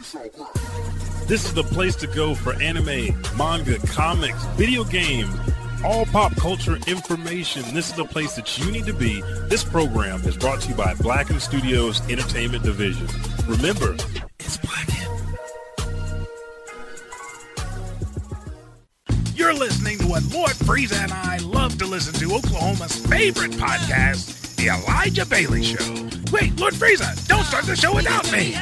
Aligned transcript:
This 0.00 1.44
is 1.44 1.52
the 1.52 1.62
place 1.62 1.94
to 1.96 2.06
go 2.06 2.34
for 2.34 2.54
anime, 2.54 3.20
manga, 3.36 3.78
comics, 3.86 4.42
video 4.56 4.82
games, 4.82 5.30
all 5.84 6.06
pop 6.06 6.34
culture 6.36 6.78
information. 6.86 7.62
This 7.74 7.90
is 7.90 7.96
the 7.96 8.06
place 8.06 8.34
that 8.36 8.58
you 8.58 8.72
need 8.72 8.86
to 8.86 8.94
be. 8.94 9.20
This 9.48 9.62
program 9.62 10.22
is 10.22 10.38
brought 10.38 10.62
to 10.62 10.70
you 10.70 10.74
by 10.74 10.94
Blacken 10.94 11.38
Studios 11.38 12.00
Entertainment 12.08 12.64
Division. 12.64 13.06
Remember, 13.46 13.94
it's 14.38 14.56
Blacken. 14.56 14.96
You're 19.34 19.54
listening 19.54 19.98
to 19.98 20.06
what 20.06 20.24
Lord 20.32 20.52
Frieza 20.52 21.02
and 21.02 21.12
I 21.12 21.38
love 21.38 21.76
to 21.78 21.84
listen 21.84 22.14
to, 22.14 22.36
Oklahoma's 22.36 22.96
favorite 23.06 23.52
podcast, 23.52 24.56
The 24.56 24.68
Elijah 24.68 25.26
Bailey 25.26 25.62
Show. 25.62 25.92
Wait, 26.32 26.58
Lord 26.58 26.72
Frieza, 26.72 27.28
don't 27.28 27.44
start 27.44 27.66
the 27.66 27.76
show 27.76 27.94
without 27.94 28.32
me. 28.32 28.56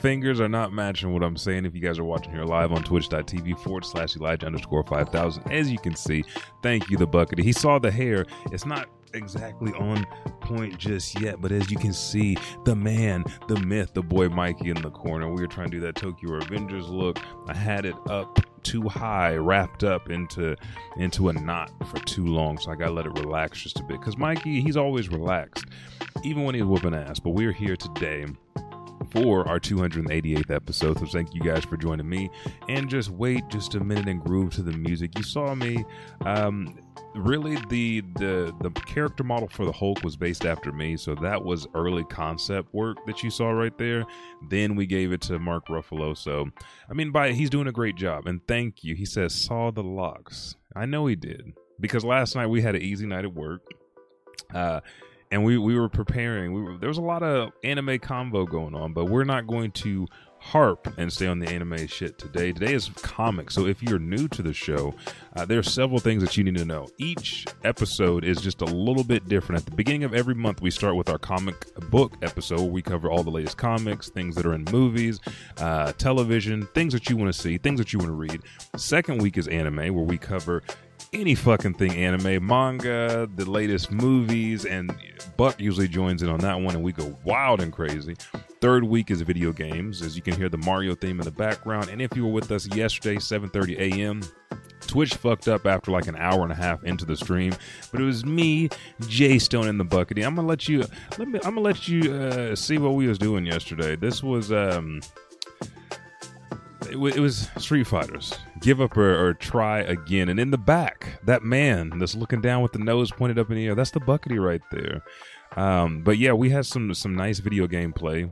Fingers 0.00 0.40
are 0.40 0.48
not 0.48 0.72
matching 0.72 1.12
what 1.12 1.22
I'm 1.22 1.36
saying. 1.36 1.66
If 1.66 1.74
you 1.74 1.80
guys 1.82 1.98
are 1.98 2.04
watching 2.04 2.32
here 2.32 2.44
live 2.44 2.72
on 2.72 2.82
twitch.tv 2.82 3.58
forward 3.58 3.84
slash 3.84 4.16
Elijah 4.16 4.46
underscore 4.46 4.82
5000, 4.84 5.52
as 5.52 5.70
you 5.70 5.78
can 5.78 5.94
see, 5.94 6.24
thank 6.62 6.88
you, 6.88 6.96
the 6.96 7.06
bucket. 7.06 7.38
He 7.38 7.52
saw 7.52 7.78
the 7.78 7.90
hair. 7.90 8.24
It's 8.50 8.64
not 8.64 8.88
exactly 9.12 9.72
on 9.74 10.06
point 10.40 10.78
just 10.78 11.20
yet, 11.20 11.42
but 11.42 11.52
as 11.52 11.70
you 11.70 11.76
can 11.76 11.92
see, 11.92 12.38
the 12.64 12.74
man, 12.74 13.24
the 13.48 13.60
myth, 13.60 13.92
the 13.92 14.02
boy 14.02 14.30
Mikey 14.30 14.70
in 14.70 14.80
the 14.80 14.90
corner. 14.90 15.28
We 15.28 15.42
were 15.42 15.46
trying 15.46 15.70
to 15.70 15.76
do 15.76 15.80
that 15.80 15.96
Tokyo 15.96 16.30
Revengers 16.30 16.88
look. 16.88 17.18
I 17.46 17.54
had 17.54 17.84
it 17.84 17.96
up 18.08 18.40
too 18.62 18.88
high, 18.88 19.36
wrapped 19.36 19.84
up 19.84 20.08
into 20.08 20.56
into 20.96 21.28
a 21.28 21.32
knot 21.34 21.70
for 21.90 21.98
too 22.04 22.24
long, 22.24 22.56
so 22.56 22.70
I 22.70 22.74
gotta 22.74 22.92
let 22.92 23.04
it 23.04 23.18
relax 23.18 23.62
just 23.62 23.80
a 23.80 23.82
bit. 23.82 24.00
Cause 24.00 24.16
Mikey, 24.16 24.62
he's 24.62 24.78
always 24.78 25.10
relaxed, 25.10 25.66
even 26.24 26.44
when 26.44 26.54
he's 26.54 26.64
whooping 26.64 26.94
ass. 26.94 27.20
But 27.20 27.30
we're 27.30 27.52
here 27.52 27.76
today 27.76 28.24
for 29.10 29.46
our 29.48 29.58
288th 29.58 30.50
episode. 30.50 30.98
So 30.98 31.06
thank 31.06 31.34
you 31.34 31.40
guys 31.40 31.64
for 31.64 31.76
joining 31.76 32.08
me. 32.08 32.30
And 32.68 32.88
just 32.88 33.10
wait 33.10 33.48
just 33.48 33.74
a 33.74 33.80
minute 33.80 34.08
and 34.08 34.20
groove 34.20 34.50
to 34.54 34.62
the 34.62 34.72
music. 34.72 35.16
You 35.16 35.22
saw 35.22 35.54
me. 35.54 35.84
Um, 36.24 36.78
really, 37.14 37.56
the 37.68 38.02
the 38.16 38.54
the 38.60 38.70
character 38.86 39.24
model 39.24 39.48
for 39.48 39.64
the 39.64 39.72
Hulk 39.72 40.02
was 40.02 40.16
based 40.16 40.44
after 40.44 40.72
me, 40.72 40.96
so 40.96 41.14
that 41.16 41.44
was 41.44 41.66
early 41.74 42.04
concept 42.04 42.72
work 42.72 43.04
that 43.06 43.22
you 43.22 43.30
saw 43.30 43.50
right 43.50 43.76
there. 43.78 44.04
Then 44.48 44.76
we 44.76 44.86
gave 44.86 45.12
it 45.12 45.20
to 45.22 45.38
Mark 45.38 45.66
Ruffalo. 45.68 46.16
So 46.16 46.48
I 46.88 46.94
mean, 46.94 47.10
by 47.10 47.32
he's 47.32 47.50
doing 47.50 47.66
a 47.66 47.72
great 47.72 47.96
job. 47.96 48.26
And 48.26 48.40
thank 48.46 48.84
you. 48.84 48.94
He 48.94 49.04
says 49.04 49.44
saw 49.44 49.70
the 49.70 49.82
locks. 49.82 50.56
I 50.76 50.86
know 50.86 51.06
he 51.06 51.16
did 51.16 51.52
because 51.80 52.04
last 52.04 52.36
night 52.36 52.46
we 52.46 52.62
had 52.62 52.74
an 52.74 52.82
easy 52.82 53.06
night 53.06 53.24
at 53.24 53.34
work. 53.34 53.62
Uh, 54.54 54.80
and 55.30 55.44
we, 55.44 55.58
we 55.58 55.78
were 55.78 55.88
preparing. 55.88 56.52
We 56.52 56.62
were, 56.62 56.76
there 56.76 56.88
was 56.88 56.98
a 56.98 57.02
lot 57.02 57.22
of 57.22 57.52
anime 57.62 57.98
convo 57.98 58.48
going 58.48 58.74
on, 58.74 58.92
but 58.92 59.06
we're 59.06 59.24
not 59.24 59.46
going 59.46 59.70
to 59.72 60.06
harp 60.40 60.88
and 60.96 61.12
stay 61.12 61.26
on 61.26 61.38
the 61.38 61.46
anime 61.48 61.86
shit 61.86 62.18
today. 62.18 62.50
Today 62.50 62.72
is 62.72 62.88
comics. 63.02 63.54
So 63.54 63.66
if 63.66 63.82
you're 63.82 63.98
new 63.98 64.26
to 64.28 64.42
the 64.42 64.54
show, 64.54 64.94
uh, 65.36 65.44
there 65.44 65.58
are 65.58 65.62
several 65.62 66.00
things 66.00 66.22
that 66.22 66.36
you 66.36 66.44
need 66.44 66.56
to 66.56 66.64
know. 66.64 66.88
Each 66.98 67.46
episode 67.62 68.24
is 68.24 68.40
just 68.40 68.62
a 68.62 68.64
little 68.64 69.04
bit 69.04 69.28
different. 69.28 69.60
At 69.60 69.66
the 69.66 69.76
beginning 69.76 70.02
of 70.04 70.14
every 70.14 70.34
month, 70.34 70.62
we 70.62 70.70
start 70.70 70.96
with 70.96 71.10
our 71.10 71.18
comic 71.18 71.72
book 71.90 72.14
episode. 72.22 72.60
Where 72.60 72.70
we 72.70 72.82
cover 72.82 73.10
all 73.10 73.22
the 73.22 73.30
latest 73.30 73.58
comics, 73.58 74.08
things 74.08 74.34
that 74.36 74.46
are 74.46 74.54
in 74.54 74.64
movies, 74.72 75.20
uh, 75.58 75.92
television, 75.92 76.66
things 76.74 76.92
that 76.94 77.08
you 77.10 77.16
want 77.16 77.32
to 77.32 77.38
see, 77.38 77.58
things 77.58 77.78
that 77.78 77.92
you 77.92 77.98
want 77.98 78.08
to 78.08 78.14
read. 78.14 78.40
Second 78.76 79.20
week 79.20 79.36
is 79.36 79.46
anime, 79.46 79.94
where 79.94 80.04
we 80.04 80.16
cover 80.16 80.62
any 81.12 81.34
fucking 81.34 81.74
thing 81.74 81.92
anime, 81.92 82.46
manga, 82.46 83.28
the 83.34 83.48
latest 83.48 83.90
movies, 83.90 84.64
and 84.64 84.94
Buck 85.36 85.60
usually 85.60 85.88
joins 85.88 86.22
in 86.22 86.28
on 86.28 86.38
that 86.40 86.60
one, 86.60 86.74
and 86.74 86.84
we 86.84 86.92
go 86.92 87.16
wild 87.24 87.60
and 87.60 87.72
crazy. 87.72 88.16
Third 88.60 88.84
week 88.84 89.10
is 89.10 89.20
video 89.22 89.52
games, 89.52 90.02
as 90.02 90.16
you 90.16 90.22
can 90.22 90.36
hear 90.36 90.48
the 90.48 90.58
Mario 90.58 90.94
theme 90.94 91.18
in 91.18 91.24
the 91.24 91.30
background. 91.30 91.88
And 91.88 92.00
if 92.00 92.14
you 92.14 92.24
were 92.24 92.32
with 92.32 92.50
us 92.52 92.66
yesterday, 92.74 93.16
7:30 93.16 93.78
a.m. 93.78 94.22
Twitch 94.86 95.14
fucked 95.14 95.48
up 95.48 95.66
after 95.66 95.90
like 95.90 96.08
an 96.08 96.16
hour 96.16 96.42
and 96.42 96.52
a 96.52 96.54
half 96.54 96.82
into 96.84 97.04
the 97.04 97.16
stream, 97.16 97.54
but 97.92 98.00
it 98.00 98.04
was 98.04 98.24
me, 98.24 98.68
Jay 99.06 99.38
Stone, 99.38 99.78
the 99.78 99.84
Buckety. 99.84 100.24
I'm 100.24 100.34
gonna 100.34 100.48
let 100.48 100.68
you 100.68 100.84
let 101.18 101.28
me. 101.28 101.38
I'm 101.44 101.54
gonna 101.54 101.60
let 101.60 101.88
you 101.88 102.12
uh, 102.12 102.56
see 102.56 102.78
what 102.78 102.94
we 102.94 103.06
was 103.06 103.18
doing 103.18 103.46
yesterday. 103.46 103.96
This 103.96 104.22
was 104.22 104.52
um, 104.52 105.00
it, 106.90 106.96
wa- 106.96 107.08
it 107.08 107.20
was 107.20 107.50
Street 107.58 107.86
Fighters. 107.86 108.34
Give 108.60 108.80
up 108.80 108.96
or, 108.96 109.28
or 109.28 109.34
try 109.34 109.80
again. 109.80 110.28
And 110.28 110.38
in 110.40 110.50
the 110.50 110.58
back, 110.58 111.20
that 111.24 111.42
man 111.42 111.98
that's 111.98 112.14
looking 112.14 112.40
down 112.40 112.62
with 112.62 112.72
the 112.72 112.78
nose 112.78 113.10
pointed 113.10 113.38
up 113.38 113.50
in 113.50 113.56
the 113.56 113.66
air. 113.66 113.74
That's 113.74 113.90
the 113.90 114.00
Buckety 114.00 114.42
right 114.42 114.62
there. 114.70 115.02
Um, 115.56 116.02
but 116.02 116.18
yeah, 116.18 116.32
we 116.32 116.50
had 116.50 116.66
some 116.66 116.94
some 116.94 117.14
nice 117.14 117.40
video 117.40 117.66
gameplay 117.66 118.30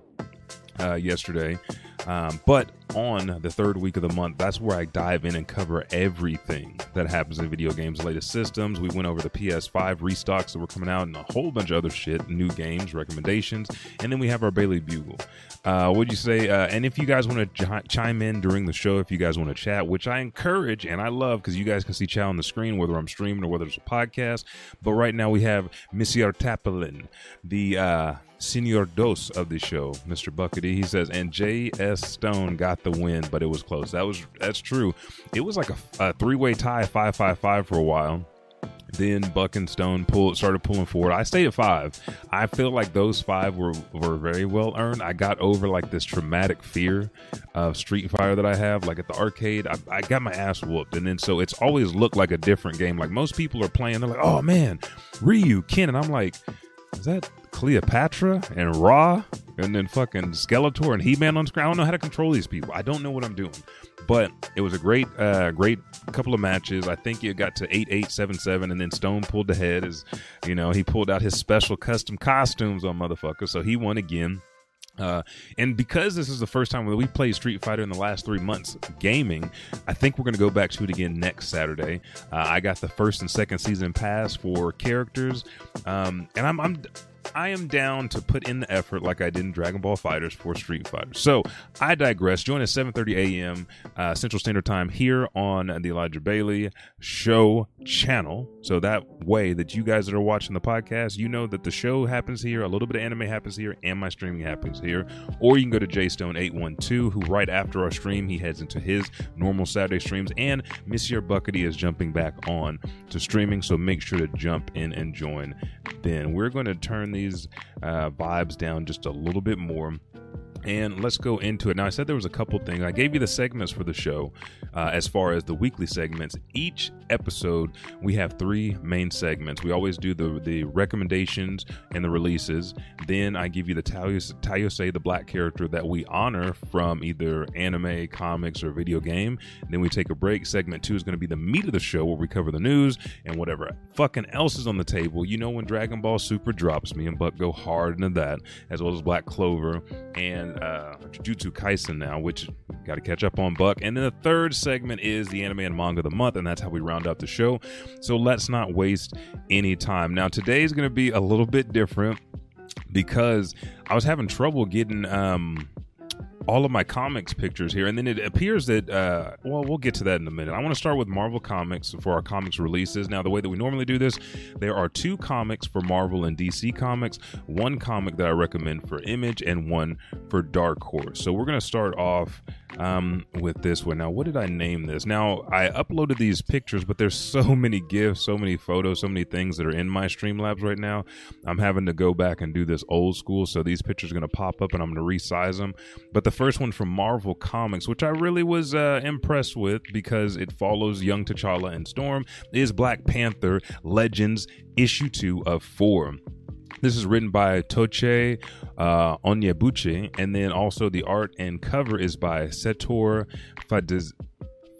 uh, 0.80 0.94
yesterday. 0.94 1.58
Um, 2.06 2.40
but 2.46 2.70
on 2.94 3.38
the 3.42 3.50
third 3.50 3.76
week 3.76 3.96
of 3.96 4.02
the 4.02 4.14
month, 4.14 4.38
that's 4.38 4.60
where 4.60 4.78
I 4.78 4.86
dive 4.86 5.24
in 5.24 5.34
and 5.34 5.46
cover 5.46 5.84
everything 5.90 6.80
that 6.94 7.08
happens 7.08 7.38
in 7.38 7.48
video 7.48 7.70
games, 7.72 8.02
latest 8.02 8.30
systems. 8.30 8.80
We 8.80 8.88
went 8.88 9.06
over 9.06 9.20
the 9.20 9.28
PS5 9.28 9.96
restocks 9.96 10.52
that 10.52 10.58
were 10.58 10.66
coming 10.66 10.88
out 10.88 11.06
and 11.06 11.16
a 11.16 11.24
whole 11.30 11.50
bunch 11.50 11.70
of 11.70 11.76
other 11.76 11.90
shit, 11.90 12.28
new 12.30 12.48
games, 12.50 12.94
recommendations, 12.94 13.68
and 14.00 14.10
then 14.10 14.18
we 14.18 14.28
have 14.28 14.42
our 14.42 14.50
Bailey 14.50 14.80
Bugle. 14.80 15.18
Uh, 15.64 15.92
what'd 15.92 16.10
you 16.10 16.16
say? 16.16 16.48
Uh, 16.48 16.66
and 16.68 16.86
if 16.86 16.98
you 16.98 17.04
guys 17.04 17.28
want 17.28 17.54
to 17.54 17.64
ch- 17.66 17.88
chime 17.88 18.22
in 18.22 18.40
during 18.40 18.64
the 18.64 18.72
show, 18.72 18.98
if 19.00 19.10
you 19.10 19.18
guys 19.18 19.36
want 19.36 19.48
to 19.48 19.54
chat, 19.54 19.86
which 19.86 20.06
I 20.06 20.20
encourage 20.20 20.86
and 20.86 21.00
I 21.00 21.08
love 21.08 21.42
because 21.42 21.56
you 21.58 21.64
guys 21.64 21.84
can 21.84 21.94
see 21.94 22.06
chat 22.06 22.24
on 22.24 22.36
the 22.36 22.42
screen, 22.42 22.78
whether 22.78 22.96
I'm 22.96 23.08
streaming 23.08 23.44
or 23.44 23.48
whether 23.48 23.66
it's 23.66 23.76
a 23.76 23.80
podcast. 23.80 24.44
But 24.82 24.92
right 24.92 25.14
now 25.14 25.28
we 25.28 25.42
have 25.42 25.68
Monsieur 25.92 26.32
Taplin, 26.32 27.08
the 27.44 27.76
uh, 27.76 28.14
Senior 28.38 28.86
Dos 28.86 29.30
of 29.30 29.48
the 29.48 29.58
show, 29.58 29.92
Mr. 30.08 30.34
Buckety. 30.34 30.74
He 30.74 30.82
says, 30.82 31.10
and 31.10 31.32
J.S. 31.32 32.06
Stone 32.06 32.56
got 32.56 32.82
the 32.82 32.90
win, 32.90 33.24
but 33.30 33.42
it 33.42 33.46
was 33.46 33.62
close. 33.62 33.90
That 33.90 34.06
was 34.06 34.24
that's 34.38 34.60
true. 34.60 34.94
It 35.34 35.40
was 35.40 35.56
like 35.56 35.70
a, 35.70 35.76
a 36.00 36.12
three 36.14 36.36
way 36.36 36.54
tie, 36.54 36.84
five 36.84 37.16
five 37.16 37.38
five 37.38 37.66
for 37.66 37.78
a 37.78 37.82
while. 37.82 38.24
Then 38.92 39.20
Buck 39.34 39.56
and 39.56 39.68
Stone 39.68 40.06
pulled 40.06 40.36
started 40.36 40.62
pulling 40.62 40.86
forward. 40.86 41.12
I 41.12 41.22
stayed 41.22 41.46
at 41.46 41.54
five. 41.54 42.00
I 42.32 42.46
feel 42.46 42.70
like 42.70 42.92
those 42.92 43.20
five 43.20 43.56
were 43.56 43.74
were 43.92 44.16
very 44.16 44.46
well 44.46 44.74
earned. 44.76 45.02
I 45.02 45.12
got 45.12 45.38
over 45.40 45.68
like 45.68 45.90
this 45.90 46.04
traumatic 46.04 46.62
fear 46.62 47.10
of 47.54 47.76
Street 47.76 48.10
Fighter 48.10 48.34
that 48.36 48.46
I 48.46 48.54
have. 48.56 48.86
Like 48.86 48.98
at 48.98 49.06
the 49.06 49.14
arcade, 49.14 49.66
I, 49.66 49.74
I 49.90 50.00
got 50.00 50.22
my 50.22 50.32
ass 50.32 50.62
whooped, 50.62 50.96
and 50.96 51.06
then 51.06 51.18
so 51.18 51.40
it's 51.40 51.52
always 51.54 51.94
looked 51.94 52.16
like 52.16 52.30
a 52.30 52.38
different 52.38 52.78
game. 52.78 52.96
Like 52.96 53.10
most 53.10 53.36
people 53.36 53.62
are 53.62 53.68
playing, 53.68 54.00
they're 54.00 54.08
like, 54.08 54.18
"Oh 54.22 54.40
man, 54.40 54.78
Ryu, 55.20 55.62
Ken," 55.62 55.88
and 55.90 55.98
I'm 55.98 56.10
like, 56.10 56.36
"Is 56.94 57.04
that 57.04 57.28
Cleopatra 57.50 58.42
and 58.56 58.76
Ra?" 58.76 59.22
And 59.58 59.74
then 59.74 59.88
fucking 59.88 60.30
Skeletor 60.32 60.92
and 60.94 61.02
He 61.02 61.16
Man 61.16 61.36
on 61.36 61.46
screen. 61.46 61.64
I 61.64 61.68
don't 61.68 61.76
know 61.76 61.84
how 61.84 61.90
to 61.90 61.98
control 61.98 62.30
these 62.30 62.46
people. 62.46 62.70
I 62.72 62.82
don't 62.82 63.02
know 63.02 63.10
what 63.10 63.24
I'm 63.24 63.34
doing. 63.34 63.54
But 64.06 64.30
it 64.56 64.60
was 64.60 64.72
a 64.72 64.78
great, 64.78 65.08
uh, 65.18 65.50
great 65.50 65.80
couple 66.12 66.32
of 66.32 66.40
matches. 66.40 66.88
I 66.88 66.94
think 66.94 67.24
it 67.24 67.36
got 67.36 67.56
to 67.56 67.76
eight, 67.76 67.88
eight, 67.90 68.10
seven, 68.10 68.36
seven, 68.38 68.70
and 68.70 68.80
then 68.80 68.90
Stone 68.90 69.22
pulled 69.22 69.50
ahead. 69.50 69.84
As 69.84 70.04
you 70.46 70.54
know, 70.54 70.70
he 70.70 70.84
pulled 70.84 71.10
out 71.10 71.20
his 71.20 71.34
special 71.34 71.76
custom 71.76 72.16
costumes 72.16 72.84
on 72.84 72.98
motherfucker, 72.98 73.48
so 73.48 73.60
he 73.60 73.76
won 73.76 73.98
again. 73.98 74.40
Uh, 74.98 75.22
and 75.58 75.76
because 75.76 76.14
this 76.14 76.28
is 76.28 76.40
the 76.40 76.46
first 76.46 76.70
time 76.72 76.86
that 76.86 76.96
we 76.96 77.06
played 77.06 77.34
Street 77.34 77.64
Fighter 77.64 77.82
in 77.82 77.88
the 77.88 77.98
last 77.98 78.24
three 78.24 78.40
months 78.40 78.76
gaming, 78.98 79.50
I 79.86 79.94
think 79.94 80.18
we're 80.18 80.24
going 80.24 80.34
to 80.34 80.40
go 80.40 80.50
back 80.50 80.70
to 80.72 80.84
it 80.84 80.90
again 80.90 81.14
next 81.14 81.48
Saturday. 81.48 82.00
Uh, 82.32 82.44
I 82.48 82.60
got 82.60 82.80
the 82.80 82.88
first 82.88 83.20
and 83.20 83.30
second 83.30 83.58
season 83.58 83.92
pass 83.92 84.34
for 84.34 84.72
characters, 84.72 85.44
um, 85.86 86.28
and 86.36 86.46
I'm, 86.46 86.60
I'm 86.60 86.82
I 87.34 87.48
am 87.48 87.66
down 87.66 88.08
to 88.10 88.22
put 88.22 88.48
in 88.48 88.60
the 88.60 88.72
effort 88.72 89.02
like 89.02 89.20
I 89.20 89.30
did 89.30 89.44
in 89.44 89.52
Dragon 89.52 89.80
Ball 89.80 89.96
FighterZ 89.96 90.32
for 90.32 90.54
Street 90.54 90.86
Fighter. 90.88 91.14
So 91.14 91.42
I 91.80 91.94
digress. 91.94 92.42
Join 92.42 92.62
us 92.62 92.72
7:30 92.72 93.16
a.m. 93.16 93.66
Uh, 93.96 94.14
Central 94.14 94.40
Standard 94.40 94.64
Time 94.64 94.88
here 94.88 95.28
on 95.34 95.66
the 95.82 95.90
Elijah 95.90 96.20
Bailey 96.20 96.70
Show 97.00 97.68
channel. 97.84 98.48
So 98.62 98.80
that 98.80 99.04
way 99.24 99.52
that 99.52 99.74
you 99.74 99.82
guys 99.82 100.06
that 100.06 100.14
are 100.14 100.20
watching 100.20 100.54
the 100.54 100.60
podcast, 100.60 101.16
you 101.16 101.28
know 101.28 101.46
that 101.46 101.64
the 101.64 101.70
show 101.70 102.06
happens 102.06 102.42
here, 102.42 102.62
a 102.62 102.68
little 102.68 102.86
bit 102.86 102.96
of 102.96 103.02
anime 103.02 103.22
happens 103.22 103.56
here, 103.56 103.76
and 103.82 103.98
my 103.98 104.08
streaming 104.08 104.40
happens 104.40 104.80
here. 104.80 105.06
Or 105.40 105.56
you 105.56 105.64
can 105.64 105.70
go 105.70 105.78
to 105.78 105.86
JStone812, 105.86 107.12
who 107.12 107.20
right 107.20 107.48
after 107.48 107.82
our 107.82 107.90
stream 107.90 108.28
he 108.28 108.38
heads 108.38 108.60
into 108.60 108.80
his 108.80 109.10
normal 109.36 109.66
Saturday 109.66 110.00
streams, 110.00 110.30
and 110.36 110.62
Monsieur 110.86 111.20
Buckety 111.20 111.66
is 111.66 111.76
jumping 111.76 112.12
back 112.12 112.34
on 112.48 112.78
to 113.10 113.20
streaming. 113.20 113.62
So 113.62 113.76
make 113.76 114.02
sure 114.02 114.18
to 114.18 114.28
jump 114.28 114.70
in 114.74 114.92
and 114.92 115.14
join. 115.14 115.54
Then 116.02 116.32
we're 116.32 116.50
going 116.50 116.66
to 116.66 116.74
turn 116.74 117.10
these 117.18 117.48
uh, 117.82 118.10
vibes 118.10 118.56
down 118.56 118.84
just 118.84 119.06
a 119.06 119.10
little 119.10 119.40
bit 119.40 119.58
more 119.58 119.94
and 120.64 121.02
let's 121.02 121.16
go 121.16 121.38
into 121.38 121.70
it. 121.70 121.76
Now 121.76 121.86
i 121.86 121.90
said 121.90 122.06
there 122.06 122.16
was 122.16 122.24
a 122.24 122.30
couple 122.30 122.58
things. 122.58 122.82
I 122.82 122.92
gave 122.92 123.14
you 123.14 123.20
the 123.20 123.26
segments 123.26 123.72
for 123.72 123.84
the 123.84 123.92
show 123.92 124.32
uh, 124.74 124.90
as 124.92 125.06
far 125.06 125.32
as 125.32 125.44
the 125.44 125.54
weekly 125.54 125.86
segments. 125.86 126.36
Each 126.54 126.90
episode 127.10 127.72
we 128.02 128.14
have 128.14 128.38
three 128.38 128.76
main 128.82 129.10
segments. 129.10 129.62
We 129.62 129.72
always 129.72 129.96
do 129.96 130.14
the 130.14 130.40
the 130.40 130.64
recommendations 130.64 131.64
and 131.92 132.04
the 132.04 132.10
releases. 132.10 132.74
Then 133.06 133.36
i 133.36 133.48
give 133.48 133.68
you 133.68 133.74
the 133.74 133.82
Tayose 133.82 134.92
the 134.92 135.00
black 135.00 135.26
character 135.26 135.68
that 135.68 135.86
we 135.86 136.04
honor 136.06 136.52
from 136.70 137.02
either 137.02 137.46
anime 137.54 138.08
comics 138.08 138.62
or 138.62 138.70
video 138.70 139.00
game. 139.00 139.38
Then 139.70 139.80
we 139.80 139.88
take 139.88 140.10
a 140.10 140.14
break. 140.14 140.46
Segment 140.46 140.82
two 140.82 140.94
is 140.94 141.02
going 141.02 141.14
to 141.14 141.18
be 141.18 141.26
the 141.26 141.36
meat 141.36 141.64
of 141.64 141.72
the 141.72 141.80
show 141.80 142.04
where 142.04 142.16
we 142.16 142.28
cover 142.28 142.50
the 142.50 142.60
news 142.60 142.98
and 143.24 143.36
whatever 143.36 143.70
fucking 143.94 144.26
else 144.30 144.58
is 144.58 144.66
on 144.66 144.76
the 144.76 144.84
table. 144.84 145.24
You 145.24 145.36
know 145.38 145.50
when 145.50 145.64
dragon 145.64 146.00
ball 146.00 146.18
super 146.18 146.52
drops 146.52 146.94
me 146.94 147.06
and 147.06 147.18
buck 147.18 147.36
go 147.36 147.52
hard 147.52 147.94
into 147.96 148.08
that 148.20 148.40
as 148.70 148.82
well 148.82 148.94
as 148.94 149.02
black 149.02 149.24
clover 149.24 149.82
and 150.14 150.47
uh, 150.56 150.96
Jujutsu 151.10 151.50
Kaisen 151.50 151.98
now, 151.98 152.18
which 152.18 152.48
got 152.86 152.96
to 152.96 153.00
catch 153.00 153.24
up 153.24 153.38
on 153.38 153.54
Buck. 153.54 153.78
And 153.82 153.96
then 153.96 154.04
the 154.04 154.14
third 154.22 154.54
segment 154.54 155.00
is 155.00 155.28
the 155.28 155.44
anime 155.44 155.60
and 155.60 155.76
manga 155.76 156.00
of 156.00 156.04
the 156.04 156.16
month, 156.16 156.36
and 156.36 156.46
that's 156.46 156.60
how 156.60 156.68
we 156.68 156.80
round 156.80 157.06
out 157.06 157.18
the 157.18 157.26
show. 157.26 157.60
So 158.00 158.16
let's 158.16 158.48
not 158.48 158.74
waste 158.74 159.14
any 159.50 159.76
time. 159.76 160.14
Now, 160.14 160.28
today 160.28 160.62
is 160.62 160.72
going 160.72 160.86
to 160.86 160.94
be 160.94 161.10
a 161.10 161.20
little 161.20 161.46
bit 161.46 161.72
different 161.72 162.18
because 162.92 163.54
I 163.86 163.94
was 163.94 164.04
having 164.04 164.28
trouble 164.28 164.64
getting 164.64 165.04
um, 165.06 165.68
all 166.48 166.64
of 166.64 166.70
my 166.70 166.82
comics 166.82 167.34
pictures 167.34 167.74
here, 167.74 167.86
and 167.86 167.98
then 167.98 168.06
it 168.06 168.18
appears 168.18 168.64
that 168.66 168.88
uh, 168.88 169.32
well, 169.44 169.62
we'll 169.62 169.76
get 169.78 169.94
to 169.94 170.04
that 170.04 170.20
in 170.20 170.26
a 170.26 170.30
minute. 170.30 170.54
I 170.54 170.58
want 170.60 170.70
to 170.70 170.78
start 170.78 170.96
with 170.96 171.06
Marvel 171.06 171.38
Comics 171.38 171.94
for 172.00 172.14
our 172.14 172.22
comics 172.22 172.58
releases. 172.58 173.10
Now, 173.10 173.22
the 173.22 173.28
way 173.28 173.42
that 173.42 173.48
we 173.48 173.58
normally 173.58 173.84
do 173.84 173.98
this, 173.98 174.18
there 174.58 174.74
are 174.74 174.88
two 174.88 175.18
comics 175.18 175.66
for 175.66 175.82
Marvel 175.82 176.24
and 176.24 176.36
DC 176.38 176.74
Comics, 176.74 177.18
one 177.46 177.78
comic 177.78 178.16
that 178.16 178.26
I 178.26 178.30
recommend 178.30 178.88
for 178.88 179.02
Image, 179.02 179.42
and 179.42 179.70
one 179.70 179.98
for 180.30 180.40
Dark 180.40 180.82
Horse. 180.82 181.20
So 181.20 181.34
we're 181.34 181.44
gonna 181.44 181.60
start 181.60 181.94
off 181.98 182.42
um, 182.78 183.24
with 183.34 183.62
this 183.62 183.84
one. 183.84 183.98
Now, 183.98 184.10
what 184.10 184.26
did 184.26 184.36
I 184.36 184.46
name 184.46 184.86
this? 184.86 185.06
Now, 185.06 185.42
I 185.50 185.68
uploaded 185.68 186.18
these 186.18 186.42
pictures, 186.42 186.84
but 186.84 186.98
there's 186.98 187.14
so 187.18 187.54
many 187.54 187.80
gifs, 187.80 188.20
so 188.20 188.36
many 188.36 188.56
photos, 188.56 189.00
so 189.00 189.08
many 189.08 189.24
things 189.24 189.56
that 189.56 189.66
are 189.66 189.76
in 189.76 189.88
my 189.88 190.06
Streamlabs 190.06 190.62
right 190.62 190.78
now. 190.78 191.04
I'm 191.46 191.58
having 191.58 191.86
to 191.86 191.92
go 191.92 192.14
back 192.14 192.40
and 192.40 192.52
do 192.52 192.64
this 192.64 192.84
old 192.88 193.16
school, 193.16 193.46
so 193.46 193.62
these 193.62 193.82
pictures 193.82 194.10
are 194.10 194.14
going 194.14 194.22
to 194.22 194.28
pop 194.28 194.60
up 194.60 194.72
and 194.72 194.82
I'm 194.82 194.92
going 194.92 195.06
to 195.06 195.24
resize 195.24 195.58
them. 195.58 195.74
But 196.12 196.24
the 196.24 196.30
first 196.30 196.60
one 196.60 196.72
from 196.72 196.88
Marvel 196.88 197.34
Comics, 197.34 197.88
which 197.88 198.02
I 198.02 198.08
really 198.08 198.42
was 198.42 198.74
uh, 198.74 199.00
impressed 199.02 199.56
with 199.56 199.82
because 199.92 200.36
it 200.36 200.52
follows 200.52 201.02
young 201.02 201.24
T'Challa 201.24 201.72
and 201.74 201.86
Storm, 201.86 202.24
is 202.52 202.72
Black 202.72 203.04
Panther 203.06 203.60
Legends 203.82 204.46
issue 204.76 205.08
2 205.08 205.44
of 205.44 205.62
4. 205.62 206.16
This 206.80 206.96
is 206.96 207.06
written 207.06 207.30
by 207.30 207.62
Tochi 207.62 208.42
uh, 208.76 209.18
Onyebuchi, 209.18 210.16
and 210.18 210.34
then 210.34 210.52
also 210.52 210.88
the 210.88 211.02
art 211.02 211.34
and 211.38 211.60
cover 211.60 211.98
is 211.98 212.16
by 212.16 212.50
Setor 212.50 213.26
Fadiz- 213.68 214.12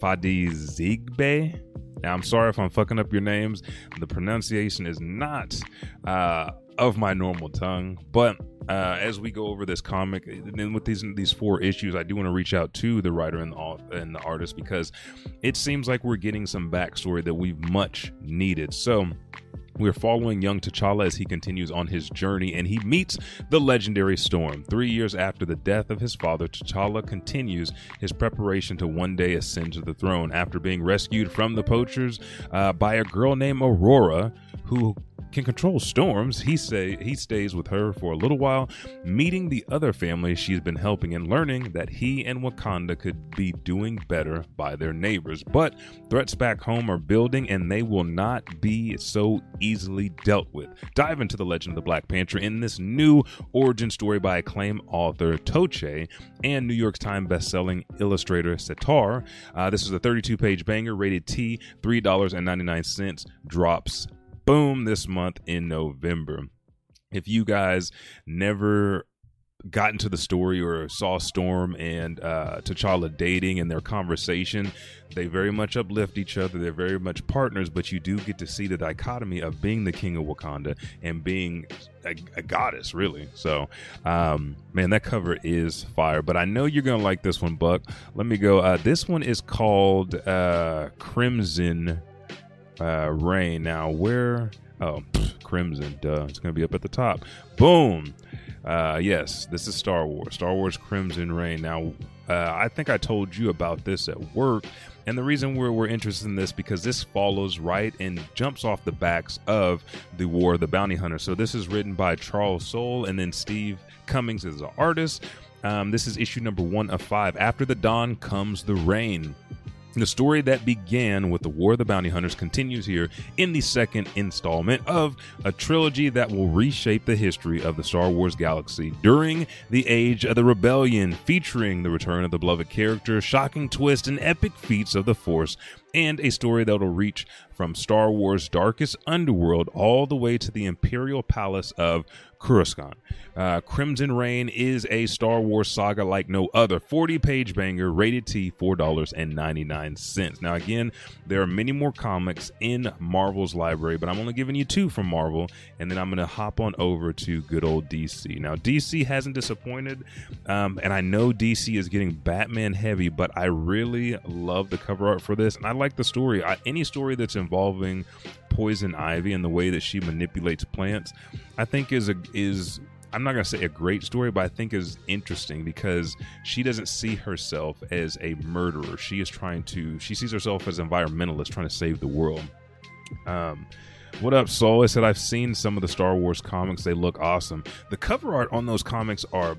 Fadizigbe. 0.01 1.61
Now, 2.03 2.15
I'm 2.15 2.23
sorry 2.23 2.51
if 2.51 2.59
I'm 2.59 2.71
fucking 2.71 3.01
up 3.01 3.13
your 3.13 3.23
names. 3.23 3.63
The 3.99 4.07
pronunciation 4.07 4.87
is 4.87 5.01
not 5.01 5.59
uh, 6.07 6.53
of 6.79 6.97
my 6.97 7.15
normal 7.15 7.49
tongue, 7.49 7.99
but 8.13 8.37
uh, 8.69 8.99
as 9.01 9.19
we 9.19 9.31
go 9.31 9.47
over 9.47 9.67
this 9.67 9.81
comic, 9.81 10.27
and 10.27 10.75
with 10.75 10.85
these 10.85 11.03
these 11.17 11.33
four 11.33 11.61
issues, 11.61 11.97
I 11.97 12.03
do 12.03 12.15
want 12.15 12.27
to 12.27 12.33
reach 12.33 12.55
out 12.55 12.73
to 12.75 13.03
the 13.03 13.11
writer 13.11 13.39
and 13.39 13.53
the, 13.53 13.79
and 13.93 14.15
the 14.15 14.21
artist 14.21 14.57
because 14.57 14.93
it 15.43 15.57
seems 15.57 15.89
like 15.89 16.05
we're 16.05 16.17
getting 16.17 16.47
some 16.47 16.71
backstory 16.71 17.25
that 17.25 17.35
we've 17.35 17.59
much 17.71 18.13
needed. 18.21 18.73
So 18.75 19.07
we're 19.79 19.93
following 19.93 20.43
young 20.43 20.61
T'Challa 20.61 21.07
as 21.07 21.17
he 21.17 21.25
continues 21.25 21.71
on 21.71 21.87
his 21.87 22.11
journey 22.11 22.55
and 22.55 22.67
he 22.67 22.79
meets 22.81 23.17
the 23.51 23.61
legendary 23.61 24.17
Storm. 24.17 24.65
Three 24.65 24.91
years 24.91 25.15
after 25.15 25.45
the 25.45 25.57
death 25.57 25.91
of 25.91 26.01
his 26.01 26.15
father, 26.15 26.49
T'Challa 26.49 27.07
continues 27.07 27.73
his 28.01 28.13
preparation 28.13 28.77
to 28.79 28.87
one 28.87 29.17
day 29.17 29.35
ascend 29.35 29.75
to 29.75 29.81
the 29.81 29.95
throne 29.95 30.33
after 30.33 30.59
being 30.59 30.83
rescued 30.83 31.31
from 31.31 31.55
the 31.55 31.63
poachers 31.63 32.19
uh, 32.51 32.73
by 32.73 32.95
a 32.95 33.05
girl 33.05 33.37
named 33.37 33.63
Aurora 33.63 34.33
who 34.65 34.95
can 35.33 35.45
control 35.45 35.79
storms, 35.79 36.41
he 36.41 36.57
say 36.57 36.97
he 37.03 37.15
stays 37.15 37.55
with 37.55 37.69
her 37.69 37.93
for 37.93 38.13
a 38.13 38.17
little 38.17 38.39
while, 38.39 38.69
meeting 39.05 39.49
the 39.49 39.65
other 39.71 39.93
family 39.93 40.35
she's 40.35 40.61
been 40.61 40.77
helping 40.77 41.15
and 41.15 41.29
learning 41.29 41.73
that 41.73 41.89
he 41.89 42.25
and 42.25 42.41
Wakanda 42.41 42.99
could 42.99 43.31
be 43.33 43.53
doing 43.65 43.99
better 44.09 44.45
by 44.57 44.77
their 44.77 44.93
neighbors. 44.93 45.43
But 45.43 45.75
threats 46.09 46.35
back 46.35 46.61
home 46.61 46.91
are 46.91 46.99
building 46.99 47.49
and 47.51 47.71
they 47.71 47.83
will 47.83 48.05
not 48.05 48.61
be 48.61 48.97
so 48.97 49.41
easily 49.61 50.11
dealt 50.25 50.49
with. 50.53 50.69
Dive 50.95 51.21
into 51.21 51.37
the 51.37 51.45
legend 51.45 51.73
of 51.73 51.77
the 51.77 51.83
Black 51.83 52.09
Panther 52.09 52.39
in 52.39 52.61
this 52.61 52.79
new 52.79 53.23
origin 53.53 53.91
story 53.91 54.19
by 54.19 54.39
acclaimed 54.39 54.81
author 54.89 55.37
Tochi 55.37 56.09
and 56.43 56.67
New 56.67 56.75
York 56.75 56.99
Times 56.99 57.29
bestselling 57.29 57.85
illustrator 58.01 58.57
Setor. 58.57 59.25
Uh, 59.55 59.71
this 59.71 59.83
is 59.83 59.93
a 59.93 59.99
32 59.99 60.37
page 60.37 60.65
banger 60.65 60.97
rated 60.97 61.27
T, 61.27 61.61
$3.99 61.83 63.27
drops 63.47 64.07
boom 64.49 64.87
this 64.87 65.07
month 65.07 65.39
in 65.45 65.69
November. 65.69 66.45
If 67.13 67.29
you 67.29 67.45
guys 67.45 67.93
never 68.27 69.07
got 69.69 69.91
into 69.91 70.09
the 70.09 70.17
story 70.17 70.59
or 70.59 70.89
saw 70.89 71.19
Storm 71.19 71.77
and 71.79 72.19
uh, 72.25 72.63
T'Challa 72.63 73.15
dating 73.15 73.61
and 73.61 73.71
their 73.71 73.83
conversation, 73.83 74.73
they 75.15 75.27
very 75.27 75.53
much 75.53 75.77
uplift 75.77 76.17
each 76.17 76.39
other. 76.39 76.59
They're 76.59 76.73
very 76.73 76.99
much 76.99 77.27
partners, 77.27 77.69
but 77.69 77.93
you 77.93 78.01
do 78.01 78.19
get 78.21 78.39
to 78.39 78.47
see 78.47 78.67
the 78.67 78.79
dichotomy 78.79 79.41
of 79.41 79.61
being 79.61 79.85
the 79.85 79.93
king 79.93 80.17
of 80.17 80.25
Wakanda 80.25 80.79
and 81.03 81.23
being 81.23 81.67
a, 82.07 82.15
a 82.37 82.43
goddess, 82.43 82.95
really. 82.95 83.29
So, 83.35 83.69
um, 84.07 84.57
man, 84.73 84.89
that 84.91 85.03
cover 85.03 85.37
is 85.45 85.85
fire. 85.95 86.23
But 86.23 86.39
I 86.39 86.47
know 86.47 86.65
you're 86.65 86.83
gonna 86.83 87.03
like 87.03 87.23
this 87.23 87.43
one, 87.43 87.57
Buck. 87.57 87.83
Let 88.15 88.27
me 88.27 88.39
go. 88.39 88.61
Uh, 88.61 88.79
this 88.79 89.07
one 89.07 89.23
is 89.23 89.43
called 89.43 90.15
uh, 90.27 90.89
Crimson 90.99 92.01
uh, 92.81 93.11
Reign. 93.11 93.63
Now, 93.63 93.91
where? 93.91 94.51
Oh, 94.81 95.03
pff, 95.13 95.43
Crimson. 95.43 95.99
Duh. 96.01 96.27
It's 96.29 96.39
going 96.39 96.55
to 96.55 96.59
be 96.59 96.65
up 96.65 96.75
at 96.75 96.83
the 96.83 96.89
top. 96.89 97.25
Boom. 97.57 98.15
Uh, 98.65 98.99
yes, 99.03 99.47
this 99.47 99.67
is 99.67 99.75
Star 99.75 100.07
Wars. 100.07 100.35
Star 100.35 100.55
Wars 100.55 100.77
Crimson 100.77 101.33
Reign. 101.33 101.63
Now, 101.63 101.93
uh, 102.29 102.53
I 102.55 102.69
think 102.69 102.91
I 102.91 102.99
told 102.99 103.35
you 103.35 103.49
about 103.49 103.85
this 103.85 104.09
at 104.09 104.35
work. 104.35 104.65
And 105.07 105.17
the 105.17 105.23
reason 105.23 105.55
we're, 105.55 105.73
we're 105.73 105.87
interested 105.87 106.27
in 106.27 106.37
this 106.37 106.53
because 106.53 106.83
this 106.83 107.03
follows 107.03 107.59
right 107.59 107.95
and 107.99 108.21
jumps 108.35 108.63
off 108.65 108.85
the 108.85 108.93
backs 108.93 109.39
of 109.47 109.83
the 110.19 110.27
War 110.27 110.55
of 110.55 110.61
the 110.61 110.67
Bounty 110.67 110.97
Hunter. 110.97 111.19
So 111.19 111.35
this 111.35 111.55
is 111.55 111.67
written 111.67 111.95
by 111.95 112.15
Charles 112.15 112.67
Soule 112.67 113.07
and 113.07 113.19
then 113.19 113.33
Steve 113.33 113.79
Cummings 114.05 114.45
is 114.45 114.61
an 114.61 114.69
artist. 114.77 115.25
Um, 115.65 115.91
this 115.91 116.07
is 116.07 116.19
issue 116.19 116.41
number 116.41 116.63
one 116.63 116.91
of 116.91 117.01
five. 117.01 117.37
After 117.39 117.65
the 117.65 117.75
dawn 117.75 118.17
comes 118.17 118.63
the 118.63 118.75
rain. 118.75 119.35
The 119.99 120.07
story 120.07 120.43
that 120.43 120.65
began 120.65 121.29
with 121.29 121.43
the 121.43 121.49
War 121.49 121.73
of 121.73 121.79
the 121.79 121.85
Bounty 121.85 122.09
Hunters 122.09 122.37
continues 122.37 122.87
here 122.87 123.11
in 123.37 123.53
the 123.53 123.61
second 123.61 124.09
installment 124.15 124.87
of 124.87 125.17
a 125.45 125.51
trilogy 125.51 126.09
that 126.11 126.31
will 126.31 126.49
reshape 126.49 127.05
the 127.05 127.17
history 127.17 127.61
of 127.63 127.77
the 127.77 127.83
Star 127.83 128.09
Wars 128.09 128.37
galaxy 128.37 128.93
during 129.03 129.49
the 129.71 129.89
Age 129.89 130.25
of 130.25 130.37
the 130.37 130.45
Rebellion, 130.45 131.13
featuring 131.13 131.83
the 131.83 131.91
return 131.91 132.23
of 132.23 132.31
the 132.31 132.39
beloved 132.39 132.71
character, 132.71 133.21
shocking 133.21 133.69
twist, 133.69 134.07
and 134.07 134.21
epic 134.21 134.53
feats 134.57 134.95
of 134.95 135.05
the 135.05 135.17
Force, 135.17 135.57
and 135.93 136.21
a 136.21 136.31
story 136.31 136.63
that 136.63 136.79
will 136.79 136.89
reach 136.89 137.27
from 137.51 137.75
Star 137.75 138.11
Wars' 138.11 138.49
darkest 138.49 138.97
underworld 139.07 139.69
all 139.75 140.07
the 140.07 140.15
way 140.15 140.39
to 140.39 140.53
the 140.53 140.65
Imperial 140.65 141.25
Palace 141.25 141.73
of 141.73 142.05
Coruscant. 142.39 142.95
Uh, 143.37 143.61
Crimson 143.61 144.11
Reign 144.13 144.49
is 144.49 144.85
a 144.91 145.07
Star 145.07 145.41
Wars 145.41 145.71
saga 145.71 146.05
like 146.05 146.29
no 146.29 146.49
other. 146.53 146.81
40 146.81 147.19
page 147.21 147.55
banger, 147.55 147.93
rated 147.93 148.27
T, 148.27 148.51
$4.99. 148.51 150.43
Now, 150.43 150.55
again, 150.55 150.91
there 151.25 151.41
are 151.41 151.47
many 151.47 151.71
more 151.71 151.93
comics 151.93 152.51
in 152.61 152.93
Marvel's 152.99 153.55
library, 153.55 153.97
but 153.97 154.09
I'm 154.09 154.19
only 154.19 154.33
giving 154.33 154.57
you 154.57 154.65
two 154.65 154.89
from 154.89 155.07
Marvel, 155.07 155.49
and 155.79 155.89
then 155.89 155.99
I'm 155.99 156.09
going 156.09 156.19
to 156.19 156.27
hop 156.27 156.59
on 156.59 156.75
over 156.79 157.13
to 157.13 157.43
good 157.43 157.65
old 157.65 157.89
DC. 157.89 158.41
Now, 158.41 158.57
DC 158.57 159.07
hasn't 159.07 159.37
disappointed, 159.37 160.03
um, 160.47 160.81
and 160.83 160.93
I 160.93 161.01
know 161.01 161.31
DC 161.31 161.79
is 161.79 161.89
getting 161.89 162.13
Batman 162.13 162.73
heavy, 162.73 163.09
but 163.09 163.31
I 163.37 163.45
really 163.45 164.17
love 164.27 164.71
the 164.71 164.79
cover 164.79 165.07
art 165.07 165.23
for 165.23 165.37
this, 165.37 165.55
and 165.55 165.65
I 165.65 165.71
like 165.71 165.95
the 165.95 166.05
story. 166.05 166.43
I, 166.43 166.57
any 166.67 166.83
story 166.83 167.15
that's 167.15 167.37
involving 167.37 168.05
Poison 168.49 168.95
Ivy 168.95 169.33
and 169.33 169.45
the 169.45 169.49
way 169.49 169.71
that 169.71 169.83
she 169.83 170.01
manipulates 170.01 170.65
plants, 170.65 171.13
I 171.57 171.65
think 171.65 171.93
is 171.93 172.09
a 172.09 172.15
is 172.35 172.81
I'm 173.13 173.23
not 173.23 173.33
going 173.33 173.45
to 173.45 173.49
say 173.49 173.65
a 173.65 173.69
great 173.69 174.03
story, 174.03 174.31
but 174.31 174.45
I 174.45 174.49
think 174.49 174.75
is 174.75 174.99
interesting 175.07 175.65
because 175.65 176.15
she 176.45 176.63
doesn't 176.63 176.89
see 176.89 177.15
herself 177.15 177.83
as 177.91 178.19
a 178.21 178.35
murderer. 178.45 178.99
She 178.99 179.21
is 179.21 179.29
trying 179.29 179.63
to, 179.65 179.99
she 179.99 180.15
sees 180.15 180.31
herself 180.31 180.69
as 180.69 180.79
environmentalist 180.79 181.47
trying 181.47 181.69
to 181.69 181.75
save 181.75 182.01
the 182.01 182.07
world. 182.07 182.43
Um, 183.27 183.67
what 184.21 184.35
up, 184.35 184.49
Saul? 184.49 184.83
I 184.83 184.87
said 184.87 185.05
I've 185.05 185.19
seen 185.19 185.55
some 185.55 185.77
of 185.77 185.81
the 185.81 185.89
Star 185.89 186.17
Wars 186.17 186.43
comics. 186.43 186.85
They 186.85 186.93
look 186.93 187.19
awesome. 187.19 187.65
The 187.89 187.97
cover 187.97 188.35
art 188.35 188.49
on 188.53 188.67
those 188.67 188.83
comics 188.83 189.25
are 189.33 189.57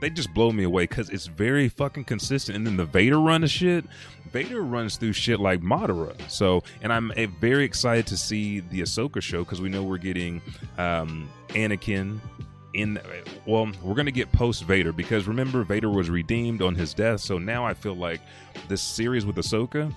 they 0.00 0.10
just 0.10 0.32
blow 0.32 0.52
me 0.52 0.64
away 0.64 0.84
because 0.84 1.10
it's 1.10 1.26
very 1.26 1.68
fucking 1.68 2.04
consistent. 2.04 2.56
And 2.56 2.66
then 2.66 2.76
the 2.76 2.84
Vader 2.84 3.18
run 3.18 3.44
of 3.44 3.50
shit, 3.50 3.84
Vader 4.32 4.62
runs 4.62 4.96
through 4.96 5.12
shit 5.12 5.40
like 5.40 5.60
Madara. 5.60 6.14
So, 6.30 6.62
and 6.82 6.92
I'm 6.92 7.10
uh, 7.12 7.26
very 7.40 7.64
excited 7.64 8.06
to 8.08 8.16
see 8.16 8.60
the 8.60 8.82
Ahsoka 8.82 9.20
show 9.20 9.44
because 9.44 9.60
we 9.60 9.68
know 9.68 9.82
we're 9.82 9.98
getting 9.98 10.40
um, 10.78 11.28
Anakin 11.48 12.20
in 12.74 13.00
well 13.46 13.70
we're 13.82 13.94
gonna 13.94 14.12
get 14.12 14.30
post 14.30 14.62
vader 14.64 14.92
because 14.92 15.26
remember 15.26 15.64
vader 15.64 15.90
was 15.90 16.08
redeemed 16.08 16.62
on 16.62 16.72
his 16.74 16.94
death 16.94 17.20
so 17.20 17.36
now 17.36 17.66
i 17.66 17.74
feel 17.74 17.96
like 17.96 18.20
this 18.68 18.80
series 18.80 19.26
with 19.26 19.34
ahsoka 19.36 19.92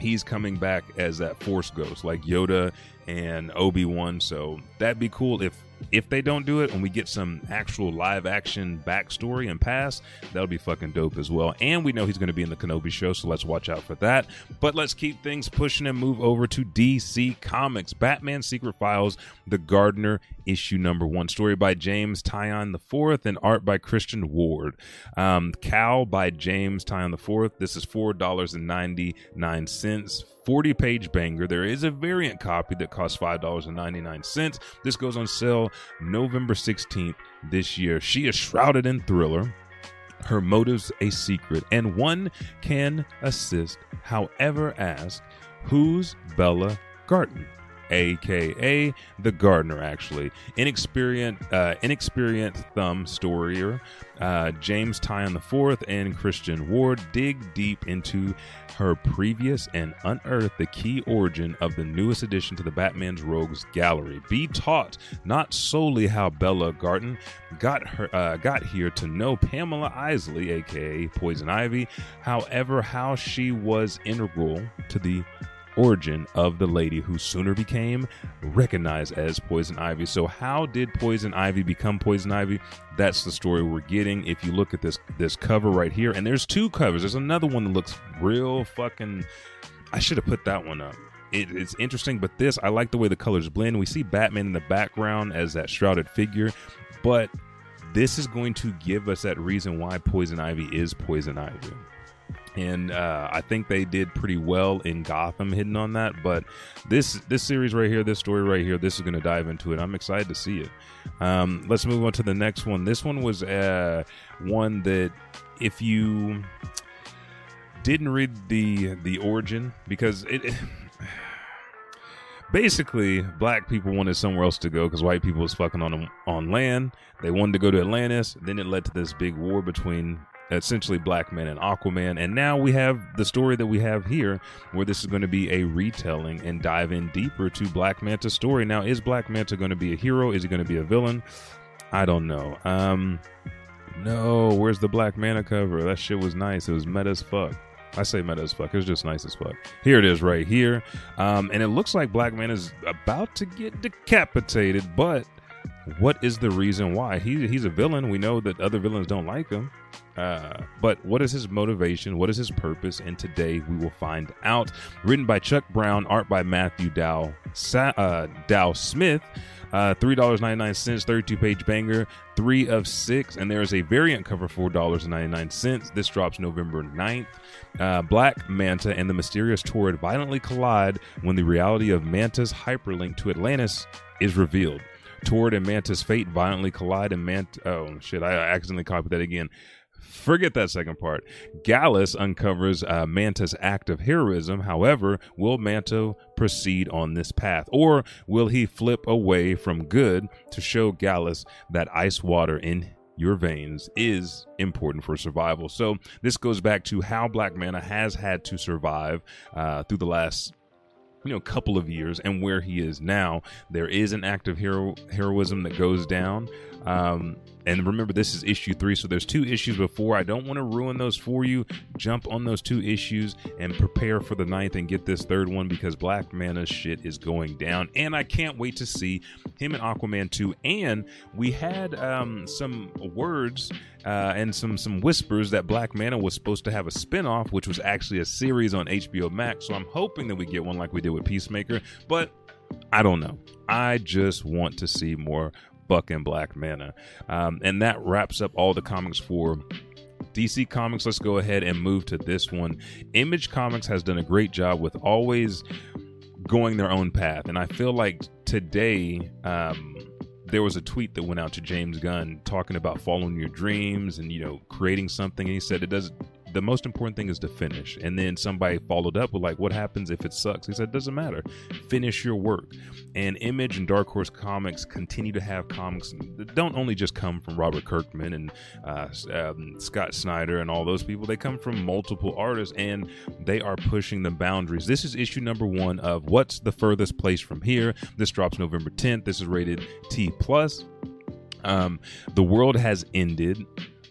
he's 0.00 0.24
coming 0.24 0.56
back 0.56 0.82
as 0.98 1.16
that 1.18 1.40
force 1.42 1.70
ghost 1.70 2.04
like 2.04 2.20
yoda 2.22 2.72
and 3.06 3.52
obi-wan 3.54 4.20
so 4.20 4.58
that'd 4.78 4.98
be 4.98 5.08
cool 5.10 5.42
if 5.42 5.62
if 5.90 6.08
they 6.08 6.22
don't 6.22 6.46
do 6.46 6.60
it 6.60 6.72
and 6.72 6.82
we 6.82 6.88
get 6.88 7.08
some 7.08 7.40
actual 7.50 7.92
live 7.92 8.26
action 8.26 8.82
backstory 8.86 9.50
and 9.50 9.60
pass, 9.60 10.02
that'll 10.32 10.46
be 10.46 10.58
fucking 10.58 10.92
dope 10.92 11.18
as 11.18 11.30
well. 11.30 11.54
And 11.60 11.84
we 11.84 11.92
know 11.92 12.06
he's 12.06 12.18
going 12.18 12.28
to 12.28 12.32
be 12.32 12.42
in 12.42 12.50
the 12.50 12.56
Kenobi 12.56 12.90
show, 12.90 13.12
so 13.12 13.28
let's 13.28 13.44
watch 13.44 13.68
out 13.68 13.82
for 13.82 13.94
that. 13.96 14.26
But 14.60 14.74
let's 14.74 14.94
keep 14.94 15.22
things 15.22 15.48
pushing 15.48 15.86
and 15.86 15.98
move 15.98 16.20
over 16.20 16.46
to 16.46 16.64
DC 16.64 17.40
Comics 17.40 17.92
Batman 17.92 18.42
Secret 18.42 18.76
Files, 18.78 19.16
The 19.46 19.58
Gardener, 19.58 20.20
issue 20.46 20.78
number 20.78 21.06
one. 21.06 21.28
Story 21.28 21.56
by 21.56 21.74
James 21.74 22.22
Tynion 22.22 22.74
IV 22.74 23.26
and 23.26 23.38
art 23.42 23.64
by 23.64 23.78
Christian 23.78 24.30
Ward. 24.30 24.76
Um, 25.16 25.52
Cal 25.60 26.04
by 26.04 26.30
James 26.30 26.84
Tynion 26.84 27.14
IV. 27.14 27.52
This 27.58 27.76
is 27.76 27.86
$4.99. 27.86 30.24
40 30.44 30.74
page 30.74 31.12
banger. 31.12 31.46
There 31.46 31.64
is 31.64 31.84
a 31.84 31.90
variant 31.90 32.40
copy 32.40 32.74
that 32.76 32.90
costs 32.90 33.18
$5.99. 33.18 34.58
This 34.84 34.96
goes 34.96 35.16
on 35.16 35.26
sale 35.26 35.70
November 36.00 36.54
16th 36.54 37.14
this 37.50 37.78
year. 37.78 38.00
She 38.00 38.26
is 38.26 38.34
shrouded 38.34 38.86
in 38.86 39.02
thriller. 39.02 39.54
Her 40.24 40.40
motives 40.40 40.92
a 41.00 41.10
secret, 41.10 41.64
and 41.72 41.96
one 41.96 42.30
can 42.60 43.04
assist. 43.22 43.78
However, 44.02 44.72
ask, 44.78 45.22
who's 45.64 46.14
Bella 46.36 46.78
Garten? 47.08 47.46
Aka 47.92 48.94
the 49.18 49.32
gardener 49.32 49.82
actually. 49.82 50.30
Inexperienced 50.56 51.52
uh, 51.52 51.74
inexperienced 51.82 52.64
thumb 52.74 53.04
storier 53.04 53.80
uh, 54.20 54.50
james 54.52 55.00
tynion 55.00 55.36
IV 55.36 55.82
and 55.88 56.16
christian 56.16 56.68
ward 56.70 57.00
dig 57.12 57.52
deep 57.54 57.86
into 57.88 58.34
her 58.76 58.94
previous 58.94 59.68
and 59.74 59.94
unearth 60.04 60.52
the 60.58 60.66
key 60.66 61.02
origin 61.06 61.56
of 61.60 61.76
the 61.76 61.84
newest 61.84 62.22
addition 62.22 62.56
to 62.56 62.62
the 62.62 62.70
batman's 62.70 63.22
rogues 63.22 63.66
gallery. 63.72 64.20
Be 64.28 64.46
taught 64.46 64.96
not 65.24 65.52
solely 65.52 66.06
how 66.06 66.30
bella 66.30 66.72
garten 66.72 67.18
got 67.58 67.86
her 67.86 68.14
uh, 68.14 68.36
got 68.36 68.62
here 68.62 68.90
to 68.90 69.06
know 69.06 69.36
pamela 69.36 69.92
isley 69.94 70.52
aka 70.52 71.08
poison 71.08 71.48
ivy 71.48 71.86
however 72.20 72.80
how 72.80 73.14
she 73.14 73.52
was 73.52 73.98
integral 74.04 74.62
to 74.88 74.98
the 74.98 75.22
origin 75.76 76.26
of 76.34 76.58
the 76.58 76.66
lady 76.66 77.00
who 77.00 77.18
sooner 77.18 77.54
became 77.54 78.06
recognized 78.42 79.12
as 79.18 79.38
Poison 79.38 79.78
Ivy. 79.78 80.06
So, 80.06 80.26
how 80.26 80.66
did 80.66 80.92
Poison 80.94 81.34
Ivy 81.34 81.62
become 81.62 81.98
Poison 81.98 82.32
Ivy? 82.32 82.60
That's 82.96 83.24
the 83.24 83.32
story 83.32 83.62
we're 83.62 83.80
getting. 83.80 84.26
If 84.26 84.44
you 84.44 84.52
look 84.52 84.74
at 84.74 84.82
this 84.82 84.98
this 85.18 85.36
cover 85.36 85.70
right 85.70 85.92
here, 85.92 86.12
and 86.12 86.26
there's 86.26 86.46
two 86.46 86.70
covers. 86.70 87.02
There's 87.02 87.14
another 87.14 87.46
one 87.46 87.64
that 87.64 87.70
looks 87.70 87.98
real 88.20 88.64
fucking. 88.64 89.24
I 89.92 89.98
should 89.98 90.16
have 90.16 90.26
put 90.26 90.44
that 90.44 90.64
one 90.64 90.80
up. 90.80 90.94
It, 91.32 91.50
it's 91.50 91.74
interesting, 91.78 92.18
but 92.18 92.36
this 92.38 92.58
I 92.62 92.68
like 92.68 92.90
the 92.90 92.98
way 92.98 93.08
the 93.08 93.16
colors 93.16 93.48
blend. 93.48 93.78
We 93.78 93.86
see 93.86 94.02
Batman 94.02 94.46
in 94.46 94.52
the 94.52 94.60
background 94.60 95.32
as 95.32 95.54
that 95.54 95.70
shrouded 95.70 96.08
figure, 96.08 96.52
but 97.02 97.30
this 97.94 98.18
is 98.18 98.26
going 98.26 98.54
to 98.54 98.72
give 98.74 99.08
us 99.08 99.22
that 99.22 99.38
reason 99.38 99.78
why 99.78 99.98
Poison 99.98 100.40
Ivy 100.40 100.68
is 100.76 100.94
Poison 100.94 101.38
Ivy 101.38 101.72
and 102.56 102.90
uh, 102.90 103.28
I 103.30 103.40
think 103.40 103.68
they 103.68 103.84
did 103.84 104.14
pretty 104.14 104.36
well 104.36 104.80
in 104.80 105.02
Gotham 105.02 105.52
hitting 105.52 105.76
on 105.76 105.94
that. 105.94 106.22
But 106.22 106.44
this 106.88 107.14
this 107.28 107.42
series 107.42 107.74
right 107.74 107.90
here, 107.90 108.04
this 108.04 108.18
story 108.18 108.42
right 108.42 108.64
here, 108.64 108.78
this 108.78 108.96
is 108.96 109.00
going 109.00 109.14
to 109.14 109.20
dive 109.20 109.48
into 109.48 109.72
it. 109.72 109.80
I'm 109.80 109.94
excited 109.94 110.28
to 110.28 110.34
see 110.34 110.60
it. 110.60 110.70
Um, 111.20 111.64
let's 111.68 111.86
move 111.86 112.04
on 112.04 112.12
to 112.12 112.22
the 112.22 112.34
next 112.34 112.66
one. 112.66 112.84
This 112.84 113.04
one 113.04 113.22
was 113.22 113.42
uh, 113.42 114.04
one 114.40 114.82
that 114.82 115.12
if 115.60 115.80
you 115.80 116.42
didn't 117.82 118.10
read 118.10 118.30
the 118.48 118.94
the 118.96 119.18
origin 119.18 119.72
because 119.88 120.24
it, 120.24 120.44
it 120.44 120.54
basically 122.52 123.22
black 123.22 123.68
people 123.68 123.92
wanted 123.92 124.14
somewhere 124.16 124.44
else 124.44 124.58
to 124.58 124.70
go 124.70 124.86
because 124.86 125.02
white 125.02 125.22
people 125.22 125.42
was 125.42 125.54
fucking 125.54 125.82
on 125.82 125.90
them 125.90 126.08
on 126.26 126.50
land. 126.50 126.92
They 127.22 127.30
wanted 127.30 127.52
to 127.52 127.58
go 127.60 127.70
to 127.70 127.80
Atlantis. 127.80 128.36
Then 128.42 128.58
it 128.58 128.66
led 128.66 128.84
to 128.84 128.92
this 128.92 129.12
big 129.12 129.36
war 129.36 129.62
between 129.62 130.18
essentially 130.56 130.98
Black 130.98 131.32
Man 131.32 131.48
and 131.48 131.58
Aquaman. 131.58 132.18
And 132.18 132.34
now 132.34 132.56
we 132.56 132.72
have 132.72 133.00
the 133.16 133.24
story 133.24 133.56
that 133.56 133.66
we 133.66 133.80
have 133.80 134.06
here, 134.06 134.40
where 134.72 134.84
this 134.84 135.00
is 135.00 135.06
going 135.06 135.22
to 135.22 135.28
be 135.28 135.50
a 135.52 135.64
retelling 135.64 136.40
and 136.42 136.62
dive 136.62 136.92
in 136.92 137.08
deeper 137.08 137.50
to 137.50 137.68
Black 137.68 138.02
Manta's 138.02 138.34
story. 138.34 138.64
Now, 138.64 138.82
is 138.82 139.00
Black 139.00 139.28
Manta 139.28 139.56
going 139.56 139.70
to 139.70 139.76
be 139.76 139.92
a 139.92 139.96
hero? 139.96 140.32
Is 140.32 140.42
he 140.42 140.48
going 140.48 140.62
to 140.62 140.68
be 140.68 140.76
a 140.76 140.82
villain? 140.82 141.22
I 141.92 142.04
don't 142.04 142.26
know. 142.26 142.58
Um, 142.64 143.20
no, 143.98 144.54
where's 144.54 144.78
the 144.78 144.88
Black 144.88 145.16
Manta 145.16 145.42
cover? 145.42 145.82
That 145.82 145.98
shit 145.98 146.18
was 146.18 146.34
nice. 146.34 146.68
It 146.68 146.72
was 146.72 146.86
meta 146.86 147.10
as 147.10 147.22
fuck. 147.22 147.54
I 147.96 148.04
say 148.04 148.22
meta 148.22 148.40
as 148.40 148.52
fuck. 148.52 148.72
It 148.72 148.76
was 148.78 148.86
just 148.86 149.04
nice 149.04 149.24
as 149.26 149.34
fuck. 149.34 149.54
Here 149.84 149.98
it 149.98 150.04
is 150.04 150.22
right 150.22 150.46
here. 150.46 150.82
Um, 151.18 151.50
and 151.52 151.62
it 151.62 151.68
looks 151.68 151.94
like 151.94 152.10
Black 152.10 152.32
Man 152.32 152.50
is 152.50 152.72
about 152.86 153.34
to 153.36 153.44
get 153.44 153.82
decapitated, 153.82 154.96
but 154.96 155.26
what 155.98 156.22
is 156.22 156.38
the 156.38 156.50
reason 156.50 156.94
why? 156.94 157.18
He, 157.18 157.46
he's 157.48 157.64
a 157.64 157.70
villain. 157.70 158.08
We 158.08 158.18
know 158.18 158.40
that 158.40 158.60
other 158.60 158.78
villains 158.78 159.06
don't 159.06 159.26
like 159.26 159.48
him. 159.48 159.70
Uh, 160.16 160.58
but 160.80 161.02
what 161.04 161.22
is 161.22 161.32
his 161.32 161.48
motivation? 161.48 162.18
What 162.18 162.28
is 162.30 162.36
his 162.36 162.50
purpose? 162.50 163.00
And 163.00 163.18
today 163.18 163.60
we 163.60 163.76
will 163.76 163.92
find 163.98 164.32
out. 164.44 164.70
Written 165.04 165.26
by 165.26 165.38
Chuck 165.38 165.64
Brown, 165.70 166.06
art 166.06 166.28
by 166.28 166.42
Matthew 166.42 166.90
Dow, 166.90 167.32
Sa- 167.54 167.92
uh, 167.96 168.26
Dow 168.46 168.72
Smith. 168.72 169.22
Uh, 169.72 169.94
$3.99, 169.94 171.02
32 171.02 171.36
page 171.38 171.64
banger, 171.64 172.06
three 172.36 172.68
of 172.68 172.86
six. 172.86 173.36
And 173.36 173.50
there 173.50 173.62
is 173.62 173.72
a 173.72 173.80
variant 173.80 174.26
cover, 174.26 174.46
$4.99. 174.46 175.94
This 175.94 176.08
drops 176.08 176.38
November 176.38 176.82
9th. 176.82 177.26
Uh, 177.80 178.02
Black 178.02 178.50
Manta 178.50 178.94
and 178.94 179.08
the 179.08 179.14
mysterious 179.14 179.62
Torrid 179.62 179.98
violently 179.98 180.38
collide 180.38 180.98
when 181.22 181.36
the 181.36 181.42
reality 181.42 181.90
of 181.90 182.04
Manta's 182.04 182.52
hyperlink 182.52 183.16
to 183.16 183.30
Atlantis 183.30 183.86
is 184.20 184.36
revealed. 184.36 184.82
Torrid 185.24 185.54
and 185.54 185.66
Manta's 185.66 186.02
fate 186.02 186.28
violently 186.28 186.70
collide, 186.70 187.12
and 187.12 187.24
Manta. 187.24 187.68
Oh 187.68 187.98
shit! 188.00 188.22
I 188.22 188.32
accidentally 188.32 188.84
copied 188.84 189.10
that 189.10 189.20
again. 189.20 189.48
Forget 190.00 190.54
that 190.54 190.70
second 190.70 190.98
part. 190.98 191.24
Gallus 191.64 192.14
uncovers 192.14 192.82
uh, 192.84 193.06
Manta's 193.06 193.54
act 193.60 193.88
of 193.88 194.00
heroism. 194.00 194.60
However, 194.60 195.18
will 195.36 195.58
Manta 195.58 196.14
proceed 196.36 196.88
on 196.90 197.14
this 197.14 197.32
path, 197.32 197.68
or 197.72 198.04
will 198.26 198.48
he 198.48 198.66
flip 198.66 199.06
away 199.06 199.54
from 199.54 199.84
good 199.84 200.28
to 200.50 200.60
show 200.60 200.92
Gallus 200.92 201.44
that 201.70 201.88
ice 201.94 202.22
water 202.22 202.58
in 202.58 202.90
your 203.16 203.36
veins 203.36 203.88
is 203.96 204.46
important 204.58 205.04
for 205.04 205.16
survival. 205.16 205.68
So 205.68 205.96
this 206.22 206.36
goes 206.36 206.60
back 206.60 206.84
to 206.84 207.00
how 207.00 207.28
Black 207.28 207.54
Manta 207.54 207.80
has 207.80 208.14
had 208.14 208.44
to 208.46 208.58
survive 208.58 209.22
uh, 209.54 209.84
through 209.84 209.98
the 209.98 210.06
last 210.06 210.54
you 211.24 211.30
know 211.30 211.36
a 211.36 211.40
couple 211.40 211.76
of 211.76 211.88
years 211.88 212.20
and 212.20 212.42
where 212.42 212.60
he 212.60 212.80
is 212.80 213.00
now 213.00 213.42
there 213.70 213.88
is 213.88 214.12
an 214.12 214.24
act 214.24 214.48
of 214.48 214.58
hero 214.58 214.94
heroism 215.10 215.62
that 215.62 215.76
goes 215.76 216.06
down. 216.06 216.48
Um, 216.84 217.36
and 217.66 217.86
remember 217.86 218.12
this 218.12 218.34
is 218.34 218.44
issue 218.44 218.74
three 218.74 218.94
so 218.94 219.08
there's 219.08 219.26
two 219.26 219.44
issues 219.44 219.76
before. 219.76 220.16
I 220.16 220.22
don't 220.22 220.46
want 220.46 220.58
to 220.58 220.62
ruin 220.62 220.98
those 220.98 221.16
for 221.16 221.44
you. 221.44 221.64
Jump 221.96 222.26
on 222.30 222.44
those 222.44 222.62
two 222.62 222.80
issues 222.82 223.36
and 223.58 223.74
prepare 223.74 224.20
for 224.20 224.34
the 224.34 224.44
ninth 224.44 224.76
and 224.76 224.88
get 224.88 225.06
this 225.06 225.22
third 225.22 225.48
one 225.48 225.68
because 225.68 225.96
black 225.96 226.32
manta 226.32 226.66
shit 226.66 227.04
is 227.04 227.18
going 227.18 227.56
down. 227.56 227.88
And 227.94 228.14
i 228.14 228.22
can't 228.22 228.58
wait 228.58 228.76
to 228.76 228.86
see 228.86 229.22
him 229.58 229.74
and 229.74 229.82
aquaman 229.82 230.30
2 230.30 230.54
and 230.64 231.04
we 231.34 231.50
had 231.50 231.94
um, 231.96 232.46
some 232.46 232.90
words 233.14 233.70
uh, 234.04 234.32
and 234.36 234.54
some 234.54 234.76
some 234.76 235.00
whispers 235.00 235.50
that 235.50 235.66
black 235.66 235.94
manta 235.94 236.18
was 236.18 236.34
supposed 236.34 236.64
to 236.64 236.70
have 236.72 236.86
a 236.86 236.90
spin-off 236.90 237.52
which 237.52 237.68
was 237.68 237.78
actually 237.80 238.20
a 238.20 238.24
series 238.24 238.74
on 238.74 238.86
hbo 238.86 239.30
max. 239.30 239.66
So 239.66 239.74
i'm 239.74 239.86
hoping 239.86 240.28
that 240.28 240.36
we 240.36 240.46
get 240.46 240.64
one 240.64 240.78
like 240.78 240.92
we 240.92 241.00
did 241.00 241.10
with 241.10 241.24
peacemaker 241.24 241.80
but 242.08 242.32
I 242.92 243.02
don't 243.02 243.20
know. 243.20 243.38
I 243.68 243.98
just 243.98 244.44
want 244.44 244.78
to 244.78 244.86
see 244.86 245.14
more 245.14 245.52
fucking 245.92 246.22
Black 246.22 246.56
Mana. 246.56 246.94
Um, 247.28 247.60
and 247.62 247.82
that 247.82 248.00
wraps 248.00 248.40
up 248.40 248.50
all 248.54 248.72
the 248.72 248.80
comics 248.80 249.18
for 249.18 249.56
DC 250.32 250.68
Comics. 250.70 251.04
Let's 251.04 251.18
go 251.18 251.36
ahead 251.36 251.62
and 251.62 251.78
move 251.78 252.06
to 252.06 252.16
this 252.16 252.50
one. 252.50 252.78
Image 253.12 253.50
Comics 253.50 253.86
has 253.88 254.02
done 254.02 254.16
a 254.16 254.22
great 254.22 254.52
job 254.52 254.80
with 254.80 254.96
always 254.96 255.62
going 256.48 256.78
their 256.78 256.90
own 256.90 257.10
path. 257.10 257.46
And 257.48 257.58
I 257.58 257.66
feel 257.66 257.92
like 257.92 258.22
today, 258.46 259.30
um, 259.44 259.96
there 260.46 260.62
was 260.62 260.76
a 260.76 260.80
tweet 260.80 261.14
that 261.14 261.24
went 261.24 261.38
out 261.38 261.52
to 261.52 261.60
James 261.60 261.98
Gunn 261.98 262.40
talking 262.44 262.76
about 262.76 262.98
following 262.98 263.36
your 263.36 263.48
dreams 263.50 264.18
and 264.18 264.32
you 264.32 264.40
know 264.40 264.60
creating 264.70 265.10
something. 265.10 265.46
And 265.46 265.52
he 265.52 265.60
said 265.60 265.82
it 265.82 265.90
does 265.90 266.10
the 266.52 266.62
most 266.62 266.86
important 266.86 267.16
thing 267.16 267.28
is 267.28 267.38
to 267.40 267.48
finish. 267.48 267.98
And 268.02 268.18
then 268.18 268.36
somebody 268.36 268.78
followed 268.78 269.16
up 269.16 269.32
with 269.32 269.42
like, 269.42 269.58
what 269.58 269.72
happens 269.72 270.10
if 270.10 270.24
it 270.24 270.32
sucks? 270.32 270.66
He 270.66 270.72
said, 270.72 270.92
doesn't 270.92 271.14
matter. 271.14 271.42
Finish 271.88 272.24
your 272.24 272.36
work. 272.36 272.72
And 273.14 273.36
Image 273.40 273.78
and 273.78 273.86
Dark 273.86 274.08
Horse 274.08 274.30
Comics 274.30 274.84
continue 274.84 275.32
to 275.32 275.40
have 275.40 275.68
comics 275.68 276.14
that 276.36 276.54
don't 276.54 276.76
only 276.76 276.94
just 276.94 277.14
come 277.14 277.40
from 277.40 277.56
Robert 277.56 277.84
Kirkman 277.84 278.32
and 278.32 278.52
uh, 278.84 279.08
um, 279.32 279.76
Scott 279.78 280.14
Snyder 280.14 280.60
and 280.60 280.70
all 280.70 280.84
those 280.84 281.02
people. 281.02 281.26
They 281.26 281.36
come 281.36 281.58
from 281.58 281.84
multiple 281.84 282.34
artists 282.36 282.74
and 282.76 283.08
they 283.40 283.60
are 283.60 283.76
pushing 283.76 284.22
the 284.22 284.30
boundaries. 284.30 284.86
This 284.86 285.04
is 285.04 285.14
issue 285.14 285.40
number 285.40 285.66
one 285.66 285.98
of 286.00 286.26
What's 286.26 286.60
the 286.60 286.72
Furthest 286.72 287.18
Place 287.18 287.40
from 287.40 287.62
Here. 287.62 287.94
This 288.16 288.30
drops 288.30 288.58
November 288.58 288.90
10th. 288.90 289.24
This 289.24 289.40
is 289.40 289.46
rated 289.46 289.86
T 290.10 290.30
plus. 290.38 290.84
Um, 291.64 292.00
the 292.34 292.42
world 292.42 292.76
has 292.76 293.04
ended. 293.14 293.64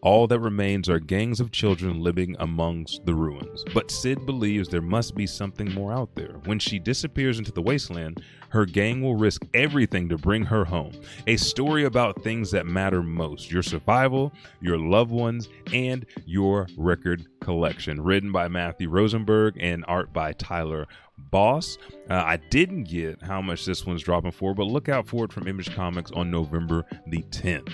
All 0.03 0.25
that 0.27 0.39
remains 0.39 0.89
are 0.89 0.99
gangs 0.99 1.39
of 1.39 1.51
children 1.51 2.01
living 2.01 2.35
amongst 2.39 3.05
the 3.05 3.13
ruins. 3.13 3.63
But 3.71 3.91
Sid 3.91 4.25
believes 4.25 4.67
there 4.67 4.81
must 4.81 5.13
be 5.13 5.27
something 5.27 5.71
more 5.73 5.93
out 5.93 6.15
there. 6.15 6.39
When 6.45 6.57
she 6.57 6.79
disappears 6.79 7.37
into 7.37 7.51
the 7.51 7.61
wasteland, 7.61 8.23
her 8.49 8.65
gang 8.65 9.03
will 9.03 9.15
risk 9.15 9.43
everything 9.53 10.09
to 10.09 10.17
bring 10.17 10.43
her 10.45 10.65
home. 10.65 10.93
A 11.27 11.37
story 11.37 11.85
about 11.85 12.23
things 12.23 12.49
that 12.49 12.65
matter 12.65 13.03
most 13.03 13.51
your 13.51 13.61
survival, 13.61 14.33
your 14.59 14.79
loved 14.79 15.11
ones, 15.11 15.49
and 15.71 16.05
your 16.25 16.67
record 16.77 17.27
collection. 17.39 18.01
Written 18.01 18.31
by 18.31 18.47
Matthew 18.47 18.89
Rosenberg 18.89 19.55
and 19.59 19.85
art 19.87 20.11
by 20.11 20.33
Tyler 20.33 20.87
Boss. 21.29 21.77
Uh, 22.09 22.15
I 22.15 22.37
didn't 22.49 22.85
get 22.85 23.21
how 23.21 23.41
much 23.41 23.65
this 23.65 23.85
one's 23.85 24.01
dropping 24.01 24.31
for, 24.31 24.55
but 24.55 24.65
look 24.65 24.89
out 24.89 25.07
for 25.07 25.25
it 25.25 25.31
from 25.31 25.47
Image 25.47 25.73
Comics 25.75 26.11
on 26.11 26.31
November 26.31 26.85
the 27.07 27.21
10th. 27.29 27.71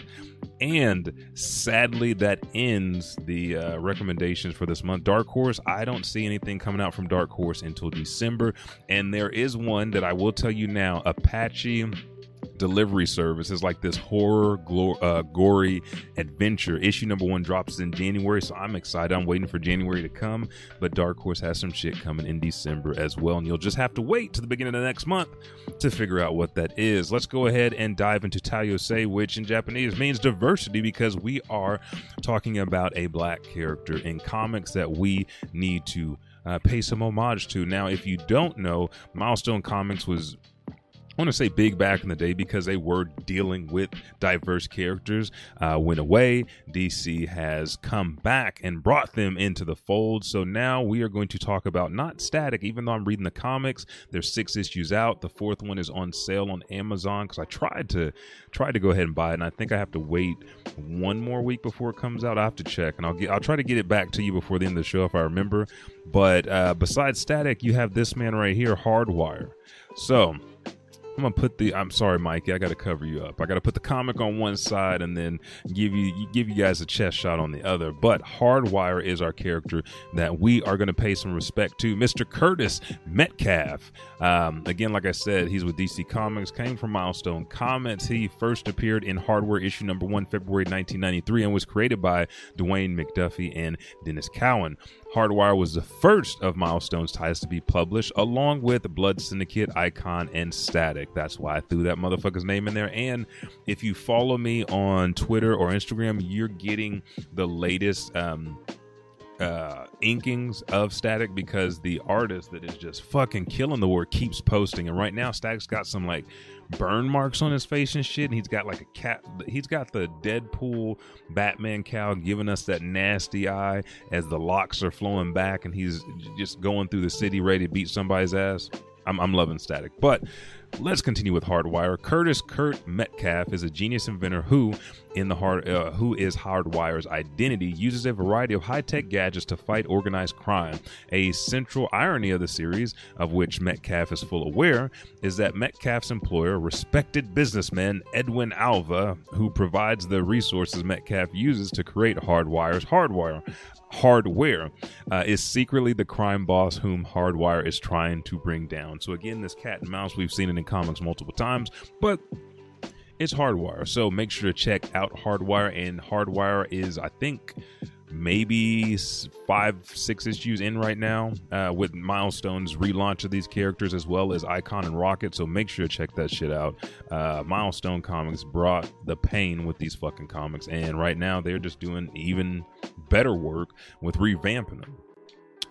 And 0.60 1.14
sadly, 1.36 2.14
that 2.14 2.40
ends 2.56 3.16
the 3.26 3.58
uh, 3.58 3.78
recommendations 3.78 4.56
for 4.56 4.66
this 4.66 4.84
month. 4.84 5.04
Dark 5.04 5.28
Horse, 5.28 5.60
I 5.66 5.86
don't 5.86 6.06
see 6.06 6.26
anything 6.26 6.60
coming 6.60 6.82
out 6.82 6.94
from 6.94 7.08
Dark 7.08 7.30
Horse 7.30 7.62
until 7.62 7.90
December. 7.90 8.54
And 8.90 9.14
there 9.14 9.30
is 9.30 9.56
one 9.56 9.92
that 9.92 10.04
I 10.04 10.14
will 10.14 10.32
tell 10.32 10.52
you 10.52 10.68
now 10.68 11.02
Apache 11.06 11.86
delivery 12.58 13.06
service 13.06 13.52
is 13.52 13.64
like 13.64 13.82
this 13.82 13.96
horror 13.96 14.60
uh, 15.02 15.22
gory 15.22 15.82
adventure. 16.18 16.78
Issue 16.78 17.06
number 17.06 17.26
one 17.26 17.44
drops 17.44 17.80
in 17.80 17.92
january 17.92 18.42
so 18.42 18.56
i'm 18.56 18.76
excited. 18.76 19.14
I'm 19.16 19.26
waiting 19.26 19.48
for 19.48 19.60
january 19.60 20.02
to 20.02 20.10
come 20.10 20.50
but 20.80 20.94
dark 20.94 21.20
horse 21.20 21.40
has 21.42 21.60
some 21.60 21.72
shit 21.72 22.00
coming 22.02 22.26
in 22.26 22.40
december 22.40 22.98
as 23.00 23.18
well 23.18 23.38
and 23.38 23.48
you'll 23.48 23.58
just 23.58 23.78
have 23.78 23.94
to 23.96 24.02
wait 24.02 24.34
to 24.34 24.42
the 24.42 24.48
beginning 24.48 24.76
of 24.76 24.82
the 24.82 24.88
next 24.88 25.06
month 25.06 25.30
to 25.80 25.92
figure 25.92 26.20
out 26.20 26.36
what 26.36 26.56
that 26.56 26.78
is. 26.78 27.12
Let's 27.12 27.26
go 27.26 27.48
ahead 27.48 27.74
and 27.74 27.96
dive 27.96 28.24
into 28.24 28.40
taiyosei 28.40 29.06
which 29.08 29.38
in 29.38 29.46
japanese 29.46 29.98
means 29.98 30.20
diversity 30.20 30.82
because 30.82 31.16
we 31.16 31.42
are 31.50 31.80
talking 32.22 32.60
about 32.60 32.94
a 32.96 33.08
black 33.08 33.44
character 33.44 33.98
in 34.00 34.20
comics 34.20 34.72
that 34.72 34.90
we 34.90 35.28
need 35.54 35.86
to 35.88 36.18
uh, 36.46 36.58
pay 36.60 36.82
some 36.82 37.02
homage 37.02 37.50
to. 37.50 37.66
Now 37.66 37.88
if 37.88 38.08
you 38.08 38.18
don't 38.18 38.58
know 38.58 38.90
milestone 39.14 39.62
comics 39.62 40.08
was 40.08 40.38
I 41.18 41.22
want 41.24 41.30
to 41.30 41.34
say 41.34 41.48
big 41.48 41.80
back 41.80 42.04
in 42.04 42.10
the 42.10 42.16
day 42.16 42.34
because 42.34 42.66
they 42.66 42.78
were 42.78 43.06
dealing 43.06 43.66
with 43.68 43.90
diverse 44.20 44.68
characters. 44.68 45.32
Uh, 45.60 45.80
went 45.82 46.00
away. 46.00 46.46
DC 46.72 47.28
has 47.28 47.76
come 47.78 48.20
back 48.22 48.60
and 48.64 48.84
brought 48.84 49.14
them 49.14 49.36
into 49.36 49.66
the 49.66 49.76
fold. 49.76 50.24
So 50.24 50.44
now 50.44 50.84
we 50.84 51.02
are 51.02 51.10
going 51.10 51.28
to 51.30 51.40
talk 51.40 51.66
about 51.66 51.92
not 51.92 52.22
static, 52.22 52.64
even 52.64 52.86
though 52.86 52.92
I'm 52.92 53.04
reading 53.04 53.24
the 53.24 53.32
comics. 53.32 53.88
There's 54.12 54.32
six 54.32 54.56
issues 54.56 54.94
out. 54.94 55.22
The 55.22 55.30
fourth 55.30 55.64
one 55.64 55.80
is 55.80 55.90
on 55.90 56.14
sale 56.14 56.52
on 56.52 56.62
Amazon 56.70 57.26
because 57.26 57.40
I 57.40 57.46
tried 57.46 57.90
to 57.90 58.14
tried 58.52 58.74
to 58.74 58.80
go 58.80 58.92
ahead 58.92 59.06
and 59.06 59.16
buy 59.16 59.32
it, 59.32 59.36
and 59.36 59.44
I 59.44 59.50
think 59.50 59.72
I 59.72 59.78
have 59.78 59.92
to 59.94 60.00
wait 60.00 60.38
one 60.76 61.20
more 61.20 61.42
week 61.42 61.64
before 61.64 61.90
it 61.90 61.98
comes 61.98 62.24
out. 62.24 62.38
I 62.38 62.44
have 62.44 62.56
to 62.58 62.64
check, 62.64 62.94
and 62.98 63.08
I'll 63.08 63.16
get 63.16 63.32
I'll 63.32 63.40
try 63.40 63.56
to 63.56 63.64
get 63.64 63.80
it 63.80 63.88
back 63.88 64.12
to 64.12 64.22
you 64.22 64.34
before 64.34 64.60
the 64.60 64.68
end 64.68 64.78
of 64.78 64.84
the 64.84 64.88
show 64.88 65.04
if 65.04 65.16
I 65.16 65.22
remember. 65.22 65.66
But 66.06 66.48
uh, 66.48 66.76
besides 66.76 67.20
static, 67.20 67.64
you 67.64 67.74
have 67.74 67.96
this 67.96 68.16
man 68.16 68.36
right 68.36 68.56
here, 68.56 68.76
Hardwire. 68.76 69.50
So 69.96 70.36
I'm 71.18 71.24
gonna 71.24 71.34
put 71.34 71.58
the. 71.58 71.74
I'm 71.74 71.90
sorry, 71.90 72.20
Mikey. 72.20 72.54
I 72.54 72.60
got 72.60 72.70
to 72.70 72.76
cover 72.76 73.04
you 73.04 73.24
up. 73.24 73.42
I 73.42 73.48
got 73.48 73.56
to 73.56 73.62
put 73.62 73.74
the 73.74 73.80
comic 73.80 74.22
on 74.22 74.38
one 74.38 74.56
side 74.56 75.02
and 75.02 75.18
then 75.18 75.40
give 75.74 75.92
you 75.94 76.28
give 76.32 76.48
you 76.48 76.54
guys 76.54 76.80
a 76.80 76.86
chest 76.86 77.18
shot 77.18 77.40
on 77.40 77.52
the 77.52 77.64
other. 77.64 77.92
But 77.92 78.22
Hardwire 78.22 79.04
is 79.04 79.20
our 79.20 79.34
character 79.34 79.82
that 80.14 80.40
we 80.40 80.62
are 80.62 80.78
gonna 80.78 80.94
pay 80.94 81.16
some 81.16 81.34
respect 81.34 81.80
to, 81.80 81.96
Mr. 81.96 82.30
Curtis 82.30 82.82
Metcalf. 83.08 83.92
Um, 84.20 84.62
again, 84.68 84.94
like 84.94 85.08
I 85.08 85.12
said, 85.12 85.48
he's 85.48 85.66
with 85.66 85.76
DC 85.76 86.08
Comics. 86.08 86.52
Came 86.52 86.78
from 86.78 86.92
Milestone 86.92 87.46
Comics. 87.46 88.06
He 88.06 88.28
first 88.28 88.68
appeared 88.68 89.04
in 89.04 89.18
Hardware 89.18 89.60
issue 89.60 89.86
number 89.86 90.06
one, 90.06 90.26
February 90.26 90.66
1993, 90.66 91.44
and 91.44 91.54
was 91.54 91.66
created 91.66 92.00
by 92.00 92.28
Dwayne 92.58 92.96
McDuffie 92.96 93.54
and 93.56 93.78
Denys 94.06 94.32
Cowan. 94.32 94.78
Hardwire 95.18 95.58
was 95.58 95.74
the 95.74 95.82
first 95.82 96.40
of 96.44 96.56
Milestone's 96.56 97.12
ties 97.12 97.40
to 97.40 97.48
be 97.48 97.60
published, 97.60 98.12
along 98.18 98.62
with 98.62 98.84
Blood 98.94 99.20
Syndicate, 99.20 99.72
Icon, 99.76 100.30
and 100.32 100.54
Static. 100.54 101.12
That's 101.16 101.40
why 101.40 101.58
I 101.58 101.62
threw 101.62 101.82
that 101.84 101.98
motherfucker's 101.98 102.46
name 102.46 102.68
in 102.68 102.76
there. 102.76 102.92
And 102.94 103.26
if 103.66 103.84
you 103.84 103.96
follow 103.96 104.38
me 104.38 104.64
on 104.66 105.16
Twitter 105.16 105.56
or 105.56 105.70
Instagram, 105.70 106.22
you're 106.24 106.48
getting 106.48 107.02
the 107.34 107.48
latest 107.48 108.16
um, 108.16 108.60
uh, 109.40 109.88
inkings 110.04 110.62
of 110.72 110.94
Static 110.94 111.34
because 111.34 111.80
the 111.80 112.00
artist 112.06 112.52
that 112.52 112.64
is 112.64 112.78
just 112.78 113.02
fucking 113.02 113.46
killing 113.46 113.80
the 113.80 113.88
work 113.88 114.12
keeps 114.12 114.40
posting. 114.40 114.88
And 114.88 114.96
right 114.96 115.16
now, 115.16 115.32
Static's 115.32 115.66
got 115.66 115.88
some 115.88 116.06
like 116.06 116.26
burn 116.72 117.08
marks 117.08 117.42
on 117.42 117.52
his 117.52 117.66
face 117.66 117.96
and 117.96 118.06
shit. 118.06 118.26
And 118.26 118.34
he's 118.34 118.48
got 118.48 118.66
like 118.66 118.82
a 118.82 118.86
cat. 118.86 119.24
He's 119.48 119.68
got 119.68 119.92
the 119.92 120.08
Deadpool 120.22 121.00
Batman 121.32 121.84
cow 121.84 122.14
giving 122.14 122.50
us 122.50 122.64
that 122.64 122.82
nasty 122.82 123.50
eye 123.50 123.84
as 124.12 124.28
the 124.28 124.40
locks 124.40 124.84
are 124.84 124.92
flowing 124.92 125.34
back, 125.34 125.66
and 125.66 125.74
he's 125.74 126.02
just 126.38 126.60
going 126.62 126.88
through 126.88 127.02
the 127.02 127.10
city 127.10 127.42
ready 127.42 127.68
to 127.68 127.74
beat 127.74 127.90
somebody's 127.90 128.34
ass. 128.34 128.70
I'm, 129.06 129.20
I'm 129.20 129.34
loving 129.34 129.58
Static, 129.58 129.94
but 130.00 130.24
Let's 130.80 131.02
continue 131.02 131.34
with 131.34 131.44
Hardwire. 131.44 132.00
Curtis 132.00 132.40
Kurt 132.40 132.88
Metcalf 132.88 133.52
is 133.52 133.64
a 133.64 133.70
genius 133.70 134.08
inventor 134.08 134.44
who, 134.44 134.76
in 135.16 135.28
the 135.28 135.34
hard, 135.34 135.68
uh, 135.68 135.92
who 135.92 136.14
is 136.14 136.36
Hardwire's 136.36 137.08
identity, 137.08 137.66
uses 137.66 138.06
a 138.06 138.14
variety 138.14 138.54
of 138.54 138.62
high-tech 138.62 139.10
gadgets 139.10 139.46
to 139.48 139.58
fight 139.58 139.88
organized 139.90 140.36
crime. 140.36 140.80
A 141.12 141.32
central 141.32 141.90
irony 141.92 142.30
of 142.30 142.42
the 142.42 142.48
series, 142.48 142.94
of 143.18 143.34
which 143.34 143.60
Metcalf 143.60 144.12
is 144.12 144.22
full 144.22 144.46
aware, 144.46 144.92
is 145.24 145.36
that 145.38 145.56
Metcalf's 145.56 146.12
employer, 146.12 146.60
respected 146.60 147.34
businessman 147.34 148.04
Edwin 148.14 148.54
Alva, 148.54 149.18
who 149.34 149.50
provides 149.50 150.08
the 150.08 150.22
resources 150.22 150.84
Metcalf 150.84 151.30
uses 151.34 151.72
to 151.72 151.84
create 151.84 152.18
Hardwire's 152.18 152.86
hardwire, 152.86 153.42
Hardware 153.90 154.70
uh, 155.12 155.24
is 155.26 155.42
secretly 155.42 155.94
the 155.94 156.06
crime 156.06 156.46
boss 156.46 156.78
whom 156.78 157.06
Hardwire 157.06 157.66
is 157.66 157.80
trying 157.80 158.22
to 158.24 158.38
bring 158.38 158.68
down. 158.68 159.00
So, 159.00 159.14
again, 159.14 159.42
this 159.42 159.56
cat 159.56 159.82
and 159.82 159.90
mouse, 159.90 160.18
we've 160.18 160.32
seen 160.32 160.50
it 160.50 160.57
in 160.58 160.64
comics 160.64 161.02
multiple 161.02 161.34
times, 161.34 161.70
but 162.02 162.20
it's 163.20 163.34
Hardwire. 163.34 163.88
So, 163.88 164.12
make 164.12 164.32
sure 164.32 164.52
to 164.52 164.54
check 164.54 164.94
out 164.96 165.12
Hardwire. 165.16 165.76
And 165.76 166.00
Hardwire 166.00 166.68
is, 166.72 166.98
I 166.98 167.10
think, 167.20 167.56
maybe 168.12 168.98
five, 169.46 169.76
six 169.86 170.28
issues 170.28 170.62
in 170.62 170.78
right 170.78 170.98
now 170.98 171.34
uh, 171.52 171.72
with 171.76 171.94
Milestone's 171.94 172.76
relaunch 172.76 173.26
of 173.26 173.32
these 173.32 173.48
characters 173.48 173.94
as 173.94 174.08
well 174.08 174.34
as 174.34 174.44
Icon 174.44 174.86
and 174.86 174.98
Rocket. 174.98 175.36
So 175.36 175.46
make 175.46 175.70
sure 175.70 175.88
to 175.88 175.90
check 175.90 176.16
that 176.16 176.32
shit 176.32 176.52
out. 176.52 176.76
Uh, 177.12 177.44
Milestone 177.46 178.02
Comics 178.02 178.44
brought 178.44 178.92
the 179.06 179.16
pain 179.16 179.66
with 179.66 179.78
these 179.78 179.96
fucking 179.96 180.28
comics, 180.28 180.68
and 180.68 181.00
right 181.00 181.18
now 181.18 181.42
they're 181.42 181.60
just 181.60 181.80
doing 181.80 182.10
even 182.16 182.64
better 183.10 183.34
work 183.34 183.70
with 184.02 184.16
revamping 184.16 184.82
them. 184.82 184.98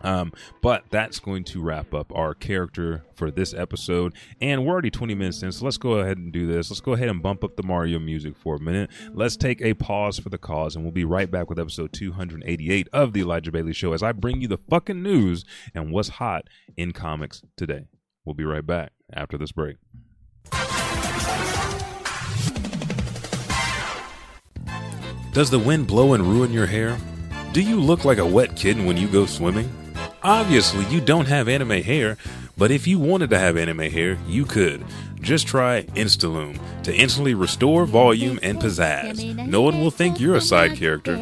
Um, 0.02 0.32
but 0.62 0.85
that's 0.90 1.18
going 1.18 1.44
to 1.44 1.62
wrap 1.62 1.94
up 1.94 2.12
our 2.14 2.35
character 2.35 3.04
for 3.14 3.30
this 3.30 3.54
episode. 3.54 4.14
And 4.40 4.64
we're 4.64 4.72
already 4.72 4.90
20 4.90 5.14
minutes 5.14 5.42
in, 5.42 5.52
so 5.52 5.64
let's 5.64 5.78
go 5.78 5.92
ahead 5.94 6.18
and 6.18 6.32
do 6.32 6.46
this. 6.46 6.70
Let's 6.70 6.80
go 6.80 6.92
ahead 6.92 7.09
and 7.09 7.22
bump 7.22 7.42
up 7.42 7.56
the 7.56 7.62
Mario 7.62 7.98
music 7.98 8.37
for 8.37 8.56
a 8.56 8.61
minute. 8.61 8.90
Let's 9.12 9.37
take 9.37 9.61
a 9.62 9.74
pause 9.74 10.18
for 10.18 10.28
the 10.28 10.38
cause, 10.38 10.76
and 10.76 10.85
we'll 10.85 10.92
be 10.92 11.04
right 11.04 11.30
back 11.30 11.48
with 11.48 11.59
episode 11.59 11.92
288 11.92 12.88
of 12.92 13.12
The 13.12 13.20
Elijah 13.20 13.50
Bailey 13.50 13.72
Show 13.72 13.92
as 13.92 14.02
I 14.02 14.12
bring 14.12 14.40
you 14.40 14.48
the 14.48 14.59
fucking 14.59 15.02
news 15.02 15.44
and 15.74 15.90
what's 15.90 16.11
hot 16.11 16.44
in 16.76 16.92
comics 16.92 17.42
today. 17.56 17.87
We'll 18.24 18.35
be 18.35 18.44
right 18.44 18.66
back 18.66 18.92
after 19.12 19.38
this 19.38 19.52
break. 19.52 19.76
Does 25.32 25.50
the 25.50 25.59
wind 25.59 25.87
blow 25.87 26.14
and 26.14 26.24
ruin 26.24 26.50
your 26.50 26.66
hair? 26.66 26.96
Do 27.52 27.61
you 27.61 27.78
look 27.78 28.04
like 28.04 28.18
a 28.18 28.26
wet 28.26 28.56
kitten 28.56 28.87
when 28.87 28.96
you 28.96 29.06
go 29.06 29.26
swimming? 29.26 29.70
Obviously, 30.26 30.84
you 30.86 31.00
don't 31.00 31.28
have 31.28 31.46
anime 31.48 31.82
hair, 31.82 32.16
but 32.58 32.72
if 32.72 32.88
you 32.88 32.98
wanted 32.98 33.30
to 33.30 33.38
have 33.38 33.56
anime 33.56 33.78
hair, 33.78 34.18
you 34.26 34.44
could. 34.44 34.84
Just 35.20 35.46
try 35.46 35.84
Instaloom 35.94 36.58
to 36.82 36.92
instantly 36.92 37.34
restore 37.34 37.86
volume 37.86 38.40
and 38.42 38.58
pizzazz. 38.58 39.46
No 39.46 39.62
one 39.62 39.80
will 39.80 39.92
think 39.92 40.18
you're 40.18 40.34
a 40.34 40.40
side 40.40 40.74
character. 40.76 41.14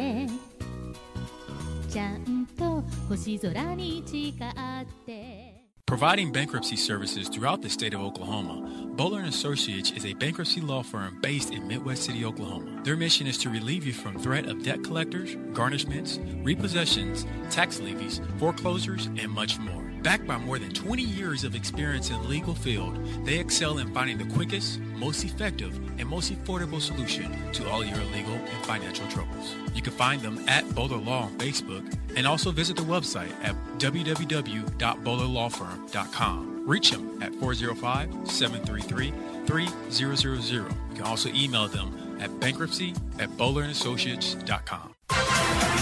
Providing 5.87 6.31
bankruptcy 6.31 6.75
services 6.75 7.29
throughout 7.29 7.61
the 7.61 7.69
state 7.69 7.93
of 7.93 8.01
Oklahoma, 8.01 8.87
Bowler 8.95 9.21
Associates 9.21 9.91
is 9.91 10.03
a 10.03 10.13
bankruptcy 10.13 10.59
law 10.59 10.81
firm 10.81 11.19
based 11.21 11.51
in 11.51 11.67
Midwest 11.67 12.05
City, 12.05 12.25
Oklahoma. 12.25 12.81
Their 12.83 12.97
mission 12.97 13.27
is 13.27 13.37
to 13.37 13.51
relieve 13.51 13.85
you 13.85 13.93
from 13.93 14.17
threat 14.17 14.47
of 14.47 14.63
debt 14.63 14.83
collectors, 14.83 15.35
garnishments, 15.53 16.17
repossessions, 16.43 17.27
tax 17.51 17.79
levies, 17.79 18.19
foreclosures, 18.39 19.05
and 19.05 19.29
much 19.29 19.59
more. 19.59 19.83
Backed 20.05 20.27
by 20.27 20.37
more 20.37 20.59
than 20.59 20.69
20 20.69 21.01
years 21.01 21.43
of 21.43 21.55
experience 21.55 22.11
in 22.11 22.21
the 22.21 22.27
legal 22.27 22.53
field, 22.53 23.03
they 23.25 23.39
excel 23.39 23.79
in 23.79 23.91
finding 23.91 24.19
the 24.19 24.25
quickest, 24.35 24.79
most 24.97 25.25
effective, 25.25 25.75
and 25.99 26.07
most 26.07 26.31
affordable 26.31 26.79
solution 26.79 27.35
to 27.53 27.67
all 27.67 27.83
your 27.83 27.97
legal 28.13 28.35
and 28.35 28.65
financial 28.67 29.07
troubles. 29.07 29.55
You 29.73 29.81
can 29.81 29.93
find 29.93 30.21
them 30.21 30.47
at 30.47 30.69
Bowler 30.75 30.97
Law 30.97 31.23
on 31.23 31.35
Facebook 31.39 31.91
and 32.15 32.27
also 32.27 32.51
visit 32.51 32.77
their 32.77 32.85
website 32.85 33.31
at 33.43 33.55
www.bowlerlawfirm.com. 33.79 36.67
Reach 36.67 36.91
them 36.91 37.23
at 37.23 37.33
405 37.33 38.29
733 38.29 39.11
3000. 39.47 40.53
You 40.53 40.67
can 40.93 41.01
also 41.01 41.29
email 41.29 41.67
them 41.67 42.19
at 42.21 42.39
bankruptcy 42.39 42.93
at 43.17 43.29
bowlerandassociates.com. 43.29 45.74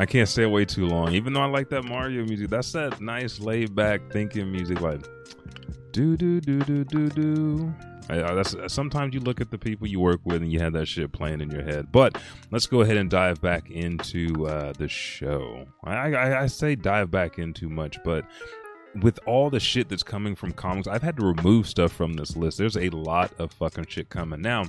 I 0.00 0.06
can't 0.06 0.30
stay 0.30 0.44
away 0.44 0.64
too 0.64 0.86
long, 0.86 1.12
even 1.12 1.34
though 1.34 1.42
I 1.42 1.46
like 1.46 1.68
that 1.68 1.84
Mario 1.84 2.24
music. 2.24 2.48
That's 2.48 2.72
that 2.72 3.02
nice 3.02 3.38
laid 3.38 3.74
back 3.74 4.00
thinking 4.10 4.50
music, 4.50 4.80
like 4.80 5.06
do 5.92 6.16
do 6.16 6.40
do 6.40 6.58
do 6.60 6.84
do 6.84 7.08
do. 7.10 7.74
Sometimes 8.66 9.12
you 9.12 9.20
look 9.20 9.42
at 9.42 9.50
the 9.50 9.58
people 9.58 9.86
you 9.86 10.00
work 10.00 10.22
with 10.24 10.40
and 10.40 10.50
you 10.50 10.58
have 10.58 10.72
that 10.72 10.88
shit 10.88 11.12
playing 11.12 11.42
in 11.42 11.50
your 11.50 11.60
head. 11.62 11.92
But 11.92 12.16
let's 12.50 12.66
go 12.66 12.80
ahead 12.80 12.96
and 12.96 13.10
dive 13.10 13.42
back 13.42 13.70
into 13.70 14.46
uh, 14.46 14.72
the 14.72 14.88
show. 14.88 15.66
I, 15.84 16.14
I, 16.14 16.42
I 16.44 16.46
say 16.46 16.76
dive 16.76 17.10
back 17.10 17.38
into 17.38 17.68
much, 17.68 17.98
but 18.02 18.24
with 19.02 19.18
all 19.26 19.50
the 19.50 19.60
shit 19.60 19.90
that's 19.90 20.02
coming 20.02 20.34
from 20.34 20.52
comics, 20.52 20.88
I've 20.88 21.02
had 21.02 21.18
to 21.18 21.26
remove 21.26 21.68
stuff 21.68 21.92
from 21.92 22.14
this 22.14 22.38
list. 22.38 22.56
There's 22.56 22.78
a 22.78 22.88
lot 22.88 23.38
of 23.38 23.52
fucking 23.52 23.84
shit 23.88 24.08
coming 24.08 24.40
now 24.40 24.64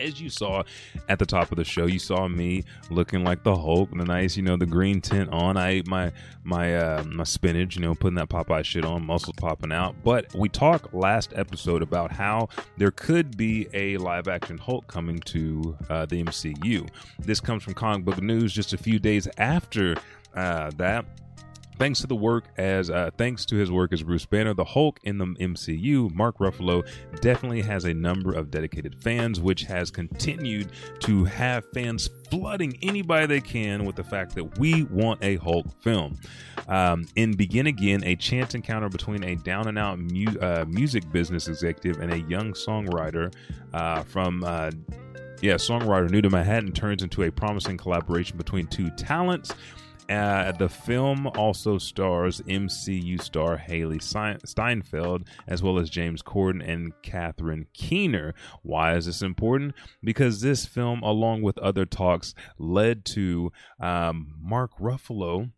as 0.00 0.20
you 0.20 0.30
saw 0.30 0.62
at 1.08 1.18
the 1.18 1.26
top 1.26 1.50
of 1.52 1.56
the 1.56 1.64
show, 1.64 1.86
you 1.86 1.98
saw 1.98 2.26
me 2.28 2.64
looking 2.90 3.24
like 3.24 3.42
the 3.42 3.54
Hulk, 3.54 3.90
the 3.90 4.04
nice, 4.04 4.36
you 4.36 4.42
know, 4.42 4.56
the 4.56 4.66
green 4.66 5.00
tint 5.00 5.30
on. 5.30 5.56
I 5.56 5.70
ate 5.70 5.86
my 5.86 6.12
my 6.44 6.76
uh, 6.76 7.04
my 7.04 7.24
spinach, 7.24 7.76
you 7.76 7.82
know, 7.82 7.94
putting 7.94 8.16
that 8.16 8.28
Popeye 8.28 8.64
shit 8.64 8.84
on, 8.84 9.04
muscles 9.04 9.36
popping 9.36 9.72
out. 9.72 9.94
But 10.02 10.34
we 10.34 10.48
talked 10.48 10.94
last 10.94 11.32
episode 11.36 11.82
about 11.82 12.12
how 12.12 12.48
there 12.76 12.90
could 12.90 13.36
be 13.36 13.68
a 13.74 13.96
live 13.98 14.28
action 14.28 14.58
Hulk 14.58 14.86
coming 14.86 15.18
to 15.20 15.76
uh, 15.88 16.06
the 16.06 16.22
MCU. 16.24 16.88
This 17.18 17.40
comes 17.40 17.62
from 17.62 17.74
Comic 17.74 18.04
Book 18.04 18.22
News 18.22 18.52
just 18.52 18.72
a 18.72 18.78
few 18.78 18.98
days 18.98 19.28
after 19.38 19.96
uh, 20.34 20.70
that 20.76 21.04
thanks 21.80 21.98
to 21.98 22.06
the 22.06 22.14
work 22.14 22.44
as 22.58 22.90
uh, 22.90 23.10
thanks 23.16 23.46
to 23.46 23.56
his 23.56 23.72
work 23.72 23.90
as 23.90 24.02
Bruce 24.02 24.26
Banner, 24.26 24.52
the 24.52 24.64
Hulk 24.64 25.00
in 25.02 25.16
the 25.16 25.24
MCU, 25.24 26.14
Mark 26.14 26.36
Ruffalo 26.36 26.86
definitely 27.22 27.62
has 27.62 27.86
a 27.86 27.94
number 27.94 28.34
of 28.34 28.50
dedicated 28.50 29.02
fans, 29.02 29.40
which 29.40 29.62
has 29.62 29.90
continued 29.90 30.72
to 31.00 31.24
have 31.24 31.64
fans 31.72 32.10
flooding 32.30 32.76
anybody 32.82 33.24
they 33.24 33.40
can 33.40 33.86
with 33.86 33.96
the 33.96 34.04
fact 34.04 34.34
that 34.34 34.58
we 34.58 34.84
want 34.84 35.24
a 35.24 35.36
Hulk 35.36 35.66
film. 35.80 36.18
Um, 36.68 37.06
in 37.16 37.34
Begin 37.34 37.66
Again, 37.66 38.04
a 38.04 38.14
chance 38.14 38.54
encounter 38.54 38.90
between 38.90 39.24
a 39.24 39.36
down 39.36 39.66
and 39.66 39.78
out 39.78 39.98
mu- 39.98 40.38
uh, 40.38 40.66
music 40.68 41.10
business 41.10 41.48
executive 41.48 42.02
and 42.02 42.12
a 42.12 42.18
young 42.28 42.52
songwriter 42.52 43.34
uh, 43.72 44.02
from 44.02 44.44
uh, 44.44 44.70
yeah, 45.40 45.54
songwriter 45.54 46.10
new 46.10 46.20
to 46.20 46.28
Manhattan 46.28 46.72
turns 46.72 47.02
into 47.02 47.22
a 47.22 47.32
promising 47.32 47.78
collaboration 47.78 48.36
between 48.36 48.66
two 48.66 48.90
talents. 48.90 49.54
Uh, 50.10 50.50
the 50.50 50.68
film 50.68 51.28
also 51.36 51.78
stars 51.78 52.40
MCU 52.40 53.22
star 53.22 53.56
Hailee 53.56 54.02
Steinfeld 54.44 55.28
as 55.46 55.62
well 55.62 55.78
as 55.78 55.88
James 55.88 56.20
Corden 56.20 56.68
and 56.68 56.92
Catherine 57.02 57.68
Keener. 57.74 58.34
Why 58.62 58.96
is 58.96 59.06
this 59.06 59.22
important? 59.22 59.74
Because 60.02 60.40
this 60.40 60.66
film, 60.66 61.02
along 61.02 61.42
with 61.42 61.56
other 61.58 61.86
talks, 61.86 62.34
led 62.58 63.04
to 63.06 63.52
um, 63.78 64.34
Mark 64.42 64.72
Ruffalo. 64.80 65.52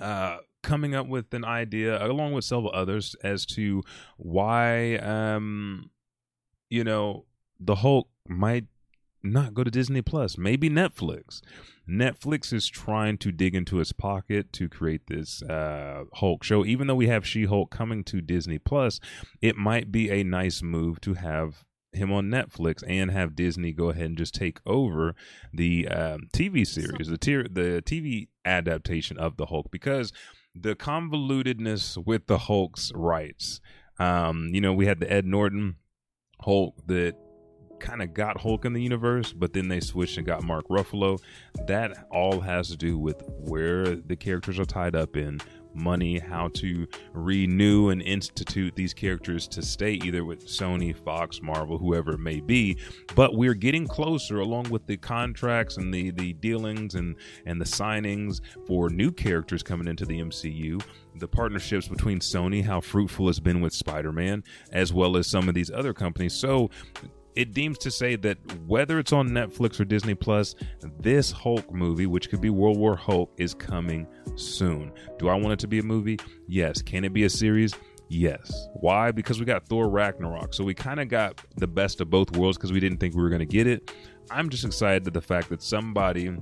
Uh, 0.00 0.38
coming 0.62 0.94
up 0.94 1.06
with 1.06 1.32
an 1.34 1.44
idea 1.44 2.04
along 2.04 2.32
with 2.32 2.44
several 2.44 2.72
others 2.74 3.14
as 3.22 3.44
to 3.44 3.82
why 4.16 4.96
um 4.96 5.90
you 6.70 6.82
know 6.82 7.26
the 7.60 7.76
hulk 7.76 8.08
might 8.26 8.64
not 9.24 9.54
go 9.54 9.64
to 9.64 9.70
Disney 9.70 10.02
Plus, 10.02 10.36
maybe 10.36 10.68
Netflix. 10.68 11.40
Netflix 11.88 12.52
is 12.52 12.68
trying 12.68 13.18
to 13.18 13.32
dig 13.32 13.54
into 13.54 13.80
its 13.80 13.92
pocket 13.92 14.52
to 14.52 14.68
create 14.68 15.06
this 15.08 15.42
uh, 15.42 16.04
Hulk 16.14 16.44
show. 16.44 16.64
Even 16.64 16.86
though 16.86 16.94
we 16.94 17.08
have 17.08 17.26
She 17.26 17.44
Hulk 17.44 17.70
coming 17.70 18.04
to 18.04 18.20
Disney 18.20 18.58
Plus, 18.58 19.00
it 19.42 19.56
might 19.56 19.90
be 19.90 20.10
a 20.10 20.22
nice 20.22 20.62
move 20.62 21.00
to 21.02 21.14
have 21.14 21.64
him 21.92 22.12
on 22.12 22.28
Netflix 22.28 22.82
and 22.86 23.10
have 23.10 23.36
Disney 23.36 23.72
go 23.72 23.90
ahead 23.90 24.06
and 24.06 24.18
just 24.18 24.34
take 24.34 24.58
over 24.66 25.14
the 25.52 25.86
um, 25.88 26.28
TV 26.34 26.66
series, 26.66 27.08
the 27.08 27.16
the 27.16 27.82
TV 27.84 28.28
adaptation 28.44 29.16
of 29.16 29.36
the 29.36 29.46
Hulk, 29.46 29.70
because 29.70 30.12
the 30.54 30.74
convolutedness 30.74 32.04
with 32.04 32.26
the 32.26 32.38
Hulk's 32.38 32.92
rights. 32.94 33.60
Um, 33.98 34.50
you 34.52 34.60
know, 34.60 34.72
we 34.72 34.86
had 34.86 34.98
the 35.00 35.10
Ed 35.10 35.24
Norton 35.24 35.76
Hulk 36.40 36.74
that 36.86 37.14
kind 37.84 38.02
of 38.02 38.14
got 38.14 38.40
Hulk 38.40 38.64
in 38.64 38.72
the 38.72 38.82
universe, 38.82 39.32
but 39.32 39.52
then 39.52 39.68
they 39.68 39.80
switched 39.80 40.16
and 40.16 40.26
got 40.26 40.42
Mark 40.42 40.66
Ruffalo. 40.68 41.20
That 41.66 42.06
all 42.10 42.40
has 42.40 42.68
to 42.68 42.76
do 42.76 42.98
with 42.98 43.22
where 43.28 43.94
the 43.94 44.16
characters 44.16 44.58
are 44.58 44.64
tied 44.64 44.96
up 44.96 45.16
in 45.16 45.40
money, 45.74 46.18
how 46.18 46.48
to 46.48 46.86
renew 47.12 47.90
and 47.90 48.00
institute 48.00 48.74
these 48.74 48.94
characters 48.94 49.46
to 49.48 49.60
stay 49.60 49.92
either 50.04 50.24
with 50.24 50.46
Sony, 50.46 50.96
Fox, 50.96 51.42
Marvel, 51.42 51.76
whoever 51.76 52.12
it 52.12 52.20
may 52.20 52.40
be. 52.40 52.78
But 53.14 53.34
we're 53.34 53.54
getting 53.54 53.86
closer 53.86 54.40
along 54.40 54.70
with 54.70 54.86
the 54.86 54.96
contracts 54.96 55.76
and 55.76 55.92
the, 55.92 56.10
the 56.10 56.32
dealings 56.34 56.94
and, 56.94 57.16
and 57.44 57.60
the 57.60 57.66
signings 57.66 58.40
for 58.66 58.88
new 58.88 59.10
characters 59.10 59.62
coming 59.62 59.88
into 59.88 60.06
the 60.06 60.20
MCU. 60.20 60.82
The 61.16 61.28
partnerships 61.28 61.86
between 61.86 62.20
Sony, 62.20 62.64
how 62.64 62.80
fruitful 62.80 63.28
it's 63.28 63.40
been 63.40 63.60
with 63.60 63.72
Spider 63.72 64.12
Man, 64.12 64.42
as 64.72 64.92
well 64.92 65.16
as 65.16 65.26
some 65.26 65.48
of 65.48 65.54
these 65.54 65.70
other 65.70 65.92
companies. 65.92 66.34
So 66.34 66.70
it 67.36 67.52
deems 67.52 67.78
to 67.78 67.90
say 67.90 68.16
that 68.16 68.38
whether 68.66 68.98
it's 68.98 69.12
on 69.12 69.30
Netflix 69.30 69.80
or 69.80 69.84
Disney 69.84 70.14
Plus, 70.14 70.54
this 71.00 71.32
Hulk 71.32 71.72
movie, 71.72 72.06
which 72.06 72.30
could 72.30 72.40
be 72.40 72.50
World 72.50 72.78
War 72.78 72.96
Hulk, 72.96 73.32
is 73.38 73.54
coming 73.54 74.06
soon. 74.36 74.92
Do 75.18 75.28
I 75.28 75.34
want 75.34 75.54
it 75.54 75.58
to 75.60 75.68
be 75.68 75.80
a 75.80 75.82
movie? 75.82 76.18
Yes. 76.46 76.80
Can 76.80 77.04
it 77.04 77.12
be 77.12 77.24
a 77.24 77.30
series? 77.30 77.74
Yes. 78.08 78.68
Why? 78.74 79.10
Because 79.10 79.40
we 79.40 79.46
got 79.46 79.66
Thor 79.66 79.88
Ragnarok. 79.88 80.54
So 80.54 80.62
we 80.62 80.74
kind 80.74 81.00
of 81.00 81.08
got 81.08 81.40
the 81.56 81.66
best 81.66 82.00
of 82.00 82.10
both 82.10 82.36
worlds 82.36 82.56
because 82.56 82.72
we 82.72 82.80
didn't 82.80 82.98
think 82.98 83.14
we 83.14 83.22
were 83.22 83.30
going 83.30 83.40
to 83.40 83.46
get 83.46 83.66
it. 83.66 83.92
I'm 84.30 84.48
just 84.48 84.64
excited 84.64 85.06
at 85.06 85.14
the 85.14 85.20
fact 85.20 85.48
that 85.50 85.62
somebody 85.62 86.36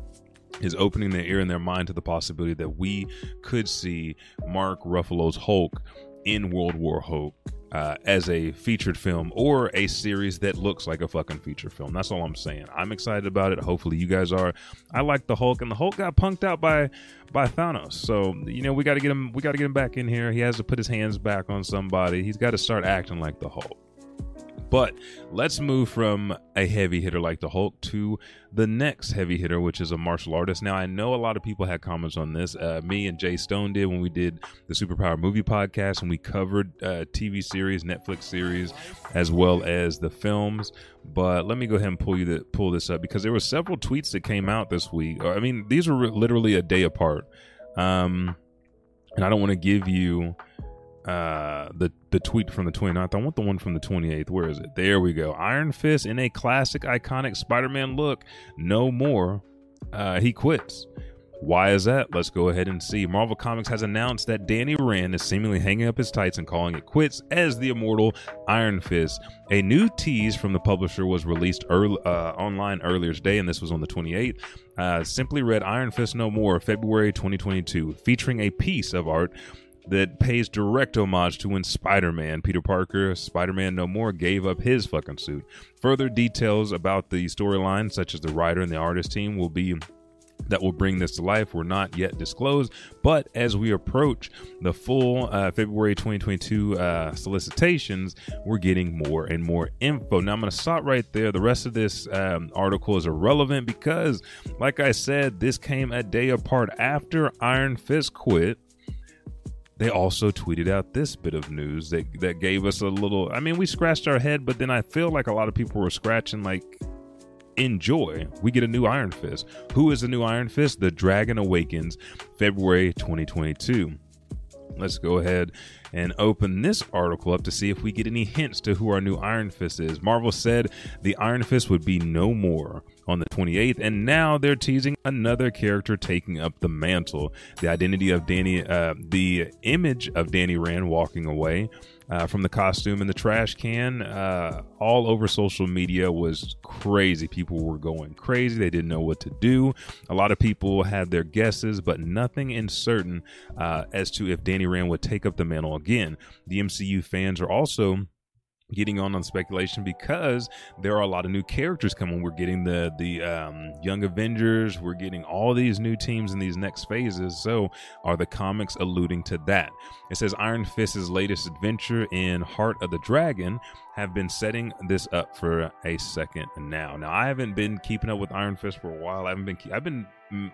is 0.61 0.74
opening 0.74 1.11
their 1.11 1.24
ear 1.24 1.40
and 1.40 1.50
their 1.50 1.59
mind 1.59 1.87
to 1.87 1.92
the 1.92 2.02
possibility 2.02 2.55
that 2.55 2.68
we 2.68 3.07
could 3.42 3.68
see 3.68 4.16
Mark 4.46 4.83
Ruffalo's 4.83 5.37
Hulk 5.37 5.83
in 6.24 6.50
World 6.50 6.74
War 6.74 7.00
Hulk 7.00 7.35
uh, 7.72 7.96
as 8.04 8.28
a 8.28 8.52
featured 8.52 8.98
film 8.98 9.32
or 9.35 9.70
a 9.74 9.87
series 9.87 10.38
that 10.40 10.56
looks 10.56 10.87
like 10.87 11.00
a 11.00 11.08
fucking 11.08 11.38
feature 11.38 11.70
film. 11.70 11.92
That's 11.92 12.11
all 12.11 12.22
I'm 12.22 12.35
saying. 12.35 12.66
I'm 12.74 12.92
excited 12.92 13.26
about 13.26 13.52
it. 13.52 13.58
Hopefully 13.61 13.96
you 13.96 14.06
guys 14.06 14.30
are. 14.30 14.52
I 14.92 15.00
like 15.00 15.26
the 15.26 15.35
Hulk, 15.35 15.62
and 15.62 15.70
the 15.70 15.74
Hulk 15.74 15.96
got 15.96 16.14
punked 16.14 16.44
out 16.44 16.61
by 16.61 16.90
by 17.32 17.46
Thanos. 17.46 17.94
So 17.94 18.35
you 18.46 18.62
know 18.62 18.74
we 18.74 18.85
got 18.85 18.94
to 18.94 19.00
get 19.00 19.11
him. 19.11 19.32
We 19.32 19.40
got 19.42 19.52
to 19.52 19.58
get 19.58 19.64
him 19.64 19.72
back 19.72 19.96
in 19.96 20.06
here. 20.06 20.30
He 20.30 20.40
has 20.40 20.56
to 20.56 20.64
put 20.64 20.78
his 20.78 20.87
hands 20.87 21.18
back 21.18 21.48
on 21.48 21.64
somebody. 21.64 22.22
He's 22.22 22.37
got 22.37 22.50
to 22.50 22.58
start 22.58 22.85
acting 22.85 23.20
like 23.20 23.40
the 23.40 23.48
Hulk. 23.48 23.78
But 24.72 24.94
let's 25.30 25.61
move 25.61 25.90
from 25.90 26.35
a 26.56 26.66
heavy 26.66 27.02
hitter 27.02 27.20
like 27.20 27.40
the 27.40 27.50
Hulk 27.50 27.78
to 27.82 28.18
the 28.54 28.66
next 28.66 29.12
heavy 29.12 29.37
hitter, 29.37 29.61
which 29.61 29.82
is 29.82 29.92
a 29.92 29.98
martial 29.98 30.32
artist. 30.32 30.62
Now, 30.62 30.74
I 30.74 30.87
know 30.87 31.14
a 31.14 31.16
lot 31.16 31.37
of 31.37 31.42
people 31.42 31.66
had 31.66 31.82
comments 31.82 32.16
on 32.16 32.32
this. 32.32 32.56
Uh, 32.56 32.80
me 32.82 33.06
and 33.06 33.18
Jay 33.18 33.37
Stone 33.37 33.74
did 33.74 33.85
when 33.85 34.00
we 34.00 34.08
did 34.08 34.40
the 34.68 34.74
Superpower 34.74 35.18
Movie 35.18 35.42
Podcast, 35.42 36.00
and 36.00 36.08
we 36.08 36.16
covered 36.16 36.72
uh, 36.82 37.04
TV 37.12 37.44
series, 37.44 37.85
Netflix 37.85 38.22
series, 38.22 38.72
as 39.12 39.30
well 39.30 39.62
as 39.62 39.98
the 39.98 40.08
films. 40.08 40.72
But 41.04 41.44
let 41.44 41.58
me 41.58 41.66
go 41.66 41.74
ahead 41.74 41.88
and 41.88 41.98
pull 41.98 42.18
you 42.18 42.24
the, 42.24 42.40
pull 42.40 42.70
this 42.70 42.88
up 42.88 43.02
because 43.02 43.22
there 43.22 43.32
were 43.32 43.40
several 43.40 43.76
tweets 43.76 44.11
that 44.12 44.24
came 44.24 44.48
out 44.48 44.70
this 44.70 44.90
week. 44.90 45.22
I 45.22 45.38
mean, 45.38 45.66
these 45.68 45.87
were 45.87 46.08
literally 46.08 46.54
a 46.54 46.62
day 46.62 46.85
apart. 46.85 47.28
Um, 47.76 48.37
and 49.16 49.22
I 49.22 49.28
don't 49.28 49.40
want 49.40 49.50
to 49.50 49.56
give 49.56 49.87
you 49.87 50.35
uh 51.07 51.69
the 51.75 51.91
the 52.11 52.21
tweet 52.21 52.51
from 52.51 52.65
the 52.65 52.73
29th 52.73 53.15
i 53.15 53.19
want 53.19 53.35
the 53.35 53.43
one 53.43 53.59
from 53.59 53.75
the 53.75 53.81
28th 53.81 54.31
where 54.31 54.49
is 54.49 54.59
it 54.59 54.75
there 54.77 55.01
we 55.01 55.12
go 55.12 55.33
iron 55.33 55.73
fist 55.73 56.07
in 56.07 56.19
a 56.19 56.29
classic 56.31 56.83
iconic 56.83 57.37
spider-man 57.37 57.97
look 57.97 58.25
no 58.57 58.91
more 58.91 59.43
uh 59.93 60.21
he 60.21 60.33
quits 60.33 60.87
Why 61.43 61.73
is 61.73 61.83
that? 61.87 62.15
Let's 62.15 62.31
go 62.31 62.51
ahead 62.51 62.69
and 62.69 62.81
see. 62.81 63.05
Marvel 63.05 63.35
Comics 63.35 63.69
has 63.69 63.83
announced 63.83 64.29
that 64.29 64.47
Danny 64.47 64.77
Rand 64.77 65.12
is 65.12 65.23
seemingly 65.23 65.59
hanging 65.59 65.88
up 65.88 65.99
his 65.99 66.12
tights 66.12 66.38
and 66.38 66.47
calling 66.47 66.77
it 66.77 66.87
quits 66.87 67.21
as 67.33 67.59
the 67.59 67.71
immortal 67.71 68.12
Iron 68.47 68.81
Fist. 68.81 69.21
A 69.51 69.61
new 69.61 69.88
tease 69.97 70.37
from 70.37 70.53
the 70.53 70.61
publisher 70.61 71.05
was 71.05 71.27
released 71.27 71.65
early, 71.69 71.99
uh, 72.07 72.31
online 72.35 72.81
earlier 72.83 73.12
today, 73.12 73.38
and 73.38 73.49
this 73.49 73.61
was 73.61 73.73
on 73.73 73.81
the 73.81 73.88
28th. 73.88 74.38
Uh, 74.79 75.03
simply 75.03 75.43
read 75.43 75.65
Iron 75.65 75.91
Fist 75.91 76.15
No 76.15 76.31
More, 76.31 76.61
February 76.61 77.12
2022, 77.12 77.95
featuring 78.05 78.38
a 78.38 78.51
piece 78.51 78.93
of 78.93 79.09
art 79.09 79.33
that 79.88 80.21
pays 80.21 80.49
direct 80.49 80.97
homage 80.97 81.38
to 81.38 81.49
when 81.49 81.64
Spider 81.64 82.12
Man, 82.12 82.42
Peter 82.42 82.62
Parker, 82.62 83.14
Spider 83.14 83.53
Man 83.53 83.75
No 83.75 83.87
More, 83.87 84.12
gave 84.12 84.47
up 84.47 84.61
his 84.61 84.87
fucking 84.87 85.18
suit. 85.18 85.45
Further 85.81 86.09
details 86.09 86.73
about 86.73 87.11
the 87.11 87.27
storyline, 87.27 87.92
such 87.92 88.14
as 88.14 88.21
the 88.21 88.33
writer 88.33 88.61
and 88.61 88.71
the 88.71 88.77
artist 88.77 89.12
team, 89.12 89.37
will 89.37 89.51
be 89.51 89.75
that 90.49 90.62
will 90.62 90.73
bring 90.73 90.99
this 90.99 91.16
to 91.16 91.23
life 91.23 91.55
were 91.55 91.64
not 91.64 91.97
yet 91.97 92.18
disclosed. 92.18 92.73
But 93.03 93.29
as 93.35 93.57
we 93.57 93.73
approach 93.73 94.31
the 94.61 94.73
full 94.73 95.29
uh, 95.31 95.51
February 95.51 95.95
2022 95.95 96.79
uh, 96.79 97.14
solicitations, 97.14 98.14
we're 98.45 98.59
getting 98.59 98.97
more 98.97 99.27
and 99.27 99.42
more 99.42 99.71
info. 99.81 100.21
Now, 100.21 100.33
I'm 100.33 100.40
going 100.40 100.51
to 100.51 100.57
stop 100.57 100.85
right 100.85 101.11
there. 101.12 101.33
The 101.33 101.40
rest 101.40 101.66
of 101.66 101.75
this 101.75 102.07
um, 102.12 102.51
article 102.55 102.97
is 102.97 103.07
irrelevant 103.07 103.66
because, 103.66 104.23
like 104.59 104.81
I 104.81 104.92
said, 104.92 105.40
this 105.40 105.59
came 105.59 105.92
a 105.92 106.03
day 106.03 106.31
apart 106.31 106.71
after 106.79 107.33
Iron 107.40 107.77
Fist 107.77 108.14
quit 108.14 108.59
they 109.83 109.90
also 109.90 110.31
tweeted 110.31 110.68
out 110.68 110.92
this 110.92 111.16
bit 111.16 111.35
of 111.35 111.51
news 111.51 111.90
that 111.90 112.07
that 112.21 112.40
gave 112.40 112.64
us 112.64 112.81
a 112.81 112.87
little 112.87 113.31
I 113.33 113.40
mean 113.40 113.57
we 113.57 113.66
scratched 113.66 114.07
our 114.07 114.18
head 114.18 114.47
but 114.47 114.59
then 114.59 114.71
I 114.71 114.83
feel 114.83 115.09
like 115.09 115.27
a 115.27 115.33
lot 115.33 115.49
of 115.49 115.55
people 115.55 115.81
were 115.81 115.90
scratching 115.90 116.42
like 116.42 116.79
enjoy. 117.57 118.27
We 118.40 118.51
get 118.51 118.62
a 118.62 118.68
new 118.68 118.87
Iron 118.87 119.11
Fist. 119.11 119.47
Who 119.75 119.90
is 119.90 120.01
the 120.01 120.09
new 120.09 120.23
Iron 120.23 120.49
Fist? 120.49 120.81
The 120.81 120.90
Dragon 120.90 121.38
Awakens, 121.38 121.99
February 122.38 122.92
2022. 122.95 123.92
Let's 124.79 124.99
go 124.99 125.18
ahead 125.18 125.53
and 125.92 126.14
open 126.18 126.62
this 126.62 126.83
article 126.92 127.35
up 127.35 127.42
to 127.42 127.51
see 127.51 127.68
if 127.68 127.83
we 127.83 127.92
get 127.92 128.07
any 128.07 128.25
hints 128.25 128.61
to 128.62 128.75
who 128.75 128.88
our 128.90 129.01
new 129.01 129.16
Iron 129.16 129.51
Fist 129.51 129.81
is. 129.81 130.01
Marvel 130.01 130.33
said 130.33 130.68
the 131.03 131.16
Iron 131.16 131.42
Fist 131.42 131.68
would 131.68 131.85
be 131.85 131.99
no 131.99 132.33
more 132.33 132.83
on 133.07 133.19
the 133.19 133.27
28th, 133.27 133.79
and 133.81 134.05
now 134.05 134.38
they're 134.38 134.57
teasing 134.57 134.97
another 135.05 135.51
character 135.51 135.97
taking 135.97 136.41
up 136.41 136.61
the 136.61 136.69
mantle. 136.69 137.33
The 137.61 137.69
identity 137.69 138.11
of 138.11 138.27
Danny, 138.27 138.65
uh, 138.65 138.95
the 138.99 139.53
image 139.62 140.11
of 140.15 140.31
Danny 140.31 140.57
Rand 140.57 140.88
walking 140.88 141.27
away 141.27 141.69
uh, 142.12 142.27
from 142.27 142.43
the 142.43 142.49
costume 142.49 143.01
in 143.01 143.07
the 143.07 143.15
trash 143.15 143.55
can 143.55 144.03
uh, 144.03 144.62
all 144.79 145.09
over 145.09 145.27
social 145.27 145.67
media 145.67 146.12
was 146.12 146.57
crazy. 146.62 147.27
People 147.27 147.65
were 147.65 147.79
going 147.79 148.15
crazy. 148.15 148.59
They 148.59 148.71
didn't 148.71 148.88
know 148.88 149.01
what 149.01 149.21
to 149.21 149.31
do. 149.41 149.73
A 150.11 150.15
lot 150.15 150.31
of 150.31 150.38
people 150.38 150.83
had 150.83 151.11
their 151.11 151.25
guesses, 151.25 151.81
but 151.81 152.01
nothing 152.01 152.51
in 152.51 152.69
certain 152.69 153.23
uh, 153.57 153.85
as 153.93 154.11
to 154.12 154.31
if 154.31 154.45
Danny 154.45 154.67
Rand 154.67 154.91
would 154.91 155.03
take 155.03 155.25
up 155.25 155.37
the 155.37 155.45
mantle 155.45 155.75
again. 155.75 156.19
The 156.47 156.61
MCU 156.61 157.03
fans 157.03 157.41
are 157.41 157.51
also 157.51 158.07
getting 158.72 158.98
on 158.98 159.14
on 159.14 159.22
speculation 159.22 159.85
because 159.85 160.48
there 160.80 160.96
are 160.96 161.00
a 161.00 161.06
lot 161.06 161.24
of 161.24 161.30
new 161.30 161.42
characters 161.42 161.94
coming. 161.94 162.22
We're 162.22 162.30
getting 162.30 162.64
the 162.64 162.92
the 162.98 163.22
um, 163.22 163.72
Young 163.82 164.04
Avengers. 164.04 164.80
We're 164.80 164.94
getting 164.94 165.24
all 165.24 165.54
these 165.54 165.80
new 165.80 165.96
teams 165.96 166.32
in 166.32 166.38
these 166.38 166.56
next 166.56 166.85
phases. 166.85 167.37
So, 167.38 167.70
are 168.04 168.16
the 168.16 168.26
comics 168.26 168.76
alluding 168.76 169.22
to 169.24 169.38
that? 169.46 169.70
It 170.11 170.16
says 170.16 170.35
Iron 170.38 170.64
Fist's 170.64 171.08
latest 171.08 171.46
adventure 171.46 172.06
in 172.12 172.42
Heart 172.42 172.82
of 172.82 172.90
the 172.90 172.98
Dragon 172.98 173.61
have 173.94 174.14
been 174.14 174.28
setting 174.28 174.72
this 174.88 175.07
up 175.12 175.37
for 175.37 175.70
a 175.85 175.98
second 175.98 176.46
now. 176.57 176.96
Now, 176.96 177.12
I 177.12 177.26
haven't 177.26 177.55
been 177.55 177.78
keeping 177.78 178.09
up 178.11 178.18
with 178.18 178.33
Iron 178.33 178.57
Fist 178.57 178.78
for 178.78 178.90
a 178.90 178.98
while. 178.98 179.26
I 179.26 179.31
haven't 179.31 179.44
been. 179.44 179.59
I've 179.72 179.85
been 179.85 180.07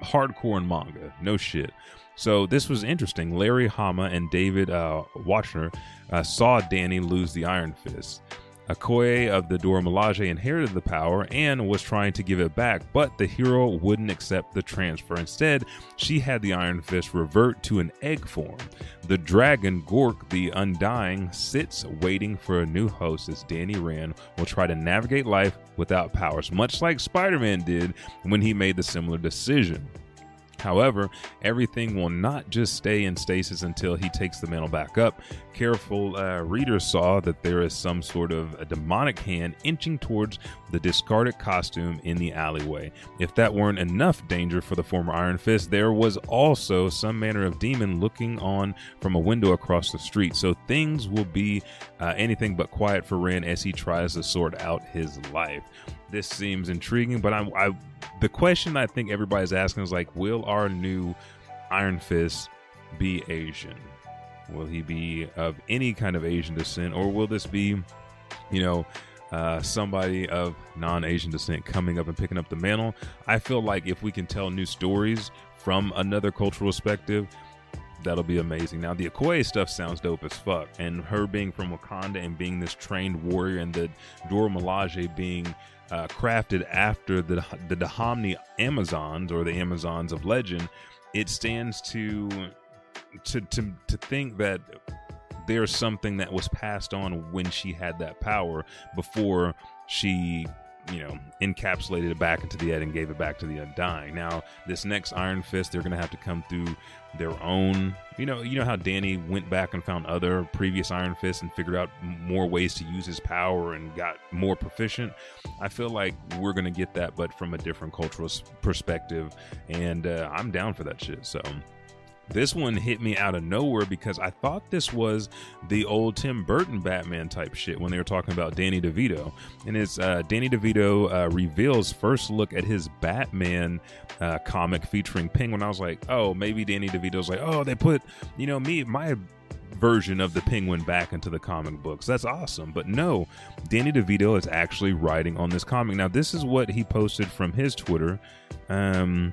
hardcore 0.02 0.58
in 0.58 0.66
manga. 0.66 1.12
No 1.22 1.36
shit. 1.36 1.70
So 2.16 2.46
this 2.46 2.68
was 2.68 2.82
interesting. 2.82 3.36
Larry 3.36 3.68
Hama 3.68 4.04
and 4.04 4.28
David 4.30 4.70
uh, 4.70 5.04
Wachter 5.18 5.72
uh, 6.10 6.22
saw 6.24 6.60
Danny 6.60 6.98
lose 6.98 7.32
the 7.32 7.44
Iron 7.44 7.72
Fist. 7.72 8.22
Okoye 8.68 9.28
of 9.28 9.48
the 9.48 9.58
Dora 9.58 9.80
Milaje 9.80 10.28
inherited 10.28 10.74
the 10.74 10.80
power 10.80 11.26
and 11.30 11.66
was 11.68 11.82
trying 11.82 12.12
to 12.12 12.22
give 12.22 12.40
it 12.40 12.54
back, 12.54 12.82
but 12.92 13.16
the 13.16 13.26
hero 13.26 13.68
wouldn't 13.68 14.10
accept 14.10 14.52
the 14.52 14.62
transfer. 14.62 15.16
Instead, 15.16 15.64
she 15.96 16.20
had 16.20 16.42
the 16.42 16.52
Iron 16.52 16.82
Fist 16.82 17.14
revert 17.14 17.62
to 17.64 17.80
an 17.80 17.90
egg 18.02 18.26
form. 18.28 18.58
The 19.06 19.18
dragon 19.18 19.82
Gork 19.82 20.28
the 20.28 20.50
Undying 20.50 21.32
sits 21.32 21.84
waiting 22.02 22.36
for 22.36 22.60
a 22.60 22.66
new 22.66 22.88
host 22.88 23.28
as 23.28 23.42
Danny 23.44 23.76
Rand 23.76 24.14
will 24.36 24.44
try 24.44 24.66
to 24.66 24.74
navigate 24.74 25.26
life 25.26 25.56
without 25.76 26.12
powers, 26.12 26.52
much 26.52 26.82
like 26.82 27.00
Spider 27.00 27.38
Man 27.38 27.60
did 27.60 27.94
when 28.24 28.42
he 28.42 28.52
made 28.52 28.76
the 28.76 28.82
similar 28.82 29.18
decision. 29.18 29.88
However, 30.58 31.08
everything 31.42 31.94
will 31.94 32.10
not 32.10 32.50
just 32.50 32.74
stay 32.74 33.04
in 33.04 33.16
stasis 33.16 33.62
until 33.62 33.94
he 33.96 34.08
takes 34.10 34.40
the 34.40 34.46
mantle 34.46 34.68
back 34.68 34.98
up. 34.98 35.20
Careful 35.54 36.16
uh, 36.16 36.40
readers 36.40 36.84
saw 36.84 37.20
that 37.20 37.42
there 37.42 37.62
is 37.62 37.74
some 37.74 38.02
sort 38.02 38.32
of 38.32 38.54
a 38.60 38.64
demonic 38.64 39.18
hand 39.18 39.56
inching 39.64 39.98
towards 39.98 40.38
the 40.70 40.80
discarded 40.80 41.38
costume 41.38 42.00
in 42.04 42.16
the 42.16 42.32
alleyway. 42.32 42.92
If 43.18 43.34
that 43.36 43.52
weren't 43.52 43.78
enough 43.78 44.26
danger 44.28 44.60
for 44.60 44.74
the 44.74 44.84
former 44.84 45.12
Iron 45.12 45.38
Fist, 45.38 45.70
there 45.70 45.92
was 45.92 46.16
also 46.28 46.88
some 46.88 47.18
manner 47.18 47.44
of 47.44 47.58
demon 47.58 48.00
looking 48.00 48.38
on 48.40 48.74
from 49.00 49.14
a 49.14 49.20
window 49.20 49.52
across 49.52 49.92
the 49.92 49.98
street. 49.98 50.36
So 50.36 50.54
things 50.66 51.08
will 51.08 51.24
be 51.24 51.62
uh, 52.00 52.14
anything 52.16 52.54
but 52.54 52.70
quiet 52.70 53.04
for 53.04 53.18
Rand 53.18 53.44
as 53.44 53.62
he 53.62 53.72
tries 53.72 54.14
to 54.14 54.22
sort 54.22 54.60
out 54.60 54.84
his 54.84 55.18
life 55.32 55.64
this 56.10 56.26
seems 56.26 56.68
intriguing, 56.68 57.20
but 57.20 57.32
I'm, 57.32 57.52
I, 57.54 57.76
the 58.20 58.28
question 58.28 58.76
I 58.76 58.86
think 58.86 59.10
everybody's 59.10 59.52
asking 59.52 59.82
is 59.82 59.92
like, 59.92 60.14
will 60.16 60.44
our 60.44 60.68
new 60.68 61.14
Iron 61.70 61.98
Fist 61.98 62.48
be 62.98 63.22
Asian? 63.28 63.76
Will 64.50 64.66
he 64.66 64.80
be 64.80 65.28
of 65.36 65.56
any 65.68 65.92
kind 65.92 66.16
of 66.16 66.24
Asian 66.24 66.54
descent, 66.54 66.94
or 66.94 67.12
will 67.12 67.26
this 67.26 67.46
be, 67.46 67.76
you 68.50 68.62
know, 68.62 68.86
uh, 69.30 69.60
somebody 69.60 70.26
of 70.30 70.54
non-Asian 70.76 71.30
descent 71.30 71.66
coming 71.66 71.98
up 71.98 72.08
and 72.08 72.16
picking 72.16 72.38
up 72.38 72.48
the 72.48 72.56
mantle? 72.56 72.94
I 73.26 73.38
feel 73.38 73.62
like 73.62 73.86
if 73.86 74.02
we 74.02 74.10
can 74.10 74.26
tell 74.26 74.50
new 74.50 74.64
stories 74.64 75.30
from 75.58 75.92
another 75.96 76.32
cultural 76.32 76.70
perspective, 76.70 77.26
that'll 78.02 78.24
be 78.24 78.38
amazing. 78.38 78.80
Now, 78.80 78.94
the 78.94 79.10
Okoye 79.10 79.44
stuff 79.44 79.68
sounds 79.68 80.00
dope 80.00 80.24
as 80.24 80.32
fuck, 80.32 80.68
and 80.78 81.02
her 81.04 81.26
being 81.26 81.52
from 81.52 81.76
Wakanda 81.76 82.24
and 82.24 82.38
being 82.38 82.58
this 82.58 82.72
trained 82.72 83.22
warrior, 83.22 83.58
and 83.58 83.74
the 83.74 83.90
Dora 84.30 84.48
Milaje 84.48 85.14
being 85.14 85.54
uh, 85.90 86.06
crafted 86.08 86.66
after 86.70 87.22
the 87.22 87.44
the 87.68 87.76
Dahomey 87.76 88.36
Amazons 88.58 89.32
or 89.32 89.44
the 89.44 89.52
Amazons 89.52 90.12
of 90.12 90.24
legend, 90.24 90.68
it 91.14 91.28
stands 91.28 91.80
to 91.82 92.28
to 93.24 93.40
to 93.40 93.72
to 93.86 93.96
think 93.96 94.36
that 94.38 94.60
there's 95.46 95.74
something 95.74 96.18
that 96.18 96.32
was 96.32 96.46
passed 96.48 96.92
on 96.92 97.32
when 97.32 97.50
she 97.50 97.72
had 97.72 97.98
that 97.98 98.20
power 98.20 98.64
before 98.94 99.54
she 99.86 100.46
you 100.92 101.00
know, 101.00 101.18
encapsulated 101.42 102.10
it 102.10 102.18
back 102.18 102.42
into 102.42 102.56
the 102.56 102.72
Ed 102.72 102.82
and 102.82 102.92
gave 102.92 103.10
it 103.10 103.18
back 103.18 103.38
to 103.38 103.46
the 103.46 103.58
Undying. 103.58 104.14
Now, 104.14 104.42
this 104.66 104.84
next 104.84 105.12
Iron 105.12 105.42
Fist, 105.42 105.72
they're 105.72 105.82
going 105.82 105.92
to 105.92 105.98
have 105.98 106.10
to 106.10 106.16
come 106.16 106.42
through 106.48 106.76
their 107.18 107.40
own. 107.42 107.94
You 108.16 108.26
know, 108.26 108.42
you 108.42 108.58
know 108.58 108.64
how 108.64 108.76
Danny 108.76 109.16
went 109.16 109.48
back 109.50 109.74
and 109.74 109.84
found 109.84 110.06
other 110.06 110.48
previous 110.52 110.90
Iron 110.90 111.14
Fists 111.14 111.42
and 111.42 111.52
figured 111.52 111.76
out 111.76 111.90
more 112.02 112.46
ways 112.46 112.74
to 112.74 112.84
use 112.84 113.06
his 113.06 113.20
power 113.20 113.74
and 113.74 113.94
got 113.94 114.16
more 114.30 114.56
proficient. 114.56 115.12
I 115.60 115.68
feel 115.68 115.90
like 115.90 116.14
we're 116.38 116.52
going 116.52 116.64
to 116.64 116.70
get 116.70 116.94
that, 116.94 117.16
but 117.16 117.34
from 117.34 117.54
a 117.54 117.58
different 117.58 117.92
cultural 117.92 118.30
perspective, 118.62 119.34
and 119.68 120.06
uh, 120.06 120.30
I'm 120.32 120.50
down 120.50 120.74
for 120.74 120.84
that 120.84 121.02
shit. 121.02 121.24
So. 121.26 121.40
This 122.30 122.54
one 122.54 122.76
hit 122.76 123.00
me 123.00 123.16
out 123.16 123.34
of 123.34 123.42
nowhere 123.42 123.86
because 123.86 124.18
I 124.18 124.30
thought 124.30 124.70
this 124.70 124.92
was 124.92 125.28
the 125.68 125.84
old 125.84 126.16
Tim 126.16 126.44
Burton 126.44 126.80
Batman 126.80 127.28
type 127.28 127.54
shit 127.54 127.80
when 127.80 127.90
they 127.90 127.96
were 127.96 128.04
talking 128.04 128.32
about 128.32 128.54
Danny 128.54 128.80
DeVito. 128.80 129.32
And 129.66 129.76
it's 129.76 129.98
uh, 129.98 130.22
Danny 130.28 130.48
DeVito 130.48 131.12
uh, 131.12 131.30
reveals 131.30 131.92
first 131.92 132.30
look 132.30 132.52
at 132.52 132.64
his 132.64 132.88
Batman 133.00 133.80
uh, 134.20 134.38
comic 134.38 134.84
featuring 134.84 135.28
Penguin. 135.28 135.62
I 135.62 135.68
was 135.68 135.80
like, 135.80 136.00
oh, 136.08 136.34
maybe 136.34 136.64
Danny 136.64 136.88
DeVito's 136.88 137.28
like, 137.28 137.40
oh, 137.40 137.64
they 137.64 137.74
put, 137.74 138.02
you 138.36 138.46
know, 138.46 138.60
me, 138.60 138.84
my 138.84 139.16
version 139.74 140.20
of 140.20 140.34
the 140.34 140.40
penguin 140.42 140.82
back 140.82 141.12
into 141.12 141.30
the 141.30 141.38
comic 141.38 141.82
books. 141.82 142.06
That's 142.06 142.24
awesome. 142.24 142.72
But 142.72 142.88
no, 142.88 143.26
Danny 143.68 143.92
DeVito 143.92 144.36
is 144.36 144.46
actually 144.46 144.92
writing 144.92 145.36
on 145.36 145.50
this 145.50 145.64
comic. 145.64 145.96
Now, 145.96 146.08
this 146.08 146.34
is 146.34 146.44
what 146.44 146.68
he 146.68 146.84
posted 146.84 147.26
from 147.28 147.52
his 147.52 147.74
Twitter, 147.74 148.18
um, 148.68 149.32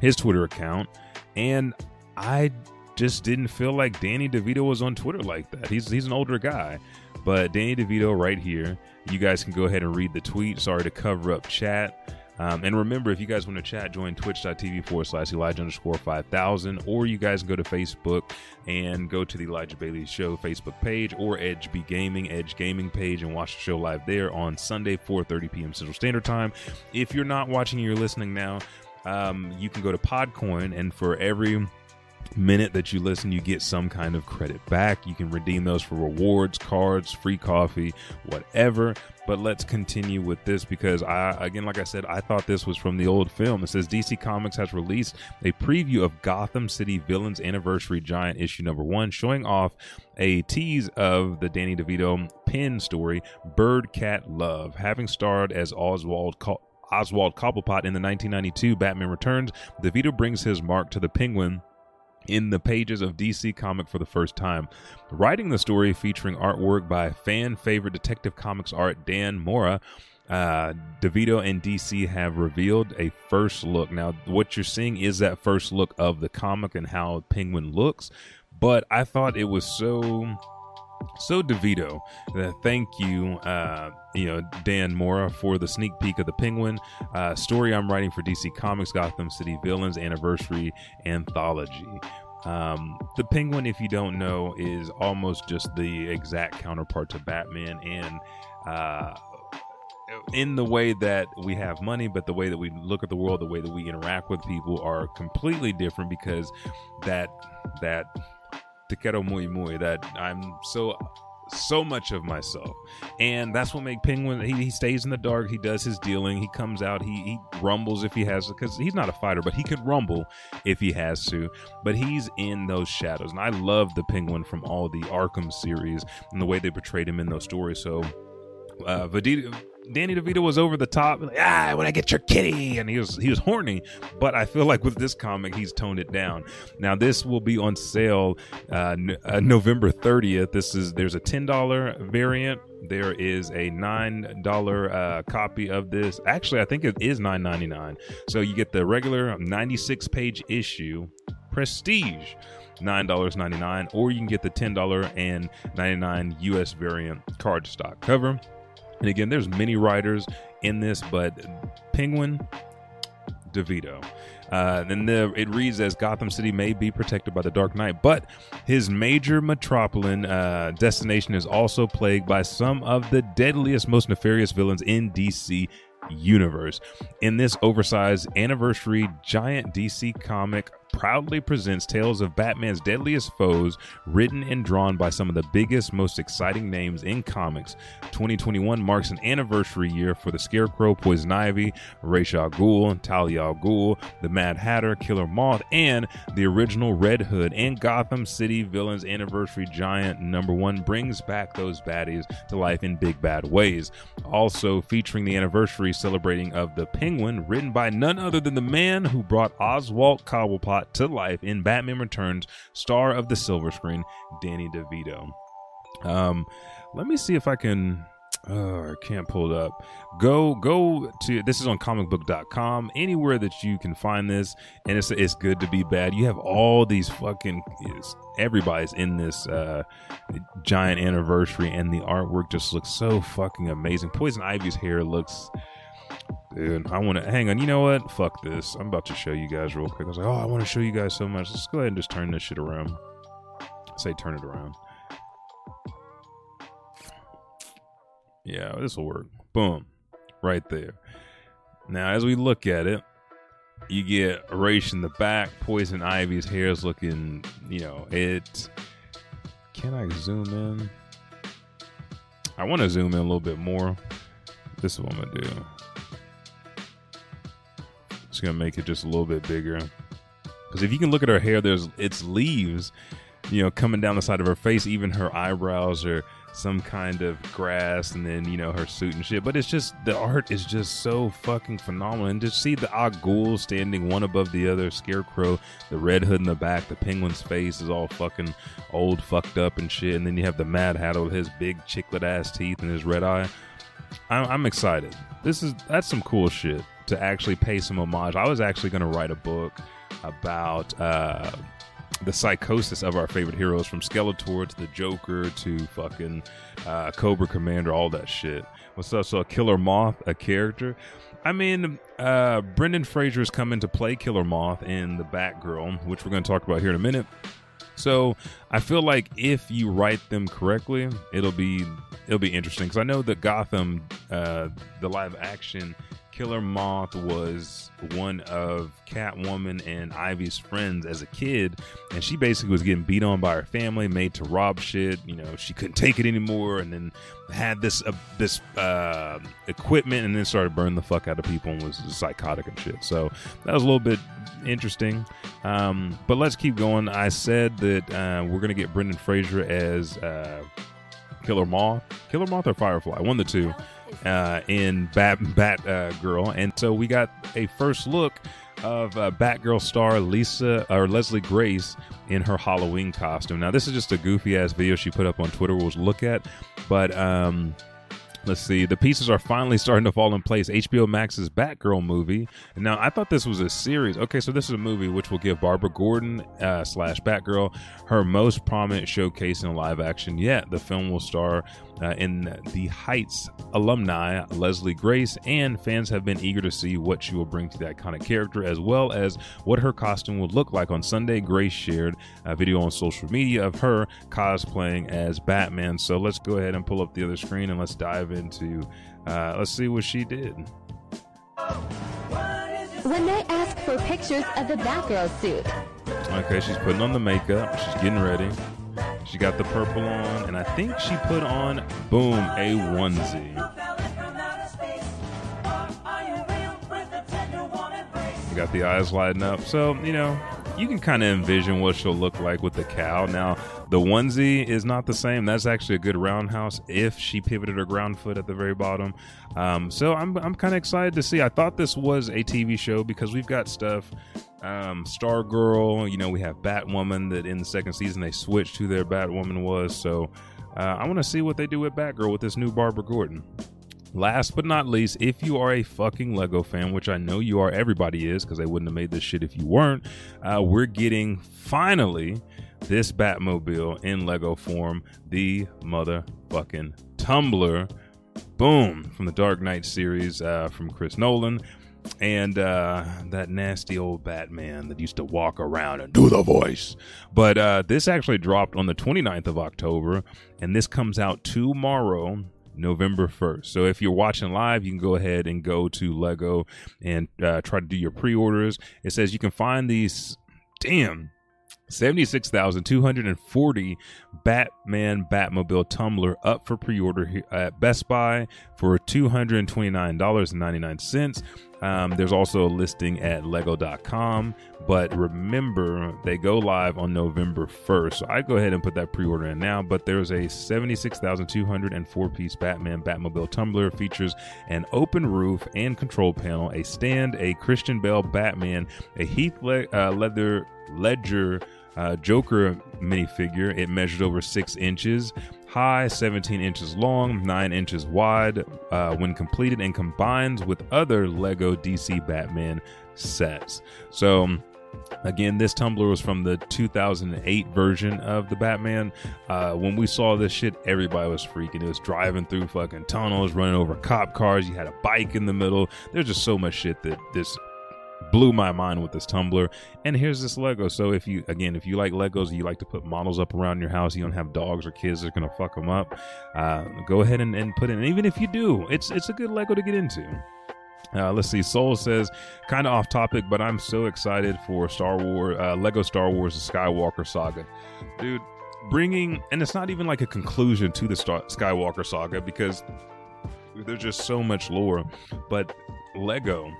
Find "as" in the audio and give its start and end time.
55.52-55.72, 165.80-165.94, 252.12-252.24, 331.06-331.22, 349.62-350.18, 388.64-388.80, 389.12-389.36, 395.08-395.38